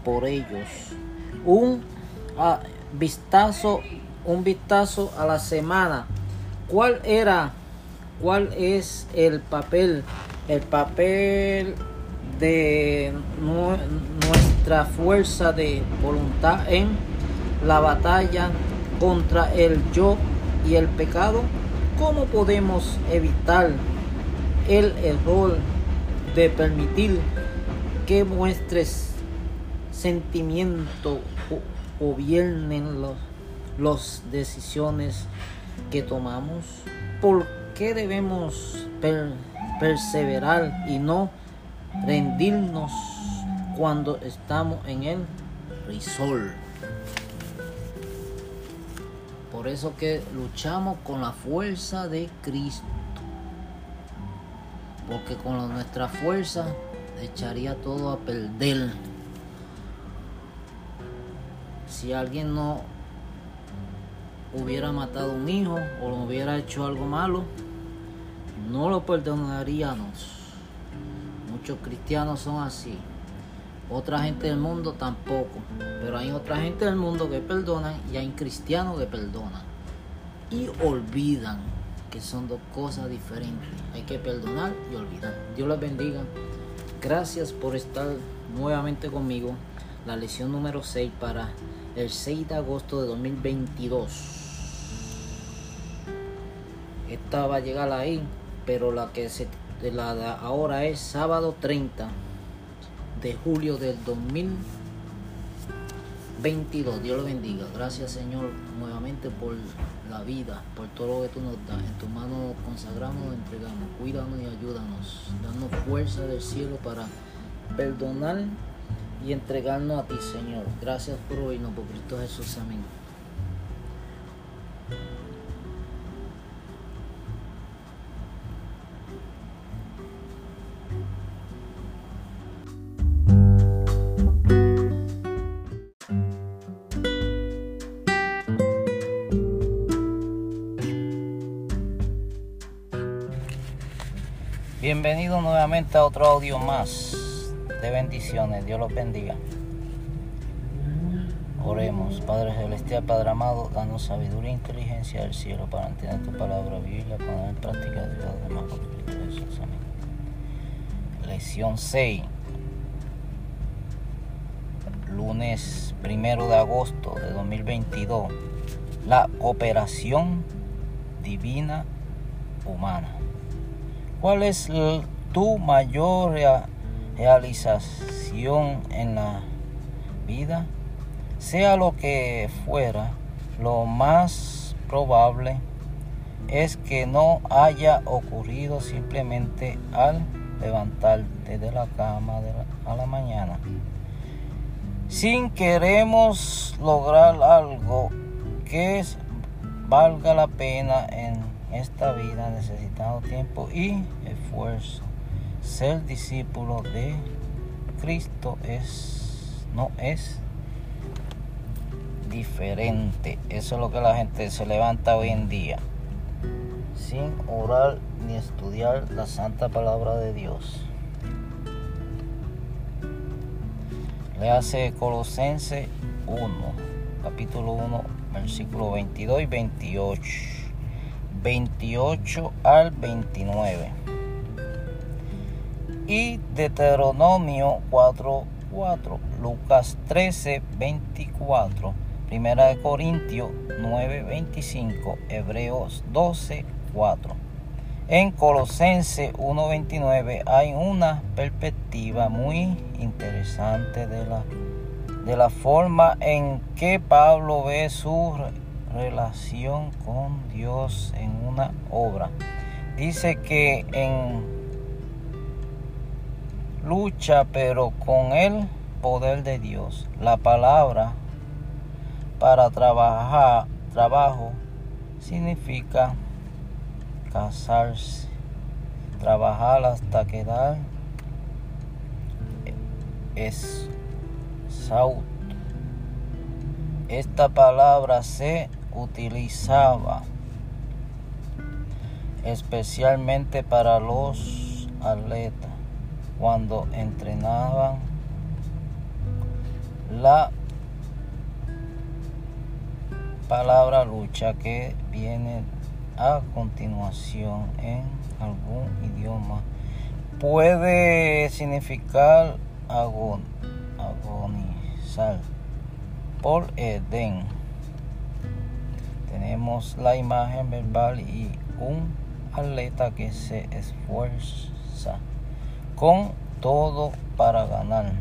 por 0.04 0.26
ellos. 0.26 0.68
Un 1.46 1.82
ah, 2.38 2.60
vistazo, 2.94 3.82
un 4.26 4.44
vistazo 4.44 5.14
a 5.18 5.26
la 5.26 5.40
semana. 5.40 6.08
¿Cuál 6.68 7.00
era, 7.04 7.52
cuál 8.22 8.54
es 8.54 9.08
el 9.14 9.40
papel, 9.40 10.04
el 10.48 10.62
papel 10.62 11.76
de 12.40 13.14
nuestra 13.42 14.86
fuerza 14.86 15.52
de 15.54 15.82
voluntad 16.02 16.72
en 16.72 16.90
la 17.66 17.80
batalla 17.80 18.50
contra 19.00 19.54
el 19.54 19.80
yo 19.92 20.18
y 20.68 20.76
el 20.76 20.88
pecado, 20.88 21.42
¿cómo 21.98 22.26
podemos 22.26 22.98
evitar 23.12 23.72
el 24.68 24.94
error 25.04 25.58
de 26.36 26.50
permitir 26.50 27.20
que 28.06 28.24
nuestros 28.24 29.12
sentimientos 29.92 31.20
gobiernen 32.00 33.02
las 33.80 34.24
decisiones 34.32 35.26
que 35.90 36.02
tomamos? 36.02 36.66
¿Por 37.22 37.46
qué 37.76 37.94
debemos 37.94 38.88
perseverar 39.80 40.86
y 40.88 41.00
no 41.00 41.30
rendirnos 42.06 42.92
cuando 43.78 44.18
estamos 44.18 44.86
en 44.88 45.04
el 45.04 45.20
risol? 45.88 46.54
Por 49.52 49.68
eso 49.68 49.96
que 49.96 50.22
luchamos 50.36 50.98
con 51.04 51.22
la 51.22 51.32
fuerza 51.32 52.08
de 52.08 52.30
Cristo. 52.44 52.86
Porque 55.10 55.36
con 55.36 55.74
nuestra 55.74 56.08
fuerza 56.08 56.68
echaría 57.22 57.76
todo 57.76 58.12
a 58.12 58.18
perder. 58.18 58.92
Si 61.90 62.14
alguien 62.14 62.54
no 62.54 62.82
hubiera 64.54 64.92
matado 64.92 65.34
un 65.34 65.48
hijo 65.50 65.80
o 66.04 66.10
lo 66.10 66.18
hubiera 66.18 66.58
hecho 66.58 66.86
algo 66.86 67.06
malo, 67.06 67.44
no 68.70 68.90
lo 68.90 69.06
perdonaríamos. 69.06 70.37
Muchos 71.58 71.80
cristianos 71.80 72.42
son 72.42 72.62
así. 72.62 72.96
Otra 73.90 74.20
gente 74.20 74.46
del 74.46 74.58
mundo 74.58 74.94
tampoco. 74.94 75.58
Pero 75.80 76.16
hay 76.16 76.30
otra 76.30 76.58
gente 76.58 76.86
del 76.86 76.98
mundo 76.98 77.32
que 77.32 77.40
perdonan 77.40 77.96
y 78.14 78.18
hay 78.18 78.30
cristianos 78.30 79.00
que 79.00 79.08
perdonan. 79.08 79.64
Y 80.52 80.68
olvidan 80.86 81.58
que 82.12 82.22
son 82.22 82.48
dos 82.48 82.60
cosas 82.76 83.10
diferentes. 83.10 83.68
Hay 83.96 84.04
que 84.04 84.20
perdonar 84.20 84.72
y 84.92 84.96
olvidar. 84.96 85.34
Dios 85.56 85.68
les 85.68 85.80
bendiga. 85.80 86.22
Gracias 87.02 87.54
por 87.54 87.76
estar 87.76 88.08
nuevamente 88.56 89.10
conmigo. 89.10 89.56
La 90.06 90.16
lección 90.16 90.52
número 90.52 90.84
6 90.84 91.12
para 91.20 91.50
el 91.96 92.12
6 92.12 92.50
de 92.50 92.56
agosto 92.56 93.02
de 93.02 93.08
2022. 93.08 94.12
Esta 97.10 97.48
va 97.48 97.56
a 97.56 97.60
llegar 97.62 97.92
ahí, 97.92 98.22
pero 98.68 98.92
la 98.92 99.12
que 99.12 99.28
se 99.30 99.48
la 99.84 100.16
de 100.16 100.26
ahora 100.26 100.86
es 100.86 101.00
sábado 101.00 101.54
30 101.60 102.08
de 103.22 103.36
julio 103.36 103.78
del 103.78 104.04
2022. 104.04 107.04
Dios 107.04 107.18
lo 107.18 107.24
bendiga. 107.24 107.68
Gracias 107.74 108.12
Señor 108.12 108.50
nuevamente 108.80 109.30
por 109.30 109.56
la 110.10 110.24
vida, 110.24 110.64
por 110.76 110.88
todo 110.90 111.08
lo 111.08 111.22
que 111.24 111.30
tú 111.30 111.40
nos 111.42 111.54
das. 111.68 111.80
En 111.80 111.98
tu 112.00 112.08
mano 112.08 112.54
consagramos, 112.66 113.34
entregamos. 113.34 113.90
Cuídanos 114.00 114.40
y 114.40 114.46
ayúdanos. 114.46 115.24
Danos 115.44 115.70
fuerza 115.86 116.22
del 116.22 116.42
cielo 116.42 116.78
para 116.84 117.06
perdonar 117.76 118.44
y 119.26 119.32
entregarnos 119.32 120.04
a 120.04 120.08
ti 120.08 120.16
Señor. 120.34 120.66
Gracias 120.82 121.18
por 121.30 121.38
oírnos, 121.40 121.72
por 121.74 121.86
Cristo 121.86 122.18
Jesús. 122.20 122.58
Amén. 122.58 122.84
Bienvenido 144.88 145.42
nuevamente 145.42 145.98
a 145.98 146.06
otro 146.06 146.26
audio 146.26 146.60
más 146.60 147.14
de 147.82 147.92
bendiciones. 147.92 148.66
Dios 148.66 148.80
los 148.80 148.96
bendiga. 148.96 149.36
Oremos, 151.62 152.22
Padre 152.22 152.54
Celestial, 152.54 153.04
Padre 153.04 153.32
amado, 153.32 153.70
danos 153.76 154.04
sabiduría 154.04 154.52
e 154.52 154.54
inteligencia 154.54 155.24
del 155.24 155.34
cielo 155.34 155.66
para 155.70 155.90
entender 155.90 156.24
tu 156.24 156.32
palabra, 156.38 156.80
vivirla, 156.80 157.18
poner 157.18 157.50
en 157.50 157.56
práctica 157.56 158.02
de 158.02 158.16
los 158.16 158.48
demás 158.48 158.64
Cristo 159.04 159.26
Jesús. 159.26 159.60
Amén. 159.62 161.28
Lección 161.28 161.78
6. 161.78 162.24
Lunes 165.12 165.96
primero 166.02 166.48
de 166.48 166.56
agosto 166.56 167.14
de 167.16 167.32
2022. 167.32 168.32
La 169.06 169.30
operación 169.42 170.46
divina 171.24 171.84
humana. 172.66 173.17
¿Cuál 174.22 174.42
es 174.42 174.68
tu 175.32 175.60
mayor 175.60 176.36
realización 177.18 178.82
en 178.90 179.14
la 179.14 179.42
vida? 180.26 180.66
Sea 181.38 181.76
lo 181.76 181.96
que 181.96 182.50
fuera, 182.66 183.12
lo 183.62 183.86
más 183.86 184.76
probable 184.90 185.60
es 186.48 186.78
que 186.78 187.06
no 187.06 187.42
haya 187.52 188.02
ocurrido 188.06 188.82
simplemente 188.82 189.78
al 189.94 190.26
levantarte 190.62 191.60
de 191.60 191.72
la 191.72 191.86
cama 191.86 192.40
a 192.88 192.96
la 192.96 193.06
mañana. 193.06 193.60
Sin 195.10 195.52
queremos 195.52 196.76
lograr 196.82 197.42
algo 197.44 198.10
que 198.66 199.04
valga 199.88 200.34
la 200.34 200.48
pena 200.48 201.06
en 201.06 201.57
esta 201.72 202.14
vida 202.14 202.50
necesitando 202.50 203.28
tiempo 203.28 203.70
y 203.74 204.04
esfuerzo. 204.26 205.04
Ser 205.62 206.06
discípulo 206.06 206.82
de 206.82 207.16
Cristo 208.02 208.58
es 208.64 209.66
no 209.76 209.92
es 209.98 210.40
diferente. 212.30 213.38
Eso 213.50 213.76
es 213.76 213.82
lo 213.82 213.92
que 213.92 214.02
la 214.02 214.16
gente 214.16 214.50
se 214.50 214.66
levanta 214.66 215.16
hoy 215.16 215.30
en 215.30 215.50
día 215.50 215.80
sin 216.98 217.34
orar 217.48 218.00
ni 218.26 218.36
estudiar 218.36 219.10
la 219.12 219.28
santa 219.28 219.70
palabra 219.70 220.16
de 220.16 220.34
Dios. 220.34 220.84
Le 224.40 224.52
hace 224.52 224.94
Colosense 225.00 225.88
1, 226.28 226.54
capítulo 227.24 227.72
1, 227.74 228.04
versículo 228.34 228.92
22 228.92 229.42
y 229.42 229.46
28. 229.46 230.57
28 231.48 232.52
al 232.64 232.92
29. 232.92 233.90
Y 236.06 236.42
Deuteronomio 236.54 237.80
4, 237.90 238.44
4, 238.70 239.20
Lucas 239.42 239.98
13, 240.10 240.62
24, 240.78 241.94
Primera 242.28 242.66
de 242.66 242.82
Corintios 242.82 243.50
9, 243.80 244.24
25, 244.24 245.18
Hebreos 245.30 246.04
12, 246.12 246.66
4. 246.94 247.36
En 248.10 248.32
Colosense 248.32 249.32
1.29 249.32 250.44
hay 250.48 250.74
una 250.74 251.22
perspectiva 251.38 252.28
muy 252.28 252.76
interesante 253.00 254.06
de 254.06 254.26
la, 254.26 254.44
de 255.26 255.38
la 255.38 255.50
forma 255.50 256.18
en 256.20 256.60
que 256.76 257.00
Pablo 257.00 257.64
ve 257.64 257.90
su 257.90 258.36
relación 258.94 259.92
con 260.06 260.50
Dios 260.50 261.14
en 261.18 261.32
una 261.46 261.72
obra. 261.92 262.30
Dice 262.96 263.36
que 263.38 263.86
en 263.92 264.46
lucha 266.84 267.46
pero 267.46 267.92
con 267.92 268.32
el 268.32 268.68
poder 269.02 269.44
de 269.44 269.60
Dios. 269.60 270.08
La 270.20 270.38
palabra 270.38 271.14
para 272.40 272.70
trabajar, 272.70 273.68
trabajo 273.94 274.52
significa 275.20 276.14
casarse, 277.32 278.28
trabajar 279.20 279.84
hasta 279.86 280.26
quedar 280.26 280.78
es 283.36 283.90
saut. 284.70 285.24
Esta 287.08 287.50
palabra 287.50 288.24
se 288.24 288.70
utilizaba 288.98 290.24
especialmente 292.44 293.64
para 293.64 294.00
los 294.00 294.88
atletas 295.02 295.70
cuando 296.40 296.88
entrenaban 296.94 297.98
la 300.12 300.52
palabra 303.48 304.06
lucha 304.06 304.54
que 304.54 304.96
viene 305.12 305.64
a 306.18 306.42
continuación 306.54 307.66
en 307.82 308.04
algún 308.40 308.88
idioma. 309.04 309.62
Puede 310.40 311.50
significar 311.50 312.58
agonizar 312.88 313.38
por 316.42 316.72
Edén 316.78 317.57
tenemos 319.40 319.96
la 319.98 320.16
imagen 320.16 320.72
verbal 320.72 321.20
y 321.20 321.52
un 321.80 322.12
atleta 322.54 323.12
que 323.12 323.32
se 323.32 323.68
esfuerza 323.72 325.20
con 325.96 326.32
todo 326.60 327.12
para 327.36 327.68
ganar. 327.68 328.14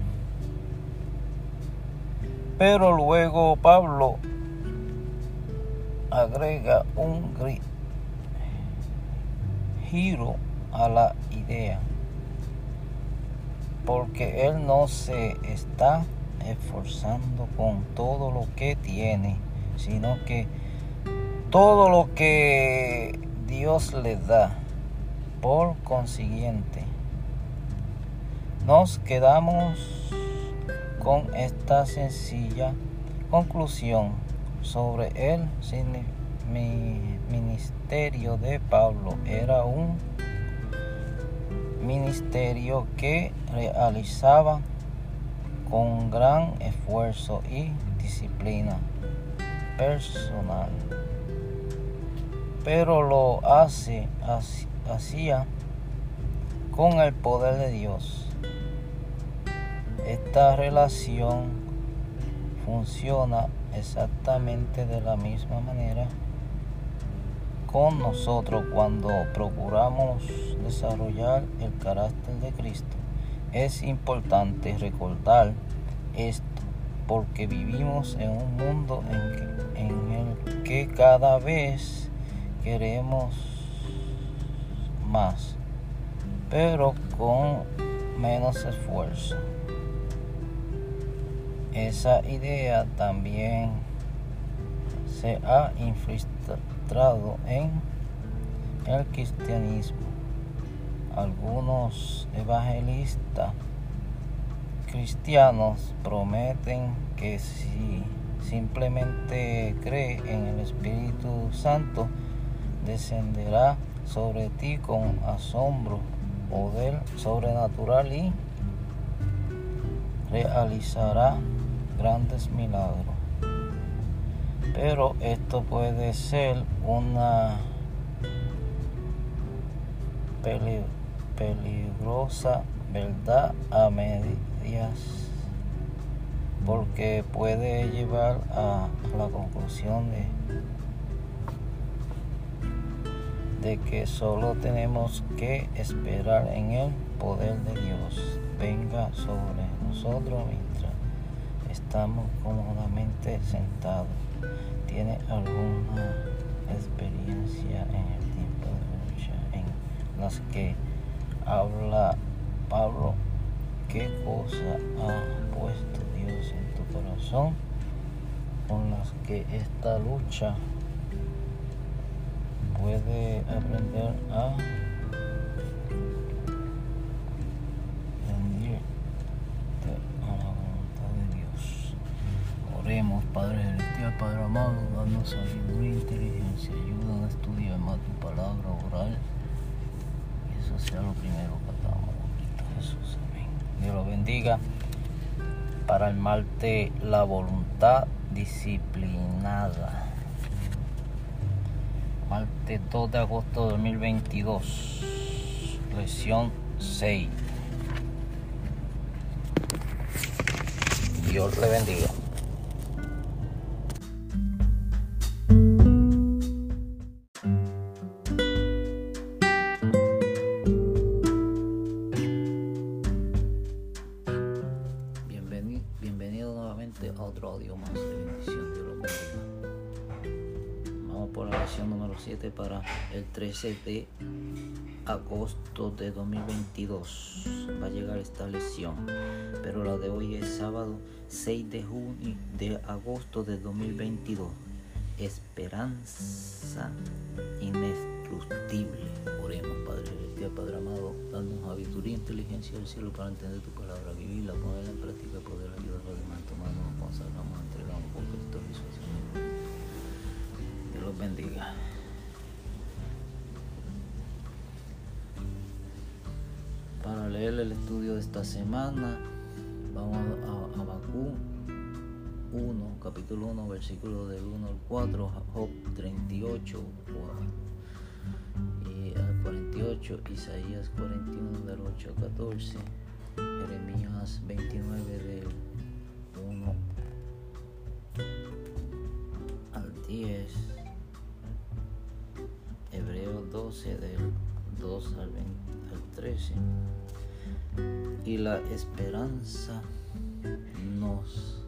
Pero 2.59 2.93
luego 2.95 3.57
Pablo 3.57 4.17
agrega 6.11 6.85
un 6.97 7.35
giro 9.89 10.37
a 10.71 10.89
la 10.91 11.15
idea, 11.31 11.81
porque 13.87 14.47
él 14.47 14.67
no 14.67 14.87
se 14.87 15.39
está 15.51 16.05
esforzando 16.47 17.49
con 17.57 17.85
todo 17.95 18.31
lo 18.31 18.47
que 18.55 18.77
tiene, 18.77 19.37
sino 19.79 20.23
que 20.27 20.47
todo 21.57 21.89
lo 21.89 22.15
que 22.15 23.19
Dios 23.47 23.95
le 23.95 24.17
da. 24.17 24.51
Por 25.41 25.75
consiguiente, 25.85 26.85
nos 28.67 28.99
quedamos 28.99 29.79
con 30.99 31.35
esta 31.35 31.87
sencilla 31.87 32.75
conclusión 33.31 34.13
sobre 34.61 35.09
el 35.33 35.49
ministerio 37.31 38.37
de 38.37 38.61
Pablo. 38.61 39.17
Era 39.25 39.65
un 39.65 39.97
ministerio 41.81 42.87
que 42.99 43.33
realizaba 43.51 44.61
con 45.71 46.11
gran 46.11 46.61
esfuerzo 46.61 47.43
y 47.51 47.71
disciplina 48.03 48.77
personal. 49.79 50.69
Pero 52.67 53.05
lo 53.05 53.47
hace, 53.47 54.09
hacía 54.91 55.47
con 56.73 56.95
el 56.95 57.15
poder 57.15 57.59
de 57.59 57.71
Dios. 57.71 58.27
Esta 60.05 60.57
relación 60.57 61.45
funciona 62.65 63.47
exactamente 63.77 64.85
de 64.85 65.01
la 65.01 65.17
misma 65.17 65.61
manera 65.61 66.09
con 67.71 68.01
nosotros 68.01 68.65
cuando 68.75 69.11
procuramos 69.33 70.25
desarrollar 70.65 71.45
el 71.61 71.73
carácter 71.79 72.35
de 72.41 72.51
Cristo. 72.51 72.97
Es 73.53 73.85
importante 73.85 74.77
recordar 74.77 75.53
esto 76.17 76.43
porque 77.07 77.47
vivimos 77.47 78.17
en 78.19 78.31
un 78.31 78.57
mundo 78.57 79.05
en, 79.77 79.87
el 80.11 80.63
que 80.65 80.89
cada 80.89 81.39
vez 81.39 82.06
queremos 82.67 83.33
más, 85.09 85.55
pero 86.51 86.95
con 87.17 87.63
menos 88.21 88.57
esfuerzo. 88.65 89.37
Esa 91.73 92.27
idea 92.29 92.85
también 92.97 93.71
se 95.21 95.37
ha 95.45 95.71
infiltrado 95.79 97.37
en 97.47 97.71
el 98.89 99.07
cristianismo 99.07 100.07
algunos 101.15 102.27
evangelistas 102.37 103.53
cristianos 104.91 105.95
prometen 106.03 106.95
que 107.17 107.39
si 107.39 108.03
simplemente 108.43 109.75
cree 109.83 110.19
en 110.27 110.47
el 110.47 110.61
Espíritu 110.61 111.49
Santo, 111.53 112.09
descenderá 112.87 113.77
sobre 114.07 114.49
ti 114.49 114.79
con 114.79 115.19
asombro, 115.27 115.99
poder 116.49 117.01
sobrenatural 117.17 118.13
y 118.13 118.33
realizará 120.31 121.37
grandes 121.99 122.51
milagros. 122.51 123.15
Pero 124.75 125.17
esto 125.21 125.63
puede 125.63 126.15
ser 126.15 126.63
una 126.87 127.57
peligro 130.43 130.97
peligrosa 131.37 132.63
verdad 132.93 133.53
a 133.71 133.91
medias 133.91 135.27
porque 136.65 137.25
puede 137.33 137.91
llevar 137.91 138.41
a 138.51 138.89
la 139.17 139.29
conclusión 139.29 140.11
de, 140.11 140.25
de 143.67 143.79
que 143.79 144.07
solo 144.07 144.55
tenemos 144.55 145.25
que 145.37 145.69
esperar 145.75 146.47
en 146.55 146.71
el 146.71 146.93
poder 147.19 147.59
de 147.65 147.73
Dios 147.81 148.39
venga 148.61 149.13
sobre 149.13 149.67
nosotros 149.85 150.45
mientras 150.47 150.93
estamos 151.69 152.27
cómodamente 152.45 153.41
sentados. 153.41 154.07
¿Tiene 154.87 155.19
alguna 155.29 156.15
experiencia 156.73 157.83
en 157.91 158.07
el 158.15 158.23
tiempo 158.37 158.69
de 158.71 159.17
lucha 159.17 159.33
en 159.53 160.21
las 160.21 160.39
que 160.53 160.77
habla 161.45 162.17
Pablo, 162.69 163.15
qué 163.89 164.09
cosa 164.25 164.77
ha 165.03 165.59
puesto 165.59 166.01
Dios 166.17 166.53
en 166.53 166.75
tu 166.77 166.93
corazón 166.93 167.55
con 168.69 168.93
las 168.93 169.13
que 169.27 169.45
esta 169.53 169.99
lucha 169.99 170.55
puede 172.79 173.41
aprender 173.41 174.15
a 174.31 174.57
rendirte 178.29 178.83
a 180.23 180.27
la 180.27 180.51
voluntad 180.51 181.11
de 181.15 181.37
Dios. 181.37 181.95
Oremos, 182.79 183.25
Padre 183.33 183.63
Celestial, 183.63 184.17
Padre 184.19 184.43
amado, 184.43 184.75
danos 184.97 185.29
sabiduría 185.31 185.91
e 185.91 185.95
inteligencia, 185.95 186.73
ayuda 186.73 187.25
a 187.25 187.29
estudiar 187.29 187.79
más 187.79 187.99
tu 187.99 188.13
palabra 188.27 188.69
oral 188.87 189.19
sea 190.79 191.01
lo 191.01 191.13
primero 191.15 191.59
que 191.65 191.87
hagamos. 191.87 192.15
Jesús, 192.77 193.19
amén. 193.31 193.47
Dios 193.81 193.95
lo 193.95 194.05
bendiga. 194.05 194.59
Para 195.87 196.11
el 196.11 196.17
Marte, 196.17 196.93
la 197.03 197.23
voluntad 197.23 198.07
disciplinada. 198.33 200.06
Marte 202.29 202.81
2 202.91 203.13
de 203.13 203.19
agosto 203.19 203.67
de 203.67 203.71
2022. 203.73 205.01
Lección 205.97 206.51
6. 206.81 207.29
Dios 211.31 211.59
le 211.59 211.69
bendiga. 211.69 212.16
13 233.61 233.77
de 233.87 234.07
agosto 235.07 235.91
de 235.91 236.11
2022. 236.11 237.45
Va 237.83 237.87
a 237.87 237.89
llegar 237.89 238.19
esta 238.19 238.47
lección, 238.47 238.95
pero 239.63 239.83
la 239.83 239.97
de 239.97 240.11
hoy 240.11 240.35
es 240.35 240.59
sábado 240.59 240.99
6 241.29 241.71
de 241.71 241.83
junio 241.83 242.37
de 242.59 242.77
agosto 242.87 243.45
de 243.45 243.59
2022. 243.59 244.49
Esperanza 245.17 246.91
indestructible. 247.63 249.09
Oremos, 249.43 249.77
Padre 249.87 250.05
Celestial, 250.05 250.51
Padre 250.51 250.77
amado, 250.77 251.15
dándonos 251.33 251.65
sabiduría 251.65 252.13
e 252.13 252.19
inteligencia 252.19 252.77
del 252.77 252.87
cielo 252.87 253.11
para 253.11 253.31
entender 253.31 253.61
tu 253.63 253.71
palabra, 253.71 254.13
vivirla, 254.13 254.53
ponerla 254.53 254.91
en 254.91 254.99
práctica, 254.99 255.41
poder 255.41 255.71
ayudar 255.73 256.03
a 256.05 256.11
los 256.11 256.19
demás, 256.21 256.41
consagramos, 257.01 257.59
entregamos 257.63 258.05
por 258.13 258.23
Cristo 258.23 258.61
Jesús. 258.69 259.01
Dios 260.93 261.05
los 261.05 261.19
bendiga. 261.19 261.96
Leer 267.37 267.61
el 267.61 267.73
estudio 267.73 268.15
de 268.15 268.21
esta 268.21 268.43
semana, 268.43 269.19
vamos 269.95 270.17
a, 270.75 270.83
Bakú 270.85 271.35
1, 272.53 272.99
capítulo 273.03 273.49
1, 273.49 273.69
versículo 273.69 274.27
del 274.29 274.43
1 274.43 274.67
al 274.67 274.79
4, 274.89 275.31
Job 275.53 275.69
38 275.95 276.81
y 278.87 279.19
al 279.19 279.43
48, 279.43 280.21
Isaías 280.33 280.91
41 280.97 281.61
del 281.61 281.81
8 281.81 282.15
al 282.17 282.23
14, 282.23 282.79
Jeremías 283.37 284.41
29 284.47 285.19
del 285.19 285.49
1 286.43 286.75
al 289.75 290.07
10, 290.09 290.53
Hebreos 292.93 293.53
12 293.53 293.99
del 293.99 294.33
2 294.81 295.17
al, 295.19 295.31
20, 295.31 295.51
al 295.93 296.03
13 296.15 296.55
y 298.25 298.39
la 298.39 298.59
esperanza 298.73 299.83
nos 300.99 301.63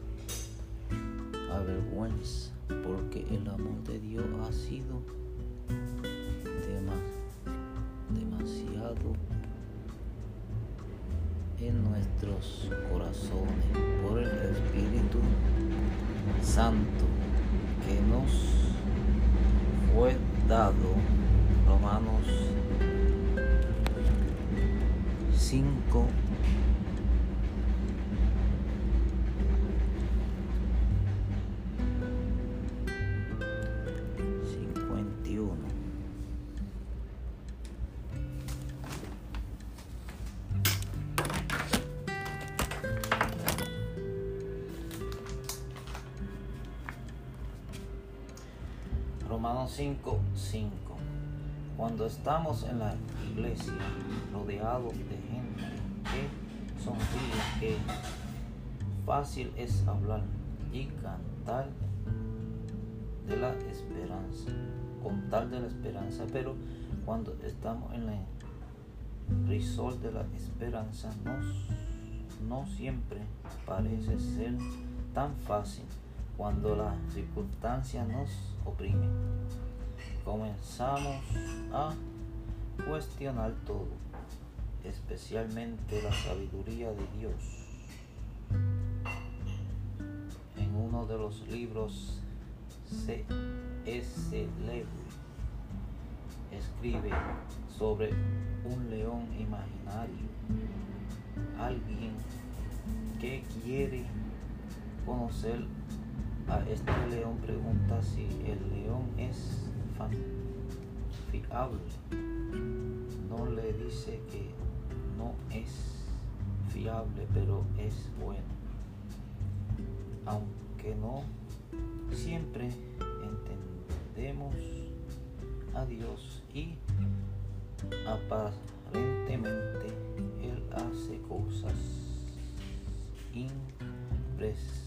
avergüenza, 1.51 2.51
porque 2.67 3.25
el 3.31 3.47
amor 3.47 3.83
de 3.85 3.99
Dios 3.99 4.25
ha 4.43 4.51
sido 4.51 5.01
demasiado 8.13 9.13
en 11.59 11.83
nuestros 11.83 12.69
corazones 12.91 13.65
por 14.03 14.19
el 14.19 14.27
Espíritu 14.27 15.19
Santo 16.41 17.05
que 17.85 18.01
nos 18.01 18.31
fue 19.93 20.15
dado. 20.47 20.95
Romanos 21.67 22.48
5 25.49 26.05
Romanos 49.27 49.71
5, 49.75 50.19
5. 50.35 50.69
Cuando 51.75 52.05
estamos 52.05 52.63
en 52.65 52.77
la 52.77 52.93
iglesia 53.31 53.73
rodeados 54.31 54.93
de 54.93 55.28
gente 56.95 57.59
que 57.59 57.77
fácil 59.05 59.51
es 59.55 59.87
hablar 59.87 60.21
y 60.71 60.85
cantar 60.85 61.67
de 63.27 63.37
la 63.37 63.53
esperanza, 63.71 64.51
contar 65.03 65.49
de 65.49 65.59
la 65.59 65.67
esperanza, 65.67 66.25
pero 66.31 66.55
cuando 67.05 67.35
estamos 67.43 67.93
en 67.93 68.09
el 68.09 69.47
risol 69.47 70.01
de 70.01 70.11
la 70.11 70.25
esperanza, 70.35 71.11
no 72.47 72.65
siempre 72.65 73.19
parece 73.65 74.19
ser 74.19 74.53
tan 75.13 75.35
fácil 75.35 75.85
cuando 76.37 76.75
las 76.75 76.95
circunstancias 77.13 78.07
nos 78.07 78.29
oprimen. 78.65 79.09
Comenzamos 80.23 81.17
a 81.73 81.93
cuestionar 82.87 83.53
todo, 83.65 83.87
especialmente 84.89 86.01
la 86.01 86.11
sabiduría 86.11 86.91
de 86.91 87.07
Dios. 87.17 87.33
En 90.57 90.75
uno 90.75 91.05
de 91.05 91.17
los 91.17 91.47
libros 91.47 92.21
C.S. 93.05 94.47
Lewis 94.65 95.09
escribe 96.51 97.11
sobre 97.77 98.09
un 98.65 98.89
león 98.89 99.27
imaginario, 99.39 100.27
alguien 101.59 102.13
que 103.21 103.43
quiere 103.63 104.05
conocer 105.05 105.65
a 106.47 106.59
este 106.67 106.91
león 107.09 107.37
pregunta 107.37 108.01
si 108.01 108.25
el 108.45 108.83
león 108.83 109.07
es 109.17 109.69
fiable. 111.31 111.79
No 113.29 113.45
le 113.45 113.73
dice 113.73 114.19
que 114.31 114.49
no 115.19 115.33
es 115.51 115.69
fiable, 116.73 117.27
pero 117.33 117.63
es 117.77 118.09
bueno. 118.19 118.41
Aunque 120.25 120.95
no 120.95 121.23
siempre 122.11 122.71
entendemos 124.15 124.55
a 125.75 125.85
Dios 125.85 126.41
y 126.53 126.73
aparentemente 128.07 129.87
Él 130.41 130.63
hace 130.73 131.21
cosas 131.27 131.75
impresionantes 133.33 134.79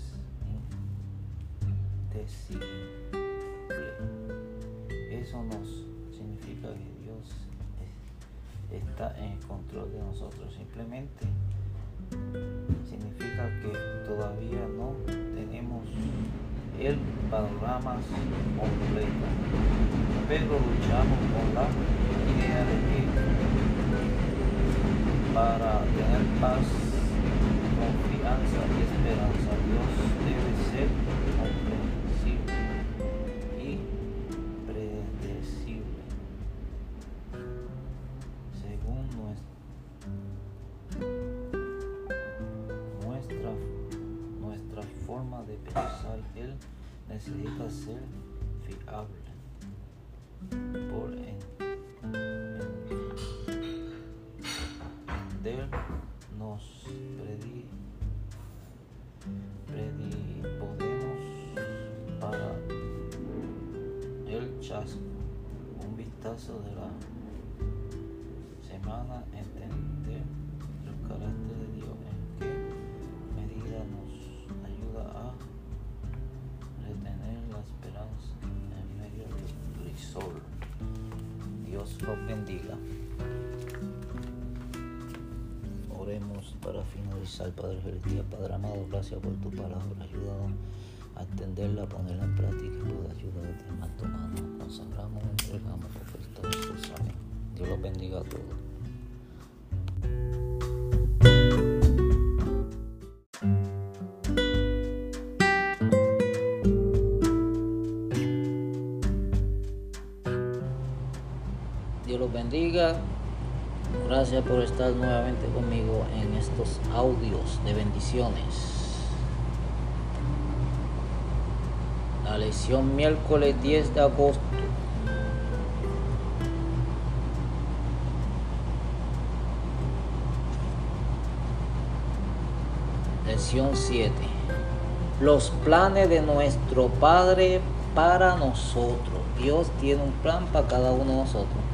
eso 5.11 5.43
nos 5.45 5.87
significa 6.17 6.69
que 6.75 6.92
está 8.79 9.15
en 9.19 9.37
control 9.43 9.93
de 9.93 9.99
nosotros. 9.99 10.55
Simplemente 10.55 11.27
significa 12.89 13.49
que 13.61 13.73
todavía 14.07 14.67
no 14.77 14.93
tenemos 15.35 15.87
el 16.79 16.97
panorama 17.31 17.97
completo, 18.59 19.27
pero 20.29 20.59
luchamos 20.59 21.19
con 21.33 21.55
la 21.55 21.67
idea 22.33 22.61
de 22.65 22.77
que 22.89 23.01
para 25.35 25.81
tener 25.97 26.23
paz, 26.41 26.65
confianza 27.79 28.61
y 28.69 28.83
esperanza, 28.83 29.51
Dios 29.65 30.22
necesita 47.31 47.71
ser 47.71 48.01
fiable. 48.67 49.23
Por 50.91 51.13
entender 55.05 55.69
nos 56.39 56.85
predi, 57.17 57.67
podemos 60.59 61.23
para 62.21 62.57
el 64.27 64.61
chasco, 64.61 64.99
un 65.87 65.97
vistazo 65.97 66.61
de 66.61 66.75
la 66.75 66.91
semana, 68.69 69.25
entender 69.33 70.02
los 82.03 82.27
bendiga. 82.27 82.77
Oremos 85.97 86.57
para 86.63 86.83
finalizar, 86.85 87.51
Padre 87.53 87.81
Celestial, 87.83 88.25
Padre 88.25 88.55
amado, 88.55 88.87
gracias 88.91 89.21
por 89.21 89.33
tu 89.37 89.51
palabra. 89.51 89.79
Ayúdanos 90.01 90.53
a 91.17 91.23
entenderla, 91.23 91.85
a 91.85 91.89
ponerla 91.89 92.25
en 92.25 92.35
práctica 92.35 92.67
y 92.67 92.93
pueda 92.93 93.11
ayudarte 93.13 93.73
más 93.79 93.97
tomando. 93.97 94.43
Nos 94.59 94.77
sagramos, 94.77 95.23
entregamos. 95.23 95.87
Amén. 96.99 97.15
Dios 97.55 97.69
los 97.69 97.81
bendiga 97.81 98.21
a 98.21 98.25
todos. 98.25 98.72
Gracias 114.15 114.45
por 114.45 114.61
estar 114.61 114.93
nuevamente 114.93 115.47
conmigo 115.55 116.05
en 116.15 116.35
estos 116.35 116.79
audios 116.95 117.59
de 117.65 117.73
bendiciones. 117.73 118.99
La 122.23 122.37
lección 122.37 122.95
miércoles 122.95 123.57
10 123.63 123.95
de 123.95 124.01
agosto. 124.03 124.43
Lección 133.27 133.71
7. 133.73 134.13
Los 135.23 135.49
planes 135.65 136.11
de 136.11 136.21
nuestro 136.21 136.89
Padre 136.89 137.63
para 137.95 138.37
nosotros. 138.37 139.23
Dios 139.39 139.69
tiene 139.81 140.03
un 140.03 140.13
plan 140.23 140.45
para 140.53 140.69
cada 140.69 140.93
uno 140.93 141.13
de 141.13 141.17
nosotros. 141.17 141.72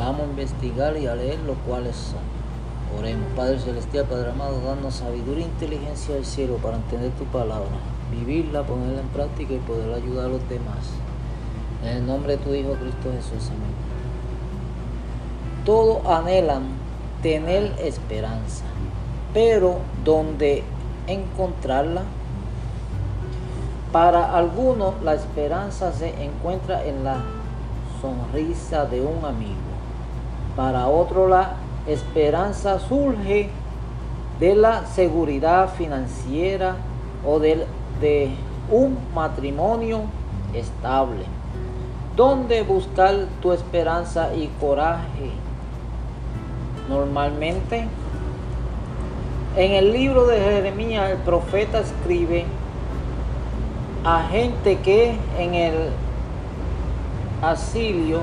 Vamos 0.00 0.22
a 0.22 0.30
investigar 0.30 0.96
y 0.96 1.06
a 1.06 1.14
leer 1.14 1.38
los 1.40 1.58
cuales 1.58 1.94
son. 1.94 2.98
Oremos, 2.98 3.28
Padre 3.36 3.58
Celestial, 3.58 4.06
Padre 4.06 4.30
amado, 4.30 4.58
danos 4.62 4.94
sabiduría 4.94 5.44
e 5.44 5.48
inteligencia 5.48 6.14
del 6.14 6.24
cielo 6.24 6.56
para 6.56 6.78
entender 6.78 7.10
tu 7.18 7.24
palabra, 7.24 7.68
vivirla, 8.10 8.62
ponerla 8.62 9.02
en 9.02 9.08
práctica 9.08 9.52
y 9.52 9.58
poder 9.58 9.92
ayudar 9.92 10.24
a 10.24 10.28
los 10.28 10.48
demás. 10.48 10.88
En 11.84 11.98
el 11.98 12.06
nombre 12.06 12.38
de 12.38 12.42
tu 12.42 12.54
Hijo 12.54 12.72
Cristo 12.80 13.12
Jesús, 13.14 13.50
amén. 13.50 13.74
Todos 15.66 16.06
anhelan 16.06 16.62
tener 17.22 17.74
esperanza, 17.78 18.64
pero 19.34 19.80
¿dónde 20.02 20.64
encontrarla? 21.08 22.04
Para 23.92 24.34
algunos 24.34 24.94
la 25.02 25.12
esperanza 25.12 25.92
se 25.92 26.08
encuentra 26.24 26.86
en 26.86 27.04
la 27.04 27.18
sonrisa 28.00 28.86
de 28.86 29.02
un 29.02 29.22
amigo. 29.26 29.69
Para 30.56 30.88
otro 30.88 31.28
la 31.28 31.54
esperanza 31.86 32.78
surge 32.78 33.50
de 34.38 34.54
la 34.54 34.86
seguridad 34.86 35.68
financiera 35.68 36.76
o 37.26 37.38
de, 37.38 37.66
de 38.00 38.30
un 38.70 38.96
matrimonio 39.14 40.02
estable. 40.54 41.24
¿Dónde 42.16 42.62
buscar 42.62 43.26
tu 43.40 43.52
esperanza 43.52 44.34
y 44.34 44.48
coraje? 44.60 45.30
Normalmente, 46.88 47.86
en 49.56 49.72
el 49.72 49.92
libro 49.92 50.26
de 50.26 50.40
Jeremías, 50.40 51.10
el 51.10 51.18
profeta 51.18 51.80
escribe 51.80 52.46
a 54.04 54.22
gente 54.30 54.78
que 54.78 55.14
en 55.38 55.54
el 55.54 55.74
asilio 57.42 58.22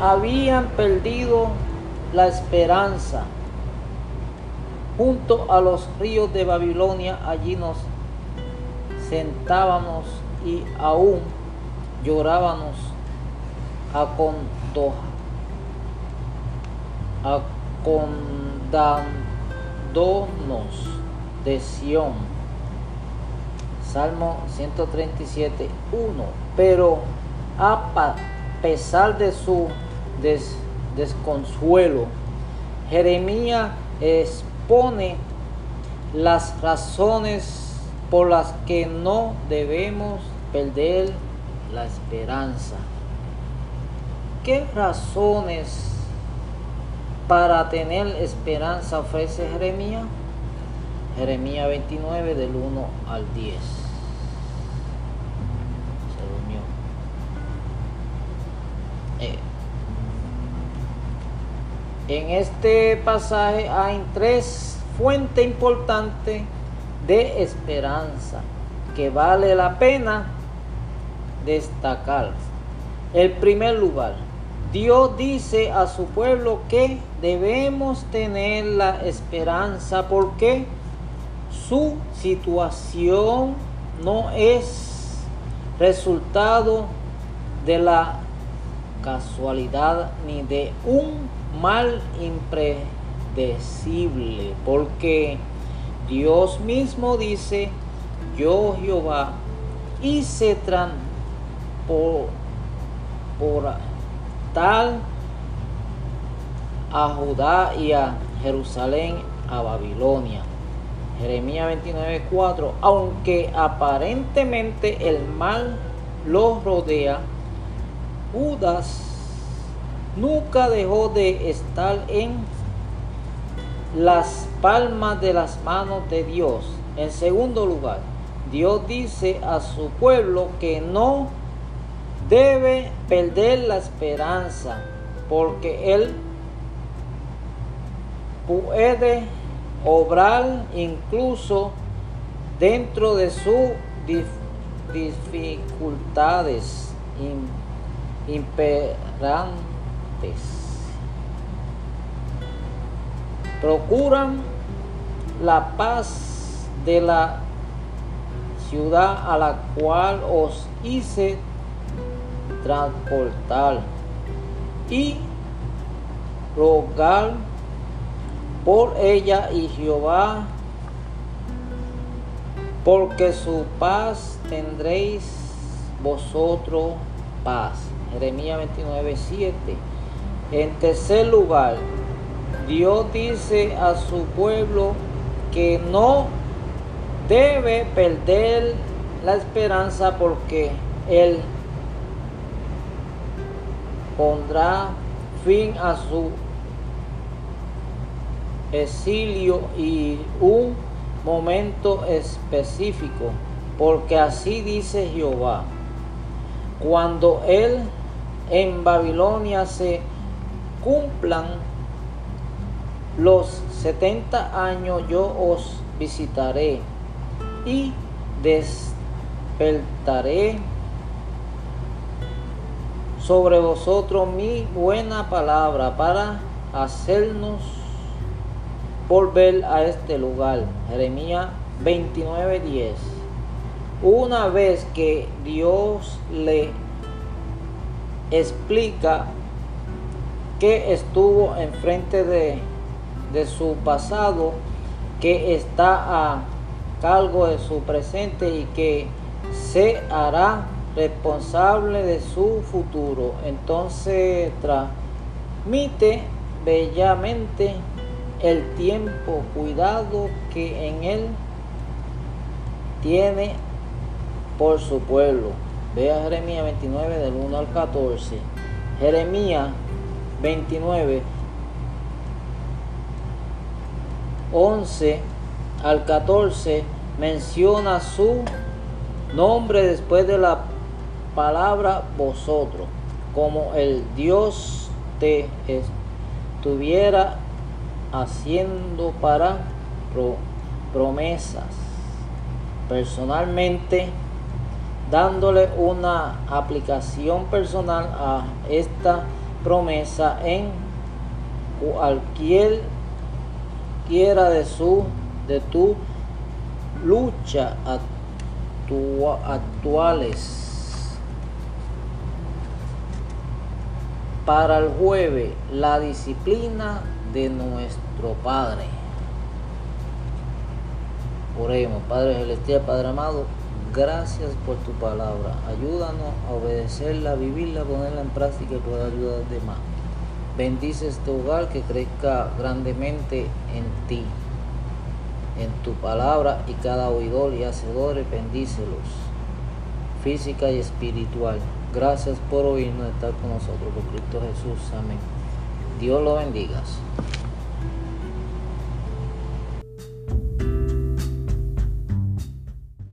habían 0.00 0.66
perdido 0.68 1.48
la 2.12 2.26
esperanza. 2.26 3.24
Junto 4.96 5.52
a 5.52 5.60
los 5.60 5.88
ríos 6.00 6.32
de 6.32 6.44
Babilonia, 6.44 7.18
allí 7.26 7.56
nos 7.56 7.76
sentábamos 9.08 10.06
y 10.44 10.62
aún 10.78 11.20
llorábamos 12.02 12.76
a 13.92 14.06
acondándonos 17.82 19.06
de 21.44 21.60
Sión. 21.60 22.12
Salmo 23.92 24.38
137, 24.56 25.68
1. 25.92 26.24
Pero 26.56 26.98
a 27.58 28.14
pesar 28.60 29.16
de 29.18 29.32
su 29.32 29.68
desconsuelo, 30.96 32.06
Jeremías 32.90 33.70
expone 34.00 35.16
las 36.14 36.60
razones 36.60 37.66
por 38.10 38.28
las 38.28 38.52
que 38.66 38.86
no 38.86 39.34
debemos 39.48 40.20
perder 40.52 41.12
la 41.72 41.84
esperanza. 41.84 42.76
¿Qué 44.44 44.64
razones 44.74 45.90
para 47.26 47.68
tener 47.68 48.06
esperanza 48.06 49.00
ofrece 49.00 49.48
Jeremías? 49.50 50.04
Jeremías 51.16 51.66
29 51.68 52.34
del 52.34 52.54
1 52.54 52.86
al 53.08 53.24
10. 53.34 53.54
Se 53.54 53.60
durmió. 56.22 56.60
Eh, 59.18 59.38
en 62.08 62.30
este 62.30 62.96
pasaje 62.98 63.68
hay 63.68 64.02
tres 64.14 64.78
fuentes 64.96 65.44
importantes 65.44 66.42
de 67.06 67.42
esperanza 67.42 68.40
que 68.94 69.10
vale 69.10 69.54
la 69.54 69.78
pena 69.78 70.26
destacar. 71.44 72.30
El 73.12 73.32
primer 73.32 73.78
lugar, 73.78 74.14
Dios 74.72 75.16
dice 75.16 75.72
a 75.72 75.86
su 75.86 76.04
pueblo 76.06 76.60
que 76.68 76.98
debemos 77.20 78.04
tener 78.10 78.64
la 78.64 79.02
esperanza 79.04 80.08
porque 80.08 80.66
su 81.68 81.94
situación 82.20 83.54
no 84.02 84.30
es 84.30 85.18
resultado 85.78 86.86
de 87.64 87.78
la 87.78 88.20
casualidad 89.02 90.10
ni 90.26 90.42
de 90.42 90.72
un 90.84 91.35
mal 91.60 92.00
impredecible, 92.20 94.54
porque 94.64 95.38
Dios 96.08 96.60
mismo 96.60 97.16
dice, 97.16 97.70
yo 98.36 98.76
Jehová 98.80 99.32
hice 100.02 100.56
tran 100.64 100.90
por, 101.88 102.28
por 103.38 103.72
tal 104.52 104.98
a 106.92 107.08
Judá 107.08 107.74
y 107.76 107.92
a 107.92 108.14
Jerusalén 108.42 109.16
a 109.50 109.62
Babilonia. 109.62 110.42
Jeremías 111.18 111.74
29:4, 111.84 112.72
aunque 112.82 113.50
aparentemente 113.56 115.08
el 115.08 115.26
mal 115.26 115.76
los 116.26 116.62
rodea, 116.62 117.20
Judas 118.32 119.15
nunca 120.16 120.68
dejó 120.68 121.10
de 121.10 121.50
estar 121.50 122.04
en 122.08 122.38
las 123.96 124.48
palmas 124.60 125.20
de 125.20 125.32
las 125.32 125.62
manos 125.64 126.08
de 126.10 126.24
Dios. 126.24 126.64
En 126.96 127.10
segundo 127.10 127.66
lugar, 127.66 128.00
Dios 128.50 128.86
dice 128.86 129.40
a 129.44 129.60
su 129.60 129.88
pueblo 129.90 130.48
que 130.60 130.80
no 130.80 131.28
debe 132.28 132.90
perder 133.08 133.60
la 133.60 133.76
esperanza 133.76 134.82
porque 135.28 135.94
Él 135.94 136.14
puede 138.46 139.24
obrar 139.84 140.64
incluso 140.74 141.72
dentro 142.58 143.16
de 143.16 143.30
sus 143.30 143.70
dificultades 144.92 146.92
imperantes. 148.28 149.75
Procuran 153.60 154.42
la 155.42 155.76
paz 155.76 156.66
de 156.84 157.00
la 157.00 157.40
ciudad 158.70 159.30
a 159.30 159.38
la 159.38 159.56
cual 159.78 160.20
os 160.30 160.66
hice 160.82 161.38
transportar 162.62 163.80
y 164.90 165.16
rogar 166.56 167.32
por 168.64 168.96
ella 168.98 169.50
y 169.52 169.68
Jehová, 169.68 170.44
porque 172.84 173.32
su 173.32 173.64
paz 173.78 174.38
tendréis 174.48 175.24
vosotros 176.02 176.94
paz. 177.44 177.78
Jeremías 178.12 178.58
29, 178.58 179.16
7. 179.16 179.54
En 180.52 180.70
tercer 180.78 181.26
lugar, 181.26 181.76
Dios 182.68 183.12
dice 183.12 183.76
a 183.76 183.96
su 183.96 184.24
pueblo 184.36 184.92
que 185.52 185.80
no 185.90 186.26
debe 187.28 187.86
perder 187.94 188.74
la 189.24 189.34
esperanza 189.34 190.16
porque 190.18 190.70
Él 191.08 191.40
pondrá 194.16 194.88
fin 195.44 195.74
a 195.78 195.96
su 195.96 196.30
exilio 198.72 199.60
y 199.76 200.18
un 200.40 200.74
momento 201.24 202.04
específico, 202.04 203.30
porque 203.78 204.18
así 204.18 204.62
dice 204.62 205.08
Jehová, 205.14 205.64
cuando 206.80 207.42
él 207.46 207.80
en 208.50 208.84
Babilonia 208.84 209.66
se 209.66 210.00
cumplan 210.86 211.46
los 213.18 213.60
70 213.82 214.64
años, 214.64 215.02
yo 215.08 215.26
os 215.26 215.80
visitaré 215.98 216.80
y 217.64 217.92
despertaré 219.58 220.60
sobre 223.20 223.58
vosotros 223.58 224.28
mi 224.28 224.64
buena 224.76 225.28
palabra 225.28 225.96
para 225.96 226.38
hacernos 226.72 227.62
volver 229.08 229.64
a 229.64 229.82
este 229.82 230.18
lugar. 230.18 230.60
Jeremías 230.88 231.48
29:10. 231.82 232.92
Una 234.04 234.46
vez 234.46 234.86
que 234.94 235.26
Dios 235.42 236.20
le 236.32 236.70
explica 238.30 239.26
que 240.60 240.92
estuvo 240.92 241.54
enfrente 241.56 242.24
de, 242.24 242.58
de 243.32 243.46
su 243.46 243.74
pasado, 243.84 244.52
que 245.20 245.54
está 245.54 246.34
a 246.34 246.42
cargo 247.00 247.46
de 247.46 247.58
su 247.58 247.80
presente 247.80 248.48
y 248.48 248.64
que 248.74 249.06
se 249.52 250.00
hará 250.10 250.66
responsable 250.94 252.02
de 252.02 252.20
su 252.20 252.62
futuro. 252.70 253.34
Entonces 253.44 254.50
transmite 254.62 256.22
bellamente 256.64 257.74
el 258.40 258.74
tiempo, 258.74 259.42
cuidado 259.54 260.28
que 260.52 260.88
en 260.88 261.04
él 261.04 261.26
tiene 263.02 263.54
por 264.58 264.80
su 264.80 265.00
pueblo. 265.00 265.50
Ve 265.94 266.12
a 266.12 266.22
Jeremías 266.22 266.64
29 266.64 267.18
del 267.18 267.34
1 267.34 267.56
al 267.56 267.68
14. 267.72 268.36
Jeremías 269.00 269.68
29, 270.42 271.22
11 274.52 275.20
al 275.82 276.04
14 276.04 276.84
menciona 277.18 278.00
su 278.00 278.42
nombre 279.34 279.82
después 279.86 280.26
de 280.26 280.38
la 280.38 280.60
palabra 281.34 282.02
vosotros, 282.16 282.86
como 283.34 283.74
el 283.74 284.02
Dios 284.14 284.90
te 285.20 285.48
estuviera 285.68 287.36
haciendo 288.12 289.12
para 289.20 289.58
promesas. 290.92 291.64
Personalmente, 292.88 294.08
dándole 295.10 295.68
una 295.76 296.36
aplicación 296.48 297.44
personal 297.46 298.06
a 298.18 298.44
esta 298.68 299.24
promesa 299.66 300.38
en 300.44 300.70
cualquier 301.80 302.82
quiera 304.06 304.48
de 304.48 304.64
su 304.64 305.02
de 305.48 305.58
tu 305.58 305.96
lucha 307.04 307.74
actuales 309.44 311.16
para 314.46 314.78
el 314.78 314.88
jueves 315.00 315.50
la 315.72 315.98
disciplina 315.98 317.00
de 317.32 317.48
nuestro 317.48 318.34
Padre. 318.44 318.84
Oremos, 321.60 322.02
Padre 322.08 322.36
Celestial, 322.36 322.82
Padre 322.82 323.08
amado, 323.08 323.46
gracias 323.96 324.50
por 324.66 324.76
tu 324.76 324.92
palabra. 324.92 325.54
Ayúdanos 325.66 326.34
a 326.48 326.52
obedecerla, 326.52 327.34
vivirla, 327.34 327.82
ponerla 327.82 328.20
en 328.20 328.28
práctica 328.28 328.74
y 328.74 328.78
poder 328.78 329.12
ayudar 329.12 329.34
a 329.34 329.38
los 329.38 329.50
demás. 329.50 329.78
Bendice 330.58 331.08
este 331.08 331.30
hogar 331.30 331.68
que 331.70 331.80
crezca 331.80 332.50
grandemente 332.58 333.46
en 333.74 333.84
ti, 334.06 334.22
en 335.58 335.70
tu 335.82 335.92
palabra 335.94 336.62
y 336.68 336.72
cada 336.74 337.08
oidor 337.08 337.54
y 337.54 337.64
hacedor, 337.64 338.22
bendícelos, 338.30 339.08
física 340.22 340.70
y 340.70 340.78
espiritual. 340.78 341.58
Gracias 341.94 342.38
por 342.50 342.66
oírnos, 342.66 343.08
estar 343.08 343.32
con 343.32 343.50
nosotros, 343.50 343.92
por 343.94 344.04
Cristo 344.12 344.40
Jesús. 344.40 344.92
Amén. 344.92 345.18
Dios 345.98 346.22
lo 346.22 346.34
bendiga. 346.36 346.82